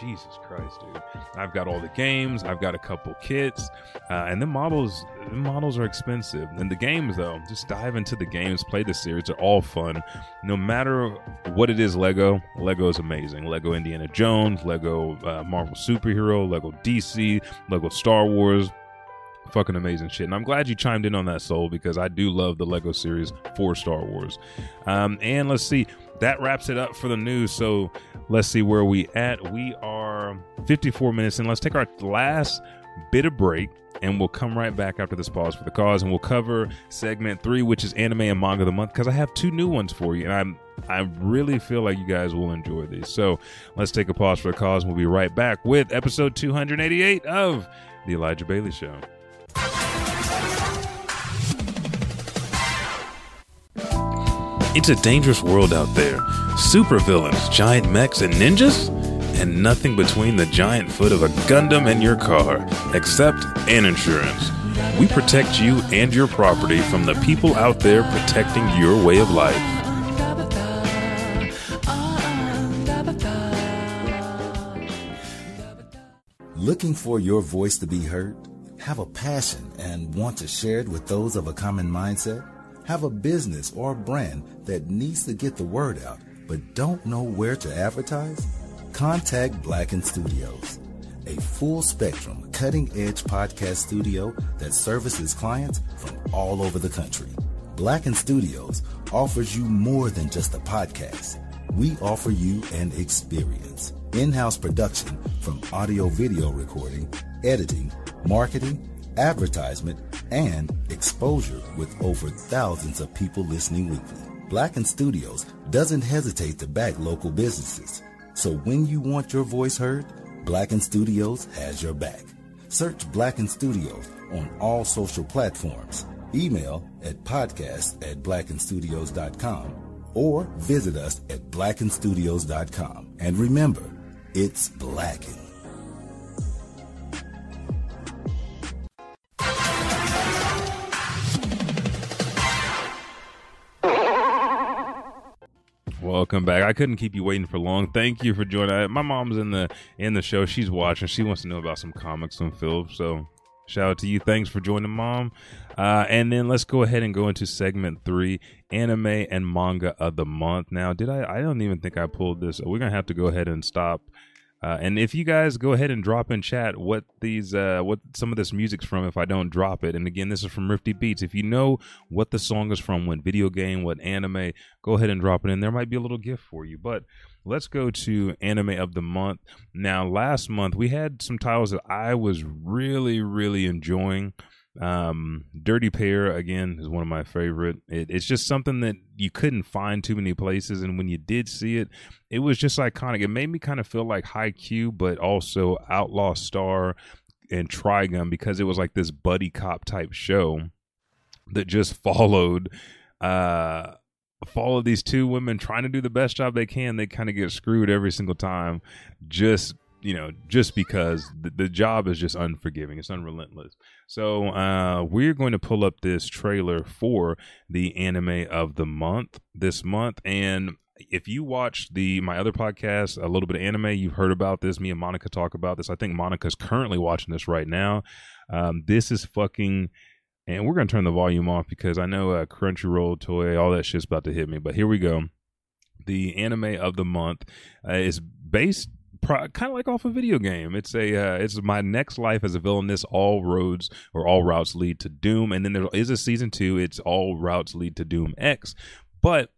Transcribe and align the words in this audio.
Jesus 0.00 0.38
Christ, 0.42 0.80
dude! 0.80 1.02
I've 1.36 1.52
got 1.52 1.68
all 1.68 1.78
the 1.78 1.88
games. 1.88 2.42
I've 2.42 2.60
got 2.60 2.74
a 2.74 2.78
couple 2.78 3.14
kits, 3.20 3.68
uh, 4.10 4.26
and 4.28 4.40
the 4.40 4.46
models. 4.46 5.04
The 5.28 5.36
models 5.36 5.78
are 5.78 5.84
expensive. 5.84 6.48
And 6.56 6.70
the 6.70 6.76
games, 6.76 7.16
though, 7.16 7.40
just 7.48 7.68
dive 7.68 7.96
into 7.96 8.16
the 8.16 8.24
games. 8.24 8.64
Play 8.64 8.82
the 8.82 8.94
series. 8.94 9.24
They're 9.24 9.40
all 9.40 9.60
fun. 9.60 10.02
No 10.42 10.56
matter 10.56 11.10
what 11.54 11.68
it 11.68 11.78
is, 11.78 11.94
Lego. 11.96 12.40
Lego 12.56 12.88
is 12.88 12.98
amazing. 12.98 13.44
Lego 13.44 13.74
Indiana 13.74 14.08
Jones. 14.08 14.64
Lego 14.64 15.16
uh, 15.24 15.44
Marvel 15.44 15.74
superhero. 15.74 16.48
Lego 16.48 16.70
DC. 16.82 17.44
Lego 17.68 17.88
Star 17.90 18.26
Wars 18.26 18.70
fucking 19.50 19.76
amazing 19.76 20.08
shit. 20.08 20.24
And 20.24 20.34
I'm 20.34 20.44
glad 20.44 20.68
you 20.68 20.74
chimed 20.74 21.04
in 21.04 21.14
on 21.14 21.24
that, 21.26 21.42
Soul, 21.42 21.68
because 21.68 21.98
I 21.98 22.08
do 22.08 22.30
love 22.30 22.58
the 22.58 22.66
Lego 22.66 22.92
series 22.92 23.32
for 23.56 23.74
Star 23.74 24.04
Wars. 24.04 24.38
Um, 24.86 25.18
and 25.20 25.48
let's 25.48 25.64
see, 25.64 25.86
that 26.20 26.40
wraps 26.40 26.68
it 26.68 26.78
up 26.78 26.94
for 26.94 27.08
the 27.08 27.16
news. 27.16 27.50
So 27.52 27.90
let's 28.30 28.48
see 28.48 28.62
where 28.62 28.84
we 28.84 29.08
at. 29.08 29.52
We 29.52 29.74
are 29.82 30.38
54 30.66 31.12
minutes 31.12 31.38
in. 31.38 31.46
Let's 31.46 31.60
take 31.60 31.74
our 31.74 31.86
last 32.00 32.62
bit 33.10 33.26
of 33.26 33.36
break 33.36 33.68
and 34.02 34.18
we'll 34.18 34.28
come 34.28 34.56
right 34.56 34.74
back 34.74 35.00
after 35.00 35.16
this 35.16 35.28
pause 35.28 35.54
for 35.54 35.64
the 35.64 35.70
cause 35.70 36.02
and 36.02 36.10
we'll 36.10 36.18
cover 36.18 36.68
segment 36.88 37.42
three 37.42 37.62
which 37.62 37.82
is 37.84 37.92
anime 37.94 38.22
and 38.22 38.38
manga 38.38 38.62
of 38.62 38.66
the 38.66 38.72
month 38.72 38.92
because 38.92 39.08
i 39.08 39.10
have 39.10 39.32
two 39.34 39.50
new 39.50 39.68
ones 39.68 39.92
for 39.92 40.16
you 40.16 40.24
and 40.24 40.32
i'm 40.32 40.58
i 40.88 41.00
really 41.20 41.58
feel 41.58 41.82
like 41.82 41.98
you 41.98 42.06
guys 42.06 42.34
will 42.34 42.52
enjoy 42.52 42.86
these 42.86 43.08
so 43.08 43.38
let's 43.76 43.90
take 43.90 44.08
a 44.08 44.14
pause 44.14 44.38
for 44.38 44.52
the 44.52 44.56
cause 44.56 44.84
and 44.84 44.92
we'll 44.92 44.98
be 44.98 45.06
right 45.06 45.34
back 45.34 45.64
with 45.64 45.92
episode 45.92 46.36
288 46.36 47.24
of 47.26 47.66
the 48.06 48.12
elijah 48.12 48.44
bailey 48.44 48.70
show 48.70 48.94
It's 54.72 54.88
a 54.88 54.94
dangerous 54.94 55.42
world 55.42 55.72
out 55.72 55.92
there. 55.96 56.18
Supervillains, 56.54 57.50
giant 57.50 57.90
mechs, 57.90 58.20
and 58.20 58.32
ninjas? 58.34 58.88
And 59.40 59.64
nothing 59.64 59.96
between 59.96 60.36
the 60.36 60.46
giant 60.46 60.92
foot 60.92 61.10
of 61.10 61.24
a 61.24 61.28
Gundam 61.48 61.90
and 61.90 62.00
your 62.00 62.14
car, 62.14 62.64
except 62.94 63.44
an 63.68 63.84
insurance. 63.84 64.48
We 64.96 65.08
protect 65.08 65.60
you 65.60 65.80
and 65.90 66.14
your 66.14 66.28
property 66.28 66.78
from 66.82 67.04
the 67.04 67.14
people 67.14 67.56
out 67.56 67.80
there 67.80 68.04
protecting 68.04 68.68
your 68.80 69.04
way 69.04 69.18
of 69.18 69.32
life. 69.32 69.56
Looking 76.54 76.94
for 76.94 77.18
your 77.18 77.42
voice 77.42 77.76
to 77.78 77.88
be 77.88 78.04
heard? 78.04 78.36
Have 78.78 79.00
a 79.00 79.06
passion 79.06 79.72
and 79.80 80.14
want 80.14 80.38
to 80.38 80.46
share 80.46 80.78
it 80.78 80.88
with 80.88 81.08
those 81.08 81.34
of 81.34 81.48
a 81.48 81.52
common 81.52 81.90
mindset? 81.90 82.46
Have 82.90 83.04
a 83.04 83.08
business 83.08 83.72
or 83.76 83.92
a 83.92 83.94
brand 83.94 84.42
that 84.64 84.90
needs 84.90 85.22
to 85.26 85.32
get 85.32 85.54
the 85.54 85.62
word 85.62 86.02
out 86.02 86.18
but 86.48 86.74
don't 86.74 87.06
know 87.06 87.22
where 87.22 87.54
to 87.54 87.72
advertise? 87.72 88.44
Contact 88.92 89.62
Blacken 89.62 90.02
Studios, 90.02 90.80
a 91.28 91.40
full 91.40 91.82
spectrum, 91.82 92.50
cutting 92.50 92.90
edge 92.96 93.22
podcast 93.22 93.76
studio 93.76 94.34
that 94.58 94.74
services 94.74 95.32
clients 95.32 95.80
from 95.98 96.18
all 96.32 96.60
over 96.64 96.80
the 96.80 96.88
country. 96.88 97.28
Blacken 97.76 98.12
Studios 98.12 98.82
offers 99.12 99.56
you 99.56 99.64
more 99.64 100.10
than 100.10 100.28
just 100.28 100.56
a 100.56 100.58
podcast. 100.58 101.38
We 101.74 101.96
offer 102.02 102.32
you 102.32 102.64
an 102.74 102.90
experience. 102.96 103.92
In 104.14 104.32
house 104.32 104.56
production 104.56 105.16
from 105.40 105.62
audio 105.72 106.08
video 106.08 106.50
recording, 106.50 107.08
editing, 107.44 107.92
marketing, 108.26 108.89
advertisement, 109.20 110.00
and 110.30 110.72
exposure 110.90 111.60
with 111.76 111.94
over 112.02 112.28
thousands 112.28 113.00
of 113.00 113.14
people 113.14 113.44
listening 113.44 113.90
weekly. 113.90 114.18
Blacken 114.48 114.84
Studios 114.84 115.46
doesn't 115.70 116.02
hesitate 116.02 116.58
to 116.58 116.66
back 116.66 116.98
local 116.98 117.30
businesses. 117.30 118.02
So 118.34 118.54
when 118.64 118.86
you 118.86 119.00
want 119.00 119.32
your 119.32 119.44
voice 119.44 119.76
heard, 119.76 120.06
Blacken 120.44 120.80
Studios 120.80 121.44
has 121.54 121.82
your 121.82 121.94
back. 121.94 122.24
Search 122.68 123.10
Blacken 123.12 123.46
Studios 123.46 124.08
on 124.32 124.50
all 124.58 124.84
social 124.84 125.24
platforms. 125.24 126.06
Email 126.34 126.88
at 127.02 127.22
podcast 127.24 128.04
at 128.08 128.22
blackenstudios.com 128.22 129.74
or 130.14 130.44
visit 130.58 130.96
us 130.96 131.20
at 131.28 131.50
blackenstudios.com. 131.50 133.16
And 133.18 133.36
remember, 133.36 133.90
it's 134.34 134.68
Blacken. 134.68 135.49
Welcome 146.20 146.44
back. 146.44 146.62
I 146.62 146.74
couldn't 146.74 146.96
keep 146.96 147.14
you 147.14 147.24
waiting 147.24 147.46
for 147.46 147.58
long. 147.58 147.92
Thank 147.92 148.22
you 148.22 148.34
for 148.34 148.44
joining. 148.44 148.90
My 148.90 149.00
mom's 149.00 149.38
in 149.38 149.52
the 149.52 149.70
in 149.96 150.12
the 150.12 150.20
show. 150.20 150.44
She's 150.44 150.70
watching. 150.70 151.08
She 151.08 151.22
wants 151.22 151.40
to 151.42 151.48
know 151.48 151.56
about 151.56 151.78
some 151.78 151.94
comics 151.94 152.40
and 152.40 152.54
films. 152.54 152.94
So 152.94 153.26
shout 153.66 153.88
out 153.92 153.98
to 154.00 154.06
you. 154.06 154.18
Thanks 154.20 154.50
for 154.50 154.60
joining, 154.60 154.90
mom. 154.90 155.32
Uh, 155.78 156.04
and 156.10 156.30
then 156.30 156.46
let's 156.46 156.64
go 156.64 156.82
ahead 156.82 157.02
and 157.02 157.14
go 157.14 157.28
into 157.28 157.46
segment 157.46 158.04
three: 158.04 158.38
anime 158.70 159.06
and 159.06 159.50
manga 159.50 159.96
of 159.98 160.16
the 160.16 160.26
month. 160.26 160.70
Now, 160.70 160.92
did 160.92 161.08
I? 161.08 161.38
I 161.38 161.40
don't 161.40 161.62
even 161.62 161.80
think 161.80 161.96
I 161.96 162.06
pulled 162.06 162.42
this. 162.42 162.60
We're 162.62 162.78
gonna 162.78 162.90
have 162.90 163.06
to 163.06 163.14
go 163.14 163.28
ahead 163.28 163.48
and 163.48 163.64
stop 163.64 164.02
uh, 164.62 164.76
and 164.80 164.98
if 164.98 165.14
you 165.14 165.24
guys 165.24 165.56
go 165.56 165.72
ahead 165.72 165.90
and 165.90 166.04
drop 166.04 166.30
in 166.30 166.42
chat 166.42 166.76
what 166.76 167.04
these 167.22 167.54
uh, 167.54 167.80
what 167.82 167.98
some 168.14 168.30
of 168.30 168.36
this 168.36 168.52
music's 168.52 168.84
from 168.84 169.06
if 169.06 169.16
I 169.16 169.24
don't 169.24 169.48
drop 169.48 169.82
it. 169.82 169.94
And 169.94 170.06
again, 170.06 170.28
this 170.28 170.44
is 170.44 170.52
from 170.52 170.68
Rifti 170.68 170.98
Beats. 170.98 171.22
If 171.22 171.34
you 171.34 171.42
know 171.42 171.78
what 172.08 172.30
the 172.30 172.38
song 172.38 172.70
is 172.70 172.78
from, 172.78 173.06
what 173.06 173.20
video 173.20 173.48
game, 173.48 173.82
what 173.82 174.00
anime, 174.00 174.52
go 174.82 174.94
ahead 174.94 175.08
and 175.08 175.20
drop 175.20 175.44
it 175.44 175.50
in. 175.50 175.60
There 175.60 175.70
might 175.70 175.88
be 175.88 175.96
a 175.96 176.00
little 176.00 176.18
gift 176.18 176.42
for 176.42 176.66
you. 176.66 176.76
But 176.76 177.04
let's 177.44 177.68
go 177.68 177.90
to 177.90 178.34
anime 178.42 178.70
of 178.70 178.94
the 178.94 179.02
month. 179.02 179.40
Now, 179.72 180.06
last 180.06 180.50
month 180.50 180.74
we 180.74 180.88
had 180.88 181.22
some 181.22 181.38
titles 181.38 181.70
that 181.70 181.82
I 181.88 182.14
was 182.14 182.44
really, 182.44 183.22
really 183.22 183.64
enjoying. 183.64 184.34
Um, 184.80 185.46
Dirty 185.62 185.90
Pair 185.90 186.36
again 186.36 186.78
is 186.80 186.88
one 186.88 187.02
of 187.02 187.08
my 187.08 187.24
favorite. 187.24 187.78
It, 187.88 188.10
it's 188.10 188.24
just 188.24 188.46
something 188.46 188.80
that 188.80 188.96
you 189.16 189.30
couldn't 189.30 189.64
find 189.64 190.04
too 190.04 190.14
many 190.14 190.34
places, 190.34 190.82
and 190.82 190.96
when 190.96 191.08
you 191.08 191.18
did 191.18 191.48
see 191.48 191.78
it, 191.78 191.88
it 192.30 192.38
was 192.40 192.58
just 192.58 192.78
iconic. 192.78 193.20
It 193.20 193.28
made 193.28 193.48
me 193.48 193.58
kind 193.58 193.80
of 193.80 193.86
feel 193.86 194.04
like 194.04 194.24
Haikyu, 194.26 194.96
but 194.96 195.18
also 195.18 195.76
Outlaw 195.88 196.34
Star 196.34 196.94
and 197.50 197.68
Trigun 197.68 198.30
because 198.30 198.60
it 198.60 198.64
was 198.64 198.78
like 198.78 198.94
this 198.94 199.10
buddy 199.10 199.50
cop 199.50 199.84
type 199.84 200.12
show 200.12 200.60
that 201.52 201.66
just 201.66 201.94
followed 201.94 202.70
uh 203.20 203.94
follow 204.46 204.80
these 204.80 205.02
two 205.02 205.26
women 205.26 205.58
trying 205.58 205.82
to 205.82 205.88
do 205.88 206.00
the 206.00 206.08
best 206.08 206.36
job 206.36 206.54
they 206.54 206.64
can 206.64 206.96
they 206.96 207.06
kind 207.06 207.28
of 207.28 207.34
get 207.34 207.50
screwed 207.50 207.90
every 207.90 208.10
single 208.10 208.34
time 208.34 208.80
just 209.28 209.74
you 210.02 210.14
know, 210.14 210.30
just 210.48 210.74
because 210.74 211.30
the, 211.40 211.50
the 211.50 211.68
job 211.68 212.08
is 212.08 212.18
just 212.18 212.34
unforgiving, 212.34 212.98
it's 212.98 213.10
unrelentless. 213.10 213.74
So 214.06 214.48
uh, 214.48 215.02
we're 215.02 215.34
going 215.34 215.52
to 215.52 215.58
pull 215.58 215.84
up 215.84 216.00
this 216.00 216.26
trailer 216.26 216.84
for 216.84 217.36
the 217.68 217.96
anime 217.96 218.46
of 218.50 218.76
the 218.76 218.86
month 218.86 219.40
this 219.54 219.84
month, 219.84 220.20
and 220.24 220.76
if 221.08 221.28
you 221.28 221.42
watch 221.42 221.92
the 221.92 222.20
my 222.20 222.38
other 222.38 222.52
podcast, 222.52 223.22
a 223.22 223.26
little 223.26 223.46
bit 223.46 223.56
of 223.56 223.62
anime, 223.62 223.86
you've 223.86 224.14
heard 224.14 224.32
about 224.32 224.60
this. 224.60 224.80
Me 224.80 224.90
and 224.90 225.00
Monica 225.00 225.28
talk 225.28 225.54
about 225.54 225.76
this. 225.76 225.88
I 225.88 225.94
think 225.94 226.14
Monica's 226.14 226.54
currently 226.54 226.98
watching 226.98 227.32
this 227.32 227.48
right 227.48 227.66
now. 227.66 228.02
Um, 228.52 228.84
this 228.86 229.10
is 229.10 229.24
fucking, 229.24 229.90
and 230.46 230.66
we're 230.66 230.74
gonna 230.74 230.86
turn 230.86 231.04
the 231.04 231.10
volume 231.10 231.48
off 231.48 231.66
because 231.68 231.98
I 231.98 232.06
know 232.06 232.32
uh, 232.32 232.46
Crunchyroll, 232.46 233.18
Toei, 233.18 233.60
all 233.60 233.70
that 233.70 233.86
shit's 233.86 234.04
about 234.04 234.24
to 234.24 234.32
hit 234.32 234.48
me. 234.48 234.58
But 234.58 234.74
here 234.74 234.86
we 234.86 234.98
go. 234.98 235.24
The 236.06 236.36
anime 236.36 236.76
of 236.76 236.96
the 236.96 237.04
month 237.04 237.44
uh, 237.88 237.94
is 237.94 238.20
based 238.20 238.88
pro- 239.20 239.48
kind 239.48 239.70
of 239.70 239.76
like 239.76 239.88
off 239.88 240.04
a 240.04 240.10
video 240.10 240.38
game. 240.38 240.74
It's 240.74 240.94
a 240.94 241.16
uh, 241.16 241.34
it's 241.36 241.60
my 241.62 241.80
next 241.80 242.18
life 242.18 242.44
as 242.44 242.54
a 242.54 242.60
villainess. 242.60 243.04
All 243.04 243.44
roads 243.44 243.90
or 244.14 244.26
all 244.26 244.42
routes 244.42 244.74
lead 244.74 245.00
to 245.00 245.08
Doom, 245.08 245.52
and 245.52 245.64
then 245.64 245.72
there 245.72 245.88
is 245.92 246.10
a 246.10 246.16
season 246.16 246.50
two. 246.50 246.78
It's 246.78 246.98
all 247.00 247.36
routes 247.36 247.74
lead 247.74 247.96
to 247.96 248.04
Doom 248.04 248.34
X, 248.38 248.74
but. 249.20 249.50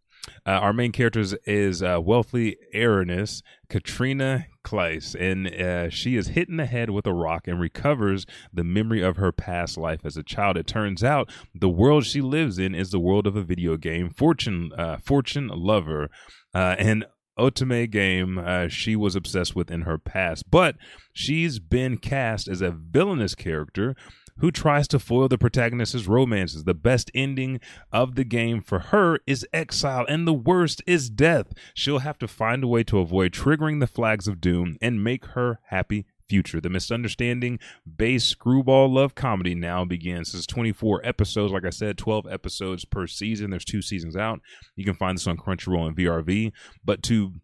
Uh, 0.46 0.50
our 0.50 0.72
main 0.72 0.92
character 0.92 1.24
is, 1.46 1.82
uh, 1.82 1.98
wealthy 2.00 2.56
Aranus, 2.72 3.42
Katrina 3.68 4.46
Claes, 4.62 5.16
and 5.16 5.48
uh, 5.48 5.90
she 5.90 6.14
is 6.14 6.28
hit 6.28 6.48
in 6.48 6.58
the 6.58 6.66
head 6.66 6.90
with 6.90 7.06
a 7.08 7.12
rock 7.12 7.48
and 7.48 7.58
recovers 7.58 8.24
the 8.52 8.62
memory 8.62 9.02
of 9.02 9.16
her 9.16 9.32
past 9.32 9.76
life 9.76 10.04
as 10.04 10.16
a 10.16 10.22
child. 10.22 10.56
It 10.56 10.68
turns 10.68 11.02
out 11.02 11.28
the 11.52 11.68
world 11.68 12.06
she 12.06 12.20
lives 12.20 12.56
in 12.58 12.72
is 12.72 12.90
the 12.90 13.00
world 13.00 13.26
of 13.26 13.34
a 13.34 13.42
video 13.42 13.76
game, 13.76 14.10
Fortune 14.10 14.70
uh, 14.78 14.98
Fortune 14.98 15.48
Lover, 15.48 16.08
uh, 16.54 16.76
and 16.78 17.04
Otome 17.38 17.90
game 17.90 18.38
uh, 18.38 18.68
she 18.68 18.96
was 18.96 19.16
obsessed 19.16 19.56
with 19.56 19.70
in 19.70 19.82
her 19.82 19.98
past, 19.98 20.50
but 20.50 20.76
she's 21.12 21.58
been 21.58 21.98
cast 21.98 22.48
as 22.48 22.60
a 22.60 22.70
villainous 22.70 23.34
character 23.34 23.96
who 24.38 24.50
tries 24.50 24.88
to 24.88 24.98
foil 24.98 25.28
the 25.28 25.38
protagonist's 25.38 26.06
romances. 26.06 26.64
The 26.64 26.74
best 26.74 27.10
ending 27.14 27.60
of 27.92 28.14
the 28.14 28.24
game 28.24 28.60
for 28.60 28.78
her 28.78 29.18
is 29.26 29.46
exile, 29.52 30.06
and 30.08 30.26
the 30.26 30.32
worst 30.32 30.82
is 30.86 31.10
death. 31.10 31.52
She'll 31.74 32.00
have 32.00 32.18
to 32.18 32.28
find 32.28 32.64
a 32.64 32.68
way 32.68 32.82
to 32.84 32.98
avoid 32.98 33.32
triggering 33.32 33.80
the 33.80 33.86
flags 33.86 34.26
of 34.26 34.40
doom 34.40 34.76
and 34.80 35.04
make 35.04 35.26
her 35.26 35.60
happy 35.66 36.06
future. 36.32 36.62
The 36.62 36.70
misunderstanding 36.70 37.58
based 37.98 38.26
screwball 38.26 38.90
love 38.90 39.14
comedy 39.14 39.54
now 39.54 39.84
begins. 39.84 40.32
This 40.32 40.40
is 40.40 40.46
24 40.46 41.02
episodes. 41.04 41.52
Like 41.52 41.66
I 41.66 41.70
said, 41.70 41.98
12 41.98 42.26
episodes 42.26 42.86
per 42.86 43.06
season. 43.06 43.50
There's 43.50 43.66
two 43.66 43.82
seasons 43.82 44.16
out. 44.16 44.40
You 44.74 44.86
can 44.86 44.94
find 44.94 45.18
this 45.18 45.26
on 45.26 45.36
Crunchyroll 45.36 45.88
and 45.88 45.94
VRV. 45.94 46.52
But 46.82 47.02
to 47.02 47.34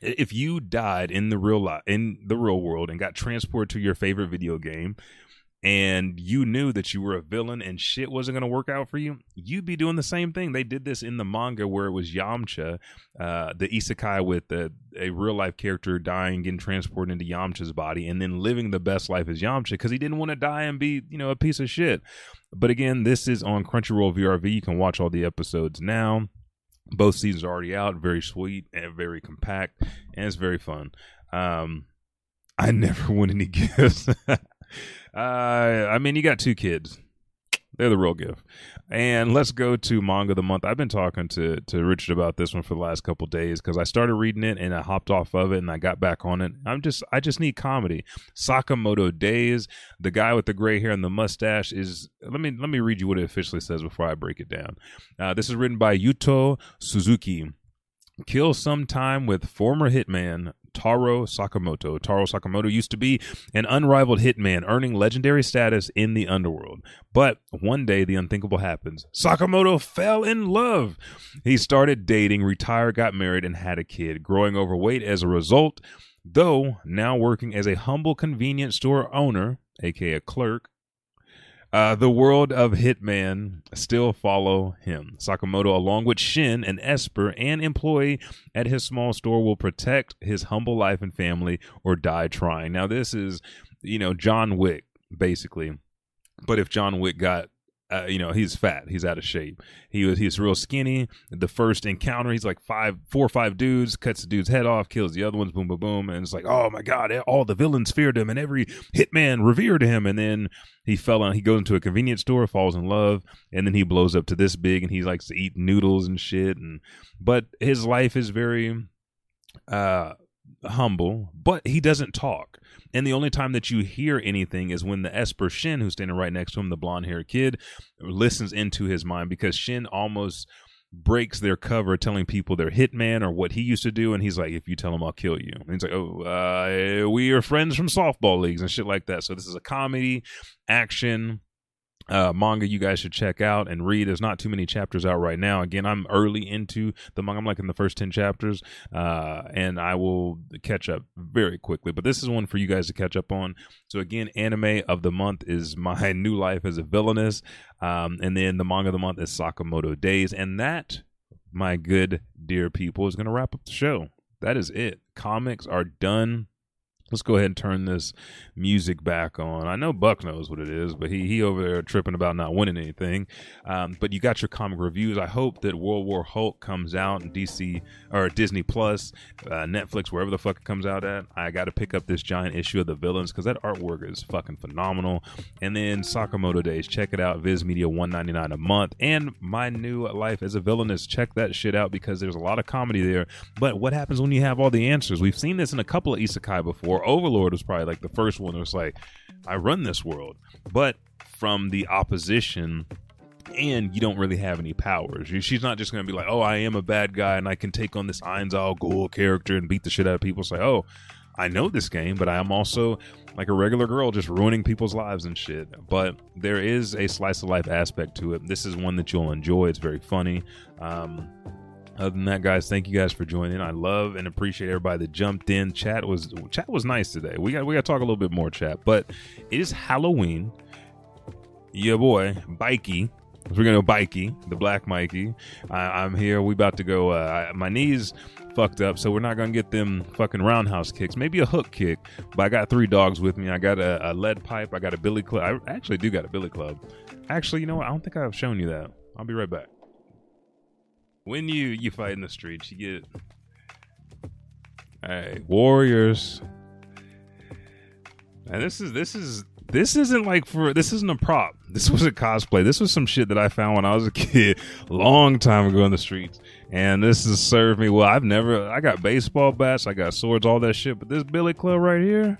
if 0.00 0.32
you 0.32 0.58
died 0.58 1.10
in 1.10 1.28
the 1.28 1.36
real 1.36 1.62
life 1.62 1.82
in 1.86 2.16
the 2.26 2.36
real 2.36 2.62
world 2.62 2.88
and 2.88 2.98
got 2.98 3.14
transported 3.14 3.68
to 3.70 3.78
your 3.78 3.94
favorite 3.94 4.28
video 4.28 4.56
game 4.56 4.96
and 5.64 6.20
you 6.20 6.44
knew 6.44 6.74
that 6.74 6.92
you 6.92 7.00
were 7.00 7.16
a 7.16 7.22
villain 7.22 7.62
and 7.62 7.80
shit 7.80 8.12
wasn't 8.12 8.34
going 8.34 8.42
to 8.42 8.54
work 8.54 8.68
out 8.68 8.90
for 8.90 8.98
you, 8.98 9.18
you'd 9.34 9.64
be 9.64 9.76
doing 9.76 9.96
the 9.96 10.02
same 10.02 10.30
thing. 10.30 10.52
They 10.52 10.62
did 10.62 10.84
this 10.84 11.02
in 11.02 11.16
the 11.16 11.24
manga 11.24 11.66
where 11.66 11.86
it 11.86 11.92
was 11.92 12.12
Yamcha, 12.12 12.78
uh, 13.18 13.52
the 13.56 13.68
isekai 13.68 14.22
with 14.22 14.52
a, 14.52 14.70
a 14.94 15.08
real 15.08 15.34
life 15.34 15.56
character 15.56 15.98
dying, 15.98 16.42
getting 16.42 16.58
transported 16.58 17.12
into 17.12 17.24
Yamcha's 17.24 17.72
body, 17.72 18.06
and 18.06 18.20
then 18.20 18.40
living 18.40 18.72
the 18.72 18.78
best 18.78 19.08
life 19.08 19.26
as 19.26 19.40
Yamcha 19.40 19.70
because 19.70 19.90
he 19.90 19.96
didn't 19.96 20.18
want 20.18 20.28
to 20.28 20.36
die 20.36 20.64
and 20.64 20.78
be, 20.78 21.00
you 21.08 21.16
know, 21.16 21.30
a 21.30 21.36
piece 21.36 21.58
of 21.60 21.70
shit. 21.70 22.02
But 22.54 22.68
again, 22.68 23.04
this 23.04 23.26
is 23.26 23.42
on 23.42 23.64
Crunchyroll 23.64 24.14
VRV. 24.14 24.52
You 24.52 24.60
can 24.60 24.76
watch 24.76 25.00
all 25.00 25.08
the 25.08 25.24
episodes 25.24 25.80
now. 25.80 26.28
Both 26.88 27.14
seasons 27.14 27.42
are 27.42 27.50
already 27.50 27.74
out. 27.74 27.96
Very 27.96 28.20
sweet 28.20 28.66
and 28.74 28.94
very 28.94 29.22
compact, 29.22 29.80
and 30.14 30.26
it's 30.26 30.36
very 30.36 30.58
fun. 30.58 30.90
Um, 31.32 31.86
I 32.58 32.70
never 32.72 33.14
won 33.14 33.30
any 33.30 33.46
gifts. 33.46 34.08
Uh, 35.14 35.88
I 35.90 35.98
mean, 35.98 36.16
you 36.16 36.22
got 36.22 36.38
two 36.38 36.54
kids. 36.54 36.98
They're 37.76 37.88
the 37.88 37.98
real 37.98 38.14
gift. 38.14 38.44
And 38.90 39.34
let's 39.34 39.50
go 39.50 39.76
to 39.76 40.02
manga 40.02 40.32
of 40.32 40.36
the 40.36 40.42
month. 40.42 40.64
I've 40.64 40.76
been 40.76 40.88
talking 40.88 41.26
to 41.28 41.56
to 41.60 41.84
Richard 41.84 42.12
about 42.12 42.36
this 42.36 42.54
one 42.54 42.62
for 42.62 42.74
the 42.74 42.80
last 42.80 43.02
couple 43.02 43.26
days 43.26 43.60
because 43.60 43.78
I 43.78 43.84
started 43.84 44.14
reading 44.14 44.44
it 44.44 44.58
and 44.58 44.74
I 44.74 44.82
hopped 44.82 45.10
off 45.10 45.34
of 45.34 45.52
it 45.52 45.58
and 45.58 45.70
I 45.70 45.78
got 45.78 45.98
back 45.98 46.24
on 46.24 46.40
it. 46.40 46.52
I'm 46.66 46.82
just 46.82 47.02
I 47.10 47.20
just 47.20 47.40
need 47.40 47.56
comedy. 47.56 48.04
Sakamoto 48.36 49.16
Days. 49.16 49.66
The 49.98 50.10
guy 50.10 50.34
with 50.34 50.46
the 50.46 50.54
gray 50.54 50.80
hair 50.80 50.90
and 50.90 51.02
the 51.02 51.10
mustache 51.10 51.72
is. 51.72 52.08
Let 52.22 52.40
me 52.40 52.52
let 52.56 52.68
me 52.68 52.80
read 52.80 53.00
you 53.00 53.08
what 53.08 53.18
it 53.18 53.24
officially 53.24 53.60
says 53.60 53.82
before 53.82 54.06
I 54.06 54.14
break 54.14 54.38
it 54.38 54.48
down. 54.48 54.76
Uh, 55.18 55.34
this 55.34 55.48
is 55.48 55.56
written 55.56 55.78
by 55.78 55.96
Yuto 55.98 56.60
Suzuki. 56.80 57.50
Kill 58.26 58.54
some 58.54 58.86
time 58.86 59.26
with 59.26 59.48
former 59.48 59.90
hitman 59.90 60.52
Taro 60.72 61.24
Sakamoto. 61.24 62.00
Taro 62.00 62.26
Sakamoto 62.26 62.70
used 62.70 62.90
to 62.92 62.96
be 62.96 63.20
an 63.52 63.66
unrivaled 63.66 64.20
hitman, 64.20 64.64
earning 64.68 64.94
legendary 64.94 65.42
status 65.42 65.90
in 65.96 66.14
the 66.14 66.28
underworld. 66.28 66.80
But 67.12 67.38
one 67.50 67.86
day, 67.86 68.04
the 68.04 68.16
unthinkable 68.16 68.58
happens. 68.58 69.06
Sakamoto 69.12 69.80
fell 69.80 70.22
in 70.22 70.46
love. 70.46 70.96
He 71.42 71.56
started 71.56 72.06
dating, 72.06 72.42
retired, 72.42 72.94
got 72.94 73.14
married, 73.14 73.44
and 73.44 73.56
had 73.56 73.78
a 73.78 73.84
kid, 73.84 74.22
growing 74.22 74.56
overweight 74.56 75.02
as 75.02 75.22
a 75.22 75.28
result. 75.28 75.80
Though 76.24 76.78
now 76.84 77.16
working 77.16 77.54
as 77.54 77.66
a 77.66 77.74
humble 77.74 78.14
convenience 78.14 78.76
store 78.76 79.14
owner, 79.14 79.58
aka 79.82 80.20
clerk, 80.20 80.70
uh, 81.74 81.96
the 81.96 82.08
world 82.08 82.52
of 82.52 82.70
Hitman 82.74 83.62
still 83.74 84.12
follow 84.12 84.76
him. 84.80 85.16
Sakamoto, 85.18 85.74
along 85.74 86.04
with 86.04 86.20
Shin, 86.20 86.62
an 86.62 86.78
Esper 86.78 87.34
and 87.36 87.60
employee 87.60 88.20
at 88.54 88.68
his 88.68 88.84
small 88.84 89.12
store, 89.12 89.42
will 89.42 89.56
protect 89.56 90.14
his 90.20 90.44
humble 90.44 90.76
life 90.76 91.02
and 91.02 91.12
family 91.12 91.58
or 91.82 91.96
die 91.96 92.28
trying. 92.28 92.70
Now, 92.70 92.86
this 92.86 93.12
is, 93.12 93.42
you 93.82 93.98
know, 93.98 94.14
John 94.14 94.56
Wick, 94.56 94.84
basically. 95.18 95.72
But 96.46 96.60
if 96.60 96.68
John 96.68 97.00
Wick 97.00 97.18
got 97.18 97.48
uh, 97.94 98.06
you 98.06 98.18
know 98.18 98.32
he's 98.32 98.56
fat. 98.56 98.84
He's 98.88 99.04
out 99.04 99.18
of 99.18 99.24
shape. 99.24 99.62
He 99.88 100.04
was 100.04 100.18
he's 100.18 100.38
real 100.38 100.54
skinny. 100.54 101.08
The 101.30 101.48
first 101.48 101.86
encounter 101.86 102.32
he's 102.32 102.44
like 102.44 102.60
five 102.60 102.98
four 103.08 103.26
or 103.26 103.28
five 103.28 103.56
dudes 103.56 103.96
cuts 103.96 104.22
the 104.22 104.26
dude's 104.26 104.48
head 104.48 104.66
off 104.66 104.88
kills 104.88 105.12
the 105.12 105.22
other 105.22 105.38
ones 105.38 105.52
boom 105.52 105.68
boom 105.68 105.78
boom. 105.78 106.10
And 106.10 106.22
it's 106.22 106.32
like 106.32 106.44
oh 106.46 106.70
my 106.70 106.82
god 106.82 107.12
all 107.26 107.44
the 107.44 107.54
villains 107.54 107.92
feared 107.92 108.18
him 108.18 108.30
and 108.30 108.38
every 108.38 108.66
hitman 108.94 109.46
revered 109.46 109.82
him. 109.82 110.06
And 110.06 110.18
then 110.18 110.48
he 110.84 110.96
fell 110.96 111.22
on 111.22 111.34
he 111.34 111.40
goes 111.40 111.58
into 111.58 111.76
a 111.76 111.80
convenience 111.80 112.22
store 112.22 112.46
falls 112.46 112.74
in 112.74 112.86
love 112.86 113.22
and 113.52 113.66
then 113.66 113.74
he 113.74 113.82
blows 113.82 114.16
up 114.16 114.26
to 114.26 114.36
this 114.36 114.56
big 114.56 114.82
and 114.82 114.90
he 114.90 115.02
likes 115.02 115.26
to 115.26 115.34
eat 115.34 115.56
noodles 115.56 116.08
and 116.08 116.18
shit. 116.18 116.56
And 116.56 116.80
but 117.20 117.46
his 117.60 117.86
life 117.86 118.16
is 118.16 118.30
very 118.30 118.86
uh 119.68 120.14
humble 120.64 121.30
but 121.34 121.66
he 121.66 121.80
doesn't 121.80 122.12
talk 122.12 122.58
and 122.94 123.06
the 123.06 123.12
only 123.12 123.28
time 123.28 123.52
that 123.52 123.70
you 123.70 123.80
hear 123.80 124.22
anything 124.24 124.70
is 124.70 124.84
when 124.84 125.02
the 125.02 125.14
Esper 125.14 125.50
Shin, 125.50 125.80
who's 125.80 125.94
standing 125.94 126.16
right 126.16 126.32
next 126.32 126.52
to 126.52 126.60
him, 126.60 126.70
the 126.70 126.76
blonde 126.76 127.06
haired 127.06 127.28
kid, 127.28 127.60
listens 128.00 128.52
into 128.52 128.84
his 128.84 129.04
mind 129.04 129.28
because 129.28 129.56
Shin 129.56 129.86
almost 129.86 130.48
breaks 130.92 131.40
their 131.40 131.56
cover 131.56 131.96
telling 131.96 132.24
people 132.24 132.54
they're 132.54 132.70
hitman 132.70 133.22
or 133.22 133.32
what 133.32 133.52
he 133.52 133.60
used 133.60 133.82
to 133.82 133.90
do. 133.90 134.14
And 134.14 134.22
he's 134.22 134.38
like 134.38 134.52
if 134.52 134.68
you 134.68 134.76
tell 134.76 134.94
him 134.94 135.02
i'll 135.02 135.12
kill 135.12 135.40
you. 135.40 135.52
And 135.52 135.72
he's 135.72 135.82
like 135.82 135.92
oh 135.92 136.22
uh, 136.22 137.10
we 137.10 137.32
are 137.32 137.42
friends 137.42 137.74
from 137.74 137.88
softball 137.88 138.40
leagues 138.40 138.60
and 138.60 138.70
shit 138.70 138.86
like 138.86 139.06
that. 139.06 139.24
So 139.24 139.34
this 139.34 139.46
is 139.46 139.56
a 139.56 139.60
comedy 139.60 140.22
action 140.68 141.40
uh, 142.08 142.32
manga 142.32 142.66
you 142.66 142.78
guys 142.78 142.98
should 142.98 143.12
check 143.12 143.40
out 143.40 143.68
and 143.68 143.86
read. 143.86 144.08
There's 144.08 144.20
not 144.20 144.38
too 144.38 144.48
many 144.48 144.66
chapters 144.66 145.06
out 145.06 145.16
right 145.16 145.38
now. 145.38 145.62
Again, 145.62 145.86
I'm 145.86 146.06
early 146.08 146.48
into 146.48 146.92
the 147.14 147.22
manga. 147.22 147.38
I'm 147.38 147.46
like 147.46 147.58
in 147.58 147.66
the 147.66 147.74
first 147.74 147.96
10 147.96 148.10
chapters, 148.10 148.62
uh, 148.92 149.42
and 149.54 149.80
I 149.80 149.94
will 149.94 150.38
catch 150.62 150.88
up 150.88 151.02
very 151.16 151.58
quickly. 151.58 151.92
But 151.92 152.04
this 152.04 152.22
is 152.22 152.28
one 152.28 152.46
for 152.46 152.58
you 152.58 152.66
guys 152.66 152.86
to 152.88 152.92
catch 152.92 153.16
up 153.16 153.32
on. 153.32 153.54
So, 153.88 153.98
again, 153.98 154.30
anime 154.36 154.82
of 154.88 155.02
the 155.02 155.12
month 155.12 155.44
is 155.46 155.76
My 155.84 156.12
New 156.12 156.36
Life 156.36 156.64
as 156.64 156.78
a 156.78 156.82
Villainess. 156.82 157.42
Um, 157.80 158.18
and 158.22 158.36
then 158.36 158.56
the 158.56 158.64
manga 158.64 158.88
of 158.88 158.92
the 158.92 158.98
month 158.98 159.18
is 159.18 159.30
Sakamoto 159.30 159.98
Days. 159.98 160.32
And 160.32 160.58
that, 160.60 161.02
my 161.52 161.76
good 161.76 162.20
dear 162.44 162.70
people, 162.70 163.06
is 163.06 163.16
going 163.16 163.26
to 163.26 163.32
wrap 163.32 163.54
up 163.54 163.64
the 163.64 163.72
show. 163.72 164.08
That 164.40 164.56
is 164.56 164.70
it. 164.70 165.00
Comics 165.14 165.66
are 165.66 165.84
done 165.84 166.48
let's 167.10 167.22
go 167.22 167.36
ahead 167.36 167.46
and 167.46 167.56
turn 167.56 167.84
this 167.84 168.12
music 168.56 169.04
back 169.04 169.38
on. 169.38 169.66
I 169.66 169.76
know 169.76 169.92
Buck 169.92 170.24
knows 170.24 170.48
what 170.48 170.58
it 170.58 170.68
is, 170.68 170.94
but 170.94 171.10
he 171.10 171.28
he 171.28 171.42
over 171.42 171.62
there 171.62 171.82
tripping 171.82 172.14
about 172.14 172.34
not 172.36 172.54
winning 172.54 172.76
anything. 172.76 173.26
Um, 173.64 173.96
but 174.00 174.12
you 174.12 174.20
got 174.20 174.40
your 174.40 174.48
comic 174.48 174.78
reviews. 174.78 175.18
I 175.18 175.26
hope 175.26 175.60
that 175.60 175.74
World 175.74 176.06
War 176.06 176.24
Hulk 176.24 176.60
comes 176.60 176.94
out 176.94 177.22
in 177.22 177.30
DC 177.30 177.82
or 178.12 178.28
Disney 178.28 178.62
Plus, 178.62 179.12
uh, 179.46 179.64
Netflix, 179.64 180.08
wherever 180.08 180.30
the 180.30 180.38
fuck 180.38 180.58
it 180.58 180.64
comes 180.64 180.86
out 180.86 181.04
at. 181.04 181.26
I 181.36 181.50
got 181.50 181.66
to 181.66 181.72
pick 181.72 181.94
up 181.94 182.06
this 182.06 182.22
giant 182.22 182.54
issue 182.54 182.80
of 182.80 182.86
the 182.86 182.94
villains 182.94 183.32
because 183.32 183.44
that 183.44 183.62
artwork 183.62 184.10
is 184.10 184.22
fucking 184.22 184.56
phenomenal. 184.56 185.22
And 185.60 185.76
then 185.76 186.00
Sakamoto 186.00 186.62
Days, 186.62 186.88
check 186.88 187.10
it 187.12 187.20
out. 187.20 187.38
Viz 187.38 187.64
Media 187.64 187.88
one 187.88 188.10
ninety 188.10 188.32
nine 188.32 188.50
a 188.50 188.56
month, 188.56 188.94
and 188.98 189.34
my 189.40 189.68
new 189.68 190.08
life 190.08 190.42
as 190.42 190.54
a 190.54 190.60
villainess. 190.60 191.06
Check 191.06 191.34
that 191.34 191.54
shit 191.54 191.74
out 191.74 191.90
because 191.90 192.20
there's 192.20 192.34
a 192.34 192.40
lot 192.40 192.58
of 192.58 192.66
comedy 192.66 193.02
there. 193.02 193.26
But 193.60 193.78
what 193.78 193.92
happens 193.92 194.20
when 194.20 194.32
you 194.32 194.40
have 194.40 194.58
all 194.58 194.70
the 194.70 194.88
answers? 194.88 195.20
We've 195.20 195.38
seen 195.38 195.58
this 195.58 195.72
in 195.72 195.78
a 195.78 195.84
couple 195.84 196.14
of 196.14 196.20
isekai 196.20 196.64
before 196.64 196.93
Overlord 197.02 197.52
was 197.52 197.62
probably 197.62 197.86
like 197.86 198.02
the 198.02 198.10
first 198.10 198.40
one. 198.40 198.54
It 198.54 198.60
was 198.60 198.74
like, 198.74 198.96
I 199.46 199.56
run 199.56 199.82
this 199.82 200.04
world, 200.04 200.36
but 200.72 200.96
from 201.38 201.70
the 201.70 201.88
opposition 201.88 202.86
and 203.56 203.94
you 203.94 204.00
don't 204.00 204.18
really 204.18 204.36
have 204.36 204.58
any 204.58 204.72
powers. 204.72 205.28
She's 205.44 205.62
not 205.62 205.78
just 205.78 205.92
going 205.92 206.04
to 206.04 206.10
be 206.10 206.16
like, 206.16 206.26
"Oh, 206.28 206.40
I 206.40 206.56
am 206.56 206.74
a 206.74 206.82
bad 206.82 207.14
guy 207.14 207.36
and 207.36 207.48
I 207.48 207.54
can 207.54 207.70
take 207.70 207.96
on 207.96 208.06
this 208.06 208.20
Ainz 208.22 208.52
Ghoul 208.78 209.08
character 209.08 209.56
and 209.56 209.68
beat 209.68 209.82
the 209.82 209.90
shit 209.90 210.06
out 210.06 210.14
of 210.14 210.20
people." 210.20 210.42
Say, 210.42 210.56
"Oh, 210.56 210.84
I 211.36 211.48
know 211.48 211.68
this 211.68 211.88
game, 211.88 212.16
but 212.16 212.28
I 212.28 212.36
am 212.36 212.52
also 212.52 212.98
like 213.36 213.48
a 213.48 213.52
regular 213.52 213.86
girl 213.86 214.10
just 214.10 214.28
ruining 214.28 214.62
people's 214.62 214.94
lives 214.94 215.24
and 215.24 215.36
shit." 215.36 215.68
But 215.88 216.16
there 216.36 216.60
is 216.60 216.94
a 216.94 217.06
slice 217.06 217.42
of 217.42 217.48
life 217.48 217.68
aspect 217.68 218.16
to 218.18 218.34
it. 218.34 218.46
This 218.46 218.64
is 218.64 218.76
one 218.76 218.96
that 218.96 219.12
you'll 219.12 219.32
enjoy. 219.32 219.66
It's 219.66 219.78
very 219.78 220.00
funny. 220.00 220.42
Um, 220.80 221.28
other 221.96 222.10
than 222.10 222.24
that, 222.24 222.42
guys, 222.42 222.68
thank 222.68 222.88
you 222.88 222.98
guys 222.98 223.12
for 223.12 223.24
joining. 223.24 223.60
I 223.60 223.70
love 223.70 224.16
and 224.16 224.26
appreciate 224.26 224.68
everybody 224.68 224.98
that 224.98 225.12
jumped 225.12 225.50
in. 225.50 225.72
Chat 225.72 226.04
was 226.04 226.32
chat 226.50 226.68
was 226.68 226.84
nice 226.84 227.12
today. 227.12 227.36
We 227.38 227.52
got 227.52 227.66
we 227.66 227.74
got 227.74 227.84
to 227.84 227.92
talk 227.92 228.00
a 228.00 228.04
little 228.04 228.16
bit 228.16 228.32
more 228.32 228.50
chat, 228.50 228.84
but 228.84 229.10
it 229.50 229.60
is 229.60 229.70
Halloween. 229.70 230.50
Yeah, 231.72 231.96
boy, 231.96 232.36
Bikey. 232.48 233.10
We're 233.50 233.56
gonna 233.56 233.72
go 233.72 233.82
Bikey, 233.82 234.34
the 234.48 234.56
Black 234.56 234.86
Mikey. 234.86 235.34
I, 235.70 236.04
am 236.04 236.14
here. 236.14 236.40
We 236.40 236.54
about 236.54 236.76
to 236.78 236.84
go. 236.84 237.10
Uh, 237.10 237.52
my 237.54 237.68
knees 237.68 238.14
fucked 238.54 238.80
up, 238.80 238.98
so 238.98 239.10
we're 239.10 239.20
not 239.20 239.36
gonna 239.36 239.52
get 239.52 239.70
them 239.70 240.02
fucking 240.14 240.42
roundhouse 240.42 240.90
kicks. 240.90 241.14
Maybe 241.16 241.40
a 241.40 241.46
hook 241.46 241.70
kick. 241.70 241.98
But 242.34 242.44
I 242.44 242.48
got 242.48 242.70
three 242.70 242.86
dogs 242.86 243.20
with 243.20 243.36
me. 243.36 243.50
I 243.50 243.58
got 243.58 243.78
a, 243.78 244.10
a 244.10 244.14
lead 244.14 244.42
pipe. 244.42 244.72
I 244.72 244.78
got 244.78 244.94
a 244.94 244.98
billy 244.98 245.22
club. 245.22 245.62
I 245.66 245.70
actually 245.70 245.98
do 245.98 246.10
got 246.10 246.24
a 246.24 246.28
billy 246.28 246.48
club. 246.48 246.78
Actually, 247.28 247.60
you 247.60 247.66
know 247.66 247.76
what? 247.76 247.86
I 247.86 247.90
don't 247.90 248.02
think 248.02 248.16
I've 248.16 248.34
shown 248.34 248.58
you 248.58 248.68
that. 248.68 248.90
I'll 249.16 249.24
be 249.24 249.34
right 249.34 249.50
back 249.50 249.68
when 251.24 251.48
you 251.48 251.68
you 251.68 251.90
fight 251.90 252.12
in 252.12 252.20
the 252.20 252.28
streets, 252.28 252.70
you 252.70 253.00
get 253.00 253.06
hey 255.04 255.42
warriors. 255.48 256.40
And 258.46 258.62
this 258.62 258.80
is 258.80 258.92
this 258.92 259.14
is 259.14 259.44
this 259.72 259.96
isn't 259.96 260.24
like 260.24 260.44
for 260.46 260.74
this 260.74 260.92
isn't 260.92 261.10
a 261.10 261.16
prop. 261.16 261.56
This 261.68 261.90
was 261.90 262.04
a 262.04 262.12
cosplay. 262.12 262.62
This 262.62 262.78
was 262.78 262.92
some 262.92 263.06
shit 263.06 263.28
that 263.28 263.38
I 263.38 263.48
found 263.48 263.76
when 263.76 263.84
I 263.84 263.94
was 263.94 264.06
a 264.06 264.10
kid, 264.12 264.60
long 264.90 265.38
time 265.38 265.66
ago 265.66 265.84
in 265.84 265.90
the 265.90 265.98
streets. 265.98 266.40
And 266.70 267.02
this 267.02 267.24
has 267.24 267.40
served 267.40 267.80
me 267.80 267.88
well. 267.88 268.08
I've 268.08 268.24
never 268.24 268.68
I 268.68 268.80
got 268.80 269.02
baseball 269.02 269.52
bats, 269.52 269.86
I 269.86 269.94
got 269.94 270.12
swords, 270.12 270.44
all 270.44 270.60
that 270.60 270.74
shit. 270.74 270.98
But 270.98 271.08
this 271.08 271.24
Billy 271.24 271.54
Club 271.54 271.80
right 271.80 272.02
here, 272.02 272.38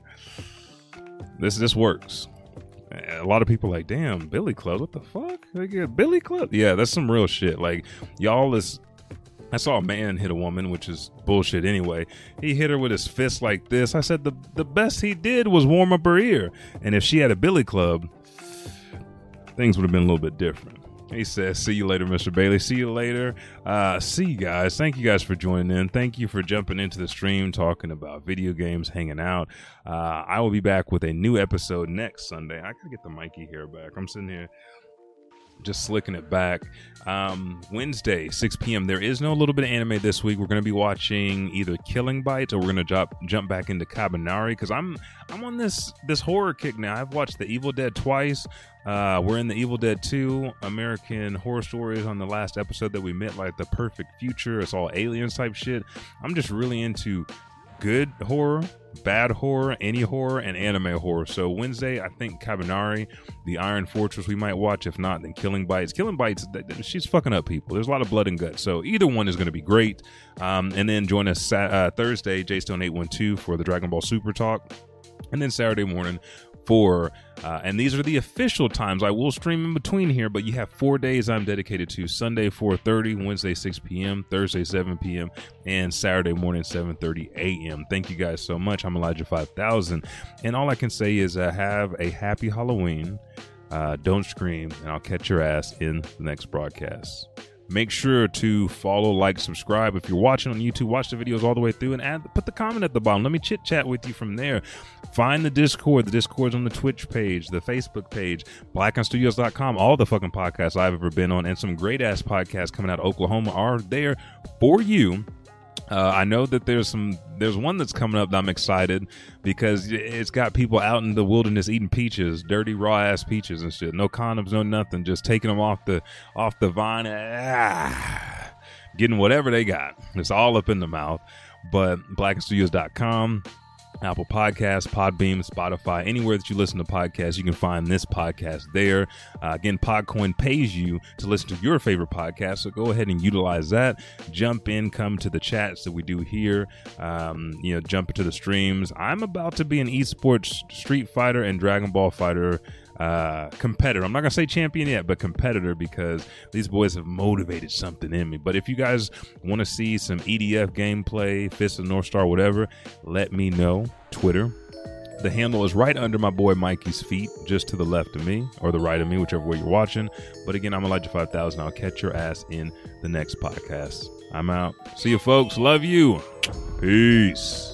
this 1.38 1.56
this 1.56 1.74
works 1.74 2.28
a 3.08 3.24
lot 3.24 3.42
of 3.42 3.48
people 3.48 3.70
like, 3.70 3.86
damn, 3.86 4.26
Billy 4.28 4.54
Club, 4.54 4.80
what 4.80 4.92
the 4.92 5.00
fuck? 5.00 5.46
Get 5.70 5.96
Billy 5.96 6.20
Club? 6.20 6.52
Yeah, 6.52 6.74
that's 6.74 6.90
some 6.90 7.10
real 7.10 7.26
shit. 7.26 7.58
Like 7.58 7.84
y'all 8.18 8.54
is. 8.54 8.80
I 9.52 9.56
saw 9.56 9.76
a 9.76 9.82
man 9.82 10.16
hit 10.16 10.32
a 10.32 10.34
woman, 10.34 10.70
which 10.70 10.88
is 10.88 11.12
bullshit 11.26 11.64
anyway. 11.64 12.06
He 12.40 12.54
hit 12.54 12.70
her 12.70 12.78
with 12.78 12.90
his 12.90 13.06
fist 13.06 13.40
like 13.40 13.68
this. 13.68 13.94
I 13.94 14.00
said 14.00 14.24
the 14.24 14.32
the 14.54 14.64
best 14.64 15.00
he 15.00 15.14
did 15.14 15.48
was 15.48 15.64
warm 15.64 15.92
up 15.92 16.04
her 16.04 16.18
ear, 16.18 16.50
and 16.82 16.94
if 16.94 17.04
she 17.04 17.18
had 17.18 17.30
a 17.30 17.36
Billy 17.36 17.64
Club, 17.64 18.08
things 19.56 19.76
would 19.76 19.84
have 19.84 19.92
been 19.92 20.02
a 20.02 20.06
little 20.06 20.18
bit 20.18 20.38
different. 20.38 20.83
He 21.10 21.24
says, 21.24 21.58
See 21.58 21.74
you 21.74 21.86
later, 21.86 22.06
Mr. 22.06 22.32
Bailey. 22.32 22.58
See 22.58 22.76
you 22.76 22.90
later. 22.90 23.34
Uh, 23.64 24.00
see 24.00 24.24
you 24.24 24.36
guys. 24.36 24.76
Thank 24.76 24.96
you 24.96 25.04
guys 25.04 25.22
for 25.22 25.34
joining 25.34 25.76
in. 25.76 25.88
Thank 25.88 26.18
you 26.18 26.28
for 26.28 26.42
jumping 26.42 26.80
into 26.80 26.98
the 26.98 27.06
stream, 27.08 27.52
talking 27.52 27.90
about 27.90 28.24
video 28.24 28.52
games, 28.52 28.88
hanging 28.88 29.20
out. 29.20 29.48
Uh, 29.86 30.24
I 30.26 30.40
will 30.40 30.50
be 30.50 30.60
back 30.60 30.92
with 30.92 31.04
a 31.04 31.12
new 31.12 31.38
episode 31.38 31.88
next 31.88 32.28
Sunday. 32.28 32.58
I 32.58 32.62
gotta 32.72 32.88
get 32.90 33.02
the 33.02 33.10
Mikey 33.10 33.46
hair 33.50 33.66
back. 33.66 33.92
I'm 33.96 34.08
sitting 34.08 34.28
here 34.28 34.48
just 35.64 35.84
slicking 35.84 36.14
it 36.14 36.30
back. 36.30 36.62
Um, 37.06 37.60
Wednesday, 37.70 38.28
6 38.28 38.56
p.m. 38.56 38.86
There 38.86 39.02
is 39.02 39.20
no 39.20 39.32
little 39.34 39.52
bit 39.52 39.64
of 39.64 39.70
anime 39.70 39.98
this 39.98 40.24
week. 40.24 40.38
We're 40.38 40.46
going 40.46 40.60
to 40.60 40.64
be 40.64 40.72
watching 40.72 41.50
either 41.50 41.76
Killing 41.86 42.22
Bites 42.22 42.52
or 42.52 42.58
we're 42.58 42.64
going 42.64 42.76
to 42.76 42.84
jump 42.84 43.14
jump 43.26 43.48
back 43.48 43.68
into 43.68 43.84
Kabaneri 43.84 44.50
because 44.50 44.70
I'm 44.70 44.96
I'm 45.30 45.44
on 45.44 45.56
this 45.56 45.92
this 46.06 46.20
horror 46.20 46.54
kick 46.54 46.78
now. 46.78 46.94
I've 46.94 47.12
watched 47.12 47.38
The 47.38 47.46
Evil 47.46 47.72
Dead 47.72 47.94
twice. 47.94 48.46
Uh, 48.86 49.20
we're 49.24 49.38
in 49.38 49.48
The 49.48 49.54
Evil 49.54 49.76
Dead 49.76 50.02
2 50.02 50.52
American 50.62 51.34
Horror 51.34 51.62
Stories 51.62 52.06
on 52.06 52.18
the 52.18 52.26
last 52.26 52.58
episode 52.58 52.92
that 52.92 53.00
we 53.00 53.12
met, 53.12 53.36
like 53.36 53.56
the 53.56 53.64
perfect 53.66 54.18
future. 54.20 54.60
It's 54.60 54.74
all 54.74 54.90
aliens 54.94 55.34
type 55.34 55.54
shit. 55.54 55.82
I'm 56.22 56.34
just 56.34 56.50
really 56.50 56.82
into 56.82 57.26
good 57.80 58.10
horror, 58.22 58.62
bad 59.04 59.30
horror, 59.30 59.76
any 59.80 60.00
horror, 60.00 60.40
and 60.40 60.56
anime 60.56 60.98
horror. 60.98 61.26
So 61.26 61.50
Wednesday, 61.50 62.00
I 62.00 62.08
think 62.18 62.42
Kabaneri, 62.42 63.06
The 63.44 63.58
Iron 63.58 63.86
Fortress, 63.86 64.26
we 64.26 64.34
might 64.34 64.54
watch. 64.54 64.86
If 64.86 64.98
not, 64.98 65.22
then 65.22 65.32
Killing 65.32 65.66
Bites. 65.66 65.92
Killing 65.92 66.16
Bites, 66.16 66.46
she's 66.82 67.06
fucking 67.06 67.32
up 67.32 67.46
people. 67.46 67.74
There's 67.74 67.88
a 67.88 67.90
lot 67.90 68.02
of 68.02 68.10
blood 68.10 68.28
and 68.28 68.38
guts. 68.38 68.62
So 68.62 68.84
either 68.84 69.06
one 69.06 69.28
is 69.28 69.36
going 69.36 69.46
to 69.46 69.52
be 69.52 69.62
great. 69.62 70.02
Um, 70.40 70.72
and 70.74 70.88
then 70.88 71.06
join 71.06 71.28
us 71.28 71.52
uh, 71.52 71.90
Thursday, 71.96 72.42
J 72.42 72.60
Stone 72.60 72.82
812 72.82 73.38
for 73.38 73.56
the 73.56 73.64
Dragon 73.64 73.90
Ball 73.90 74.00
Super 74.02 74.32
Talk. 74.32 74.72
And 75.32 75.40
then 75.40 75.50
Saturday 75.50 75.84
morning 75.84 76.18
four. 76.66 77.12
Uh, 77.42 77.60
and 77.62 77.78
these 77.78 77.94
are 77.94 78.02
the 78.02 78.16
official 78.16 78.68
times. 78.68 79.02
I 79.02 79.10
will 79.10 79.32
stream 79.32 79.64
in 79.64 79.74
between 79.74 80.08
here, 80.08 80.28
but 80.28 80.44
you 80.44 80.52
have 80.54 80.70
four 80.70 80.98
days 80.98 81.28
I'm 81.28 81.44
dedicated 81.44 81.88
to: 81.90 82.06
Sunday 82.06 82.48
4:30, 82.48 83.24
Wednesday 83.24 83.54
6 83.54 83.78
p.m., 83.80 84.24
Thursday 84.30 84.64
7 84.64 84.96
p.m., 84.98 85.30
and 85.66 85.92
Saturday 85.92 86.32
morning 86.32 86.62
7:30 86.62 87.32
a.m. 87.36 87.84
Thank 87.90 88.10
you 88.10 88.16
guys 88.16 88.40
so 88.40 88.58
much. 88.58 88.84
I'm 88.84 88.96
Elijah 88.96 89.24
5000, 89.24 90.04
and 90.42 90.56
all 90.56 90.70
I 90.70 90.74
can 90.74 90.90
say 90.90 91.18
is 91.18 91.36
uh, 91.36 91.50
have 91.50 91.94
a 91.98 92.10
happy 92.10 92.48
Halloween. 92.48 93.18
Uh, 93.70 93.96
don't 93.96 94.24
scream, 94.24 94.70
and 94.82 94.90
I'll 94.90 95.00
catch 95.00 95.28
your 95.28 95.40
ass 95.40 95.74
in 95.80 96.02
the 96.02 96.08
next 96.20 96.46
broadcast. 96.46 97.28
Make 97.74 97.90
sure 97.90 98.28
to 98.28 98.68
follow, 98.68 99.10
like, 99.10 99.40
subscribe. 99.40 99.96
If 99.96 100.08
you're 100.08 100.16
watching 100.16 100.52
on 100.52 100.60
YouTube, 100.60 100.86
watch 100.86 101.10
the 101.10 101.16
videos 101.16 101.42
all 101.42 101.54
the 101.54 101.60
way 101.60 101.72
through 101.72 101.94
and 101.94 102.00
add, 102.00 102.22
put 102.32 102.46
the 102.46 102.52
comment 102.52 102.84
at 102.84 102.92
the 102.92 103.00
bottom. 103.00 103.24
Let 103.24 103.32
me 103.32 103.40
chit 103.40 103.64
chat 103.64 103.84
with 103.84 104.06
you 104.06 104.14
from 104.14 104.36
there. 104.36 104.62
Find 105.12 105.44
the 105.44 105.50
Discord. 105.50 106.06
The 106.06 106.12
Discord's 106.12 106.54
on 106.54 106.62
the 106.62 106.70
Twitch 106.70 107.08
page, 107.08 107.48
the 107.48 107.60
Facebook 107.60 108.12
page, 108.12 108.44
blackenstudios.com. 108.76 109.76
All 109.76 109.96
the 109.96 110.06
fucking 110.06 110.30
podcasts 110.30 110.76
I've 110.76 110.94
ever 110.94 111.10
been 111.10 111.32
on 111.32 111.46
and 111.46 111.58
some 111.58 111.74
great 111.74 112.00
ass 112.00 112.22
podcasts 112.22 112.70
coming 112.70 112.92
out 112.92 113.00
of 113.00 113.06
Oklahoma 113.06 113.50
are 113.50 113.80
there 113.80 114.14
for 114.60 114.80
you 114.80 115.24
uh, 115.90 116.12
I 116.14 116.24
know 116.24 116.46
that 116.46 116.66
there's 116.66 116.88
some 116.88 117.18
there's 117.38 117.56
one 117.56 117.76
that's 117.76 117.92
coming 117.92 118.20
up 118.20 118.30
that 118.30 118.36
I'm 118.38 118.48
excited 118.48 119.06
because 119.42 119.90
it's 119.90 120.30
got 120.30 120.54
people 120.54 120.78
out 120.78 121.02
in 121.02 121.14
the 121.14 121.24
wilderness 121.24 121.68
eating 121.68 121.88
peaches, 121.88 122.42
dirty 122.42 122.74
raw 122.74 123.00
ass 123.02 123.24
peaches 123.24 123.62
and 123.62 123.72
shit. 123.72 123.94
No 123.94 124.08
condoms, 124.08 124.52
no 124.52 124.62
nothing, 124.62 125.04
just 125.04 125.24
taking 125.24 125.48
them 125.48 125.60
off 125.60 125.84
the 125.84 126.02
off 126.34 126.58
the 126.58 126.68
vine, 126.70 127.06
ah, 127.06 128.52
getting 128.96 129.18
whatever 129.18 129.50
they 129.50 129.64
got. 129.64 129.98
It's 130.14 130.30
all 130.30 130.56
up 130.56 130.68
in 130.68 130.80
the 130.80 130.88
mouth. 130.88 131.20
But 131.70 131.98
blackenstudios.com 132.16 133.42
Apple 134.04 134.24
Podcasts, 134.24 134.86
Podbean, 134.86 135.48
Spotify, 135.48 136.06
anywhere 136.06 136.36
that 136.36 136.50
you 136.50 136.56
listen 136.56 136.78
to 136.78 136.84
podcasts, 136.84 137.36
you 137.36 137.44
can 137.44 137.52
find 137.52 137.86
this 137.86 138.04
podcast 138.04 138.64
there. 138.72 139.06
Uh, 139.42 139.52
again, 139.54 139.78
Podcoin 139.78 140.36
pays 140.36 140.76
you 140.76 141.00
to 141.18 141.26
listen 141.26 141.48
to 141.48 141.56
your 141.56 141.78
favorite 141.78 142.10
podcast, 142.10 142.58
so 142.58 142.70
go 142.70 142.90
ahead 142.90 143.08
and 143.08 143.22
utilize 143.22 143.70
that. 143.70 144.00
Jump 144.30 144.68
in, 144.68 144.90
come 144.90 145.18
to 145.18 145.30
the 145.30 145.40
chats 145.40 145.84
that 145.84 145.92
we 145.92 146.02
do 146.02 146.20
here. 146.20 146.66
Um, 146.98 147.54
you 147.62 147.74
know, 147.74 147.80
jump 147.80 148.10
into 148.10 148.22
the 148.22 148.32
streams. 148.32 148.92
I'm 148.96 149.22
about 149.22 149.56
to 149.56 149.64
be 149.64 149.80
an 149.80 149.88
esports 149.88 150.70
Street 150.72 151.08
Fighter 151.08 151.42
and 151.42 151.58
Dragon 151.58 151.90
Ball 151.90 152.10
Fighter 152.10 152.60
uh, 153.00 153.48
competitor. 153.58 154.04
I'm 154.04 154.12
not 154.12 154.20
gonna 154.20 154.30
say 154.30 154.46
champion 154.46 154.88
yet, 154.88 155.06
but 155.06 155.18
competitor 155.18 155.74
because 155.74 156.26
these 156.52 156.68
boys 156.68 156.94
have 156.94 157.06
motivated 157.06 157.70
something 157.70 158.12
in 158.12 158.30
me. 158.30 158.36
But 158.36 158.56
if 158.56 158.68
you 158.68 158.76
guys 158.76 159.10
want 159.42 159.60
to 159.60 159.66
see 159.66 159.98
some 159.98 160.20
EDF 160.20 160.70
gameplay, 160.70 161.52
Fist 161.52 161.78
of 161.78 161.86
North 161.86 162.06
Star, 162.06 162.26
whatever, 162.26 162.68
let 163.02 163.32
me 163.32 163.50
know. 163.50 163.86
Twitter. 164.10 164.52
The 165.22 165.30
handle 165.30 165.64
is 165.64 165.74
right 165.74 165.96
under 165.96 166.18
my 166.18 166.30
boy 166.30 166.54
Mikey's 166.54 167.00
feet, 167.00 167.30
just 167.46 167.66
to 167.68 167.76
the 167.76 167.84
left 167.84 168.14
of 168.14 168.26
me 168.26 168.46
or 168.60 168.72
the 168.72 168.80
right 168.80 169.00
of 169.00 169.08
me, 169.08 169.16
whichever 169.16 169.44
way 169.44 169.56
you're 169.56 169.66
watching. 169.66 170.10
But 170.44 170.54
again, 170.54 170.74
I'm 170.74 170.84
Elijah 170.84 171.08
5000. 171.08 171.60
I'll 171.60 171.70
catch 171.70 172.02
your 172.02 172.14
ass 172.14 172.44
in 172.50 172.70
the 173.00 173.08
next 173.08 173.36
podcast. 173.40 174.06
I'm 174.32 174.50
out. 174.50 174.74
See 174.98 175.10
you, 175.10 175.18
folks. 175.18 175.56
Love 175.56 175.82
you. 175.84 176.20
Peace. 176.80 177.73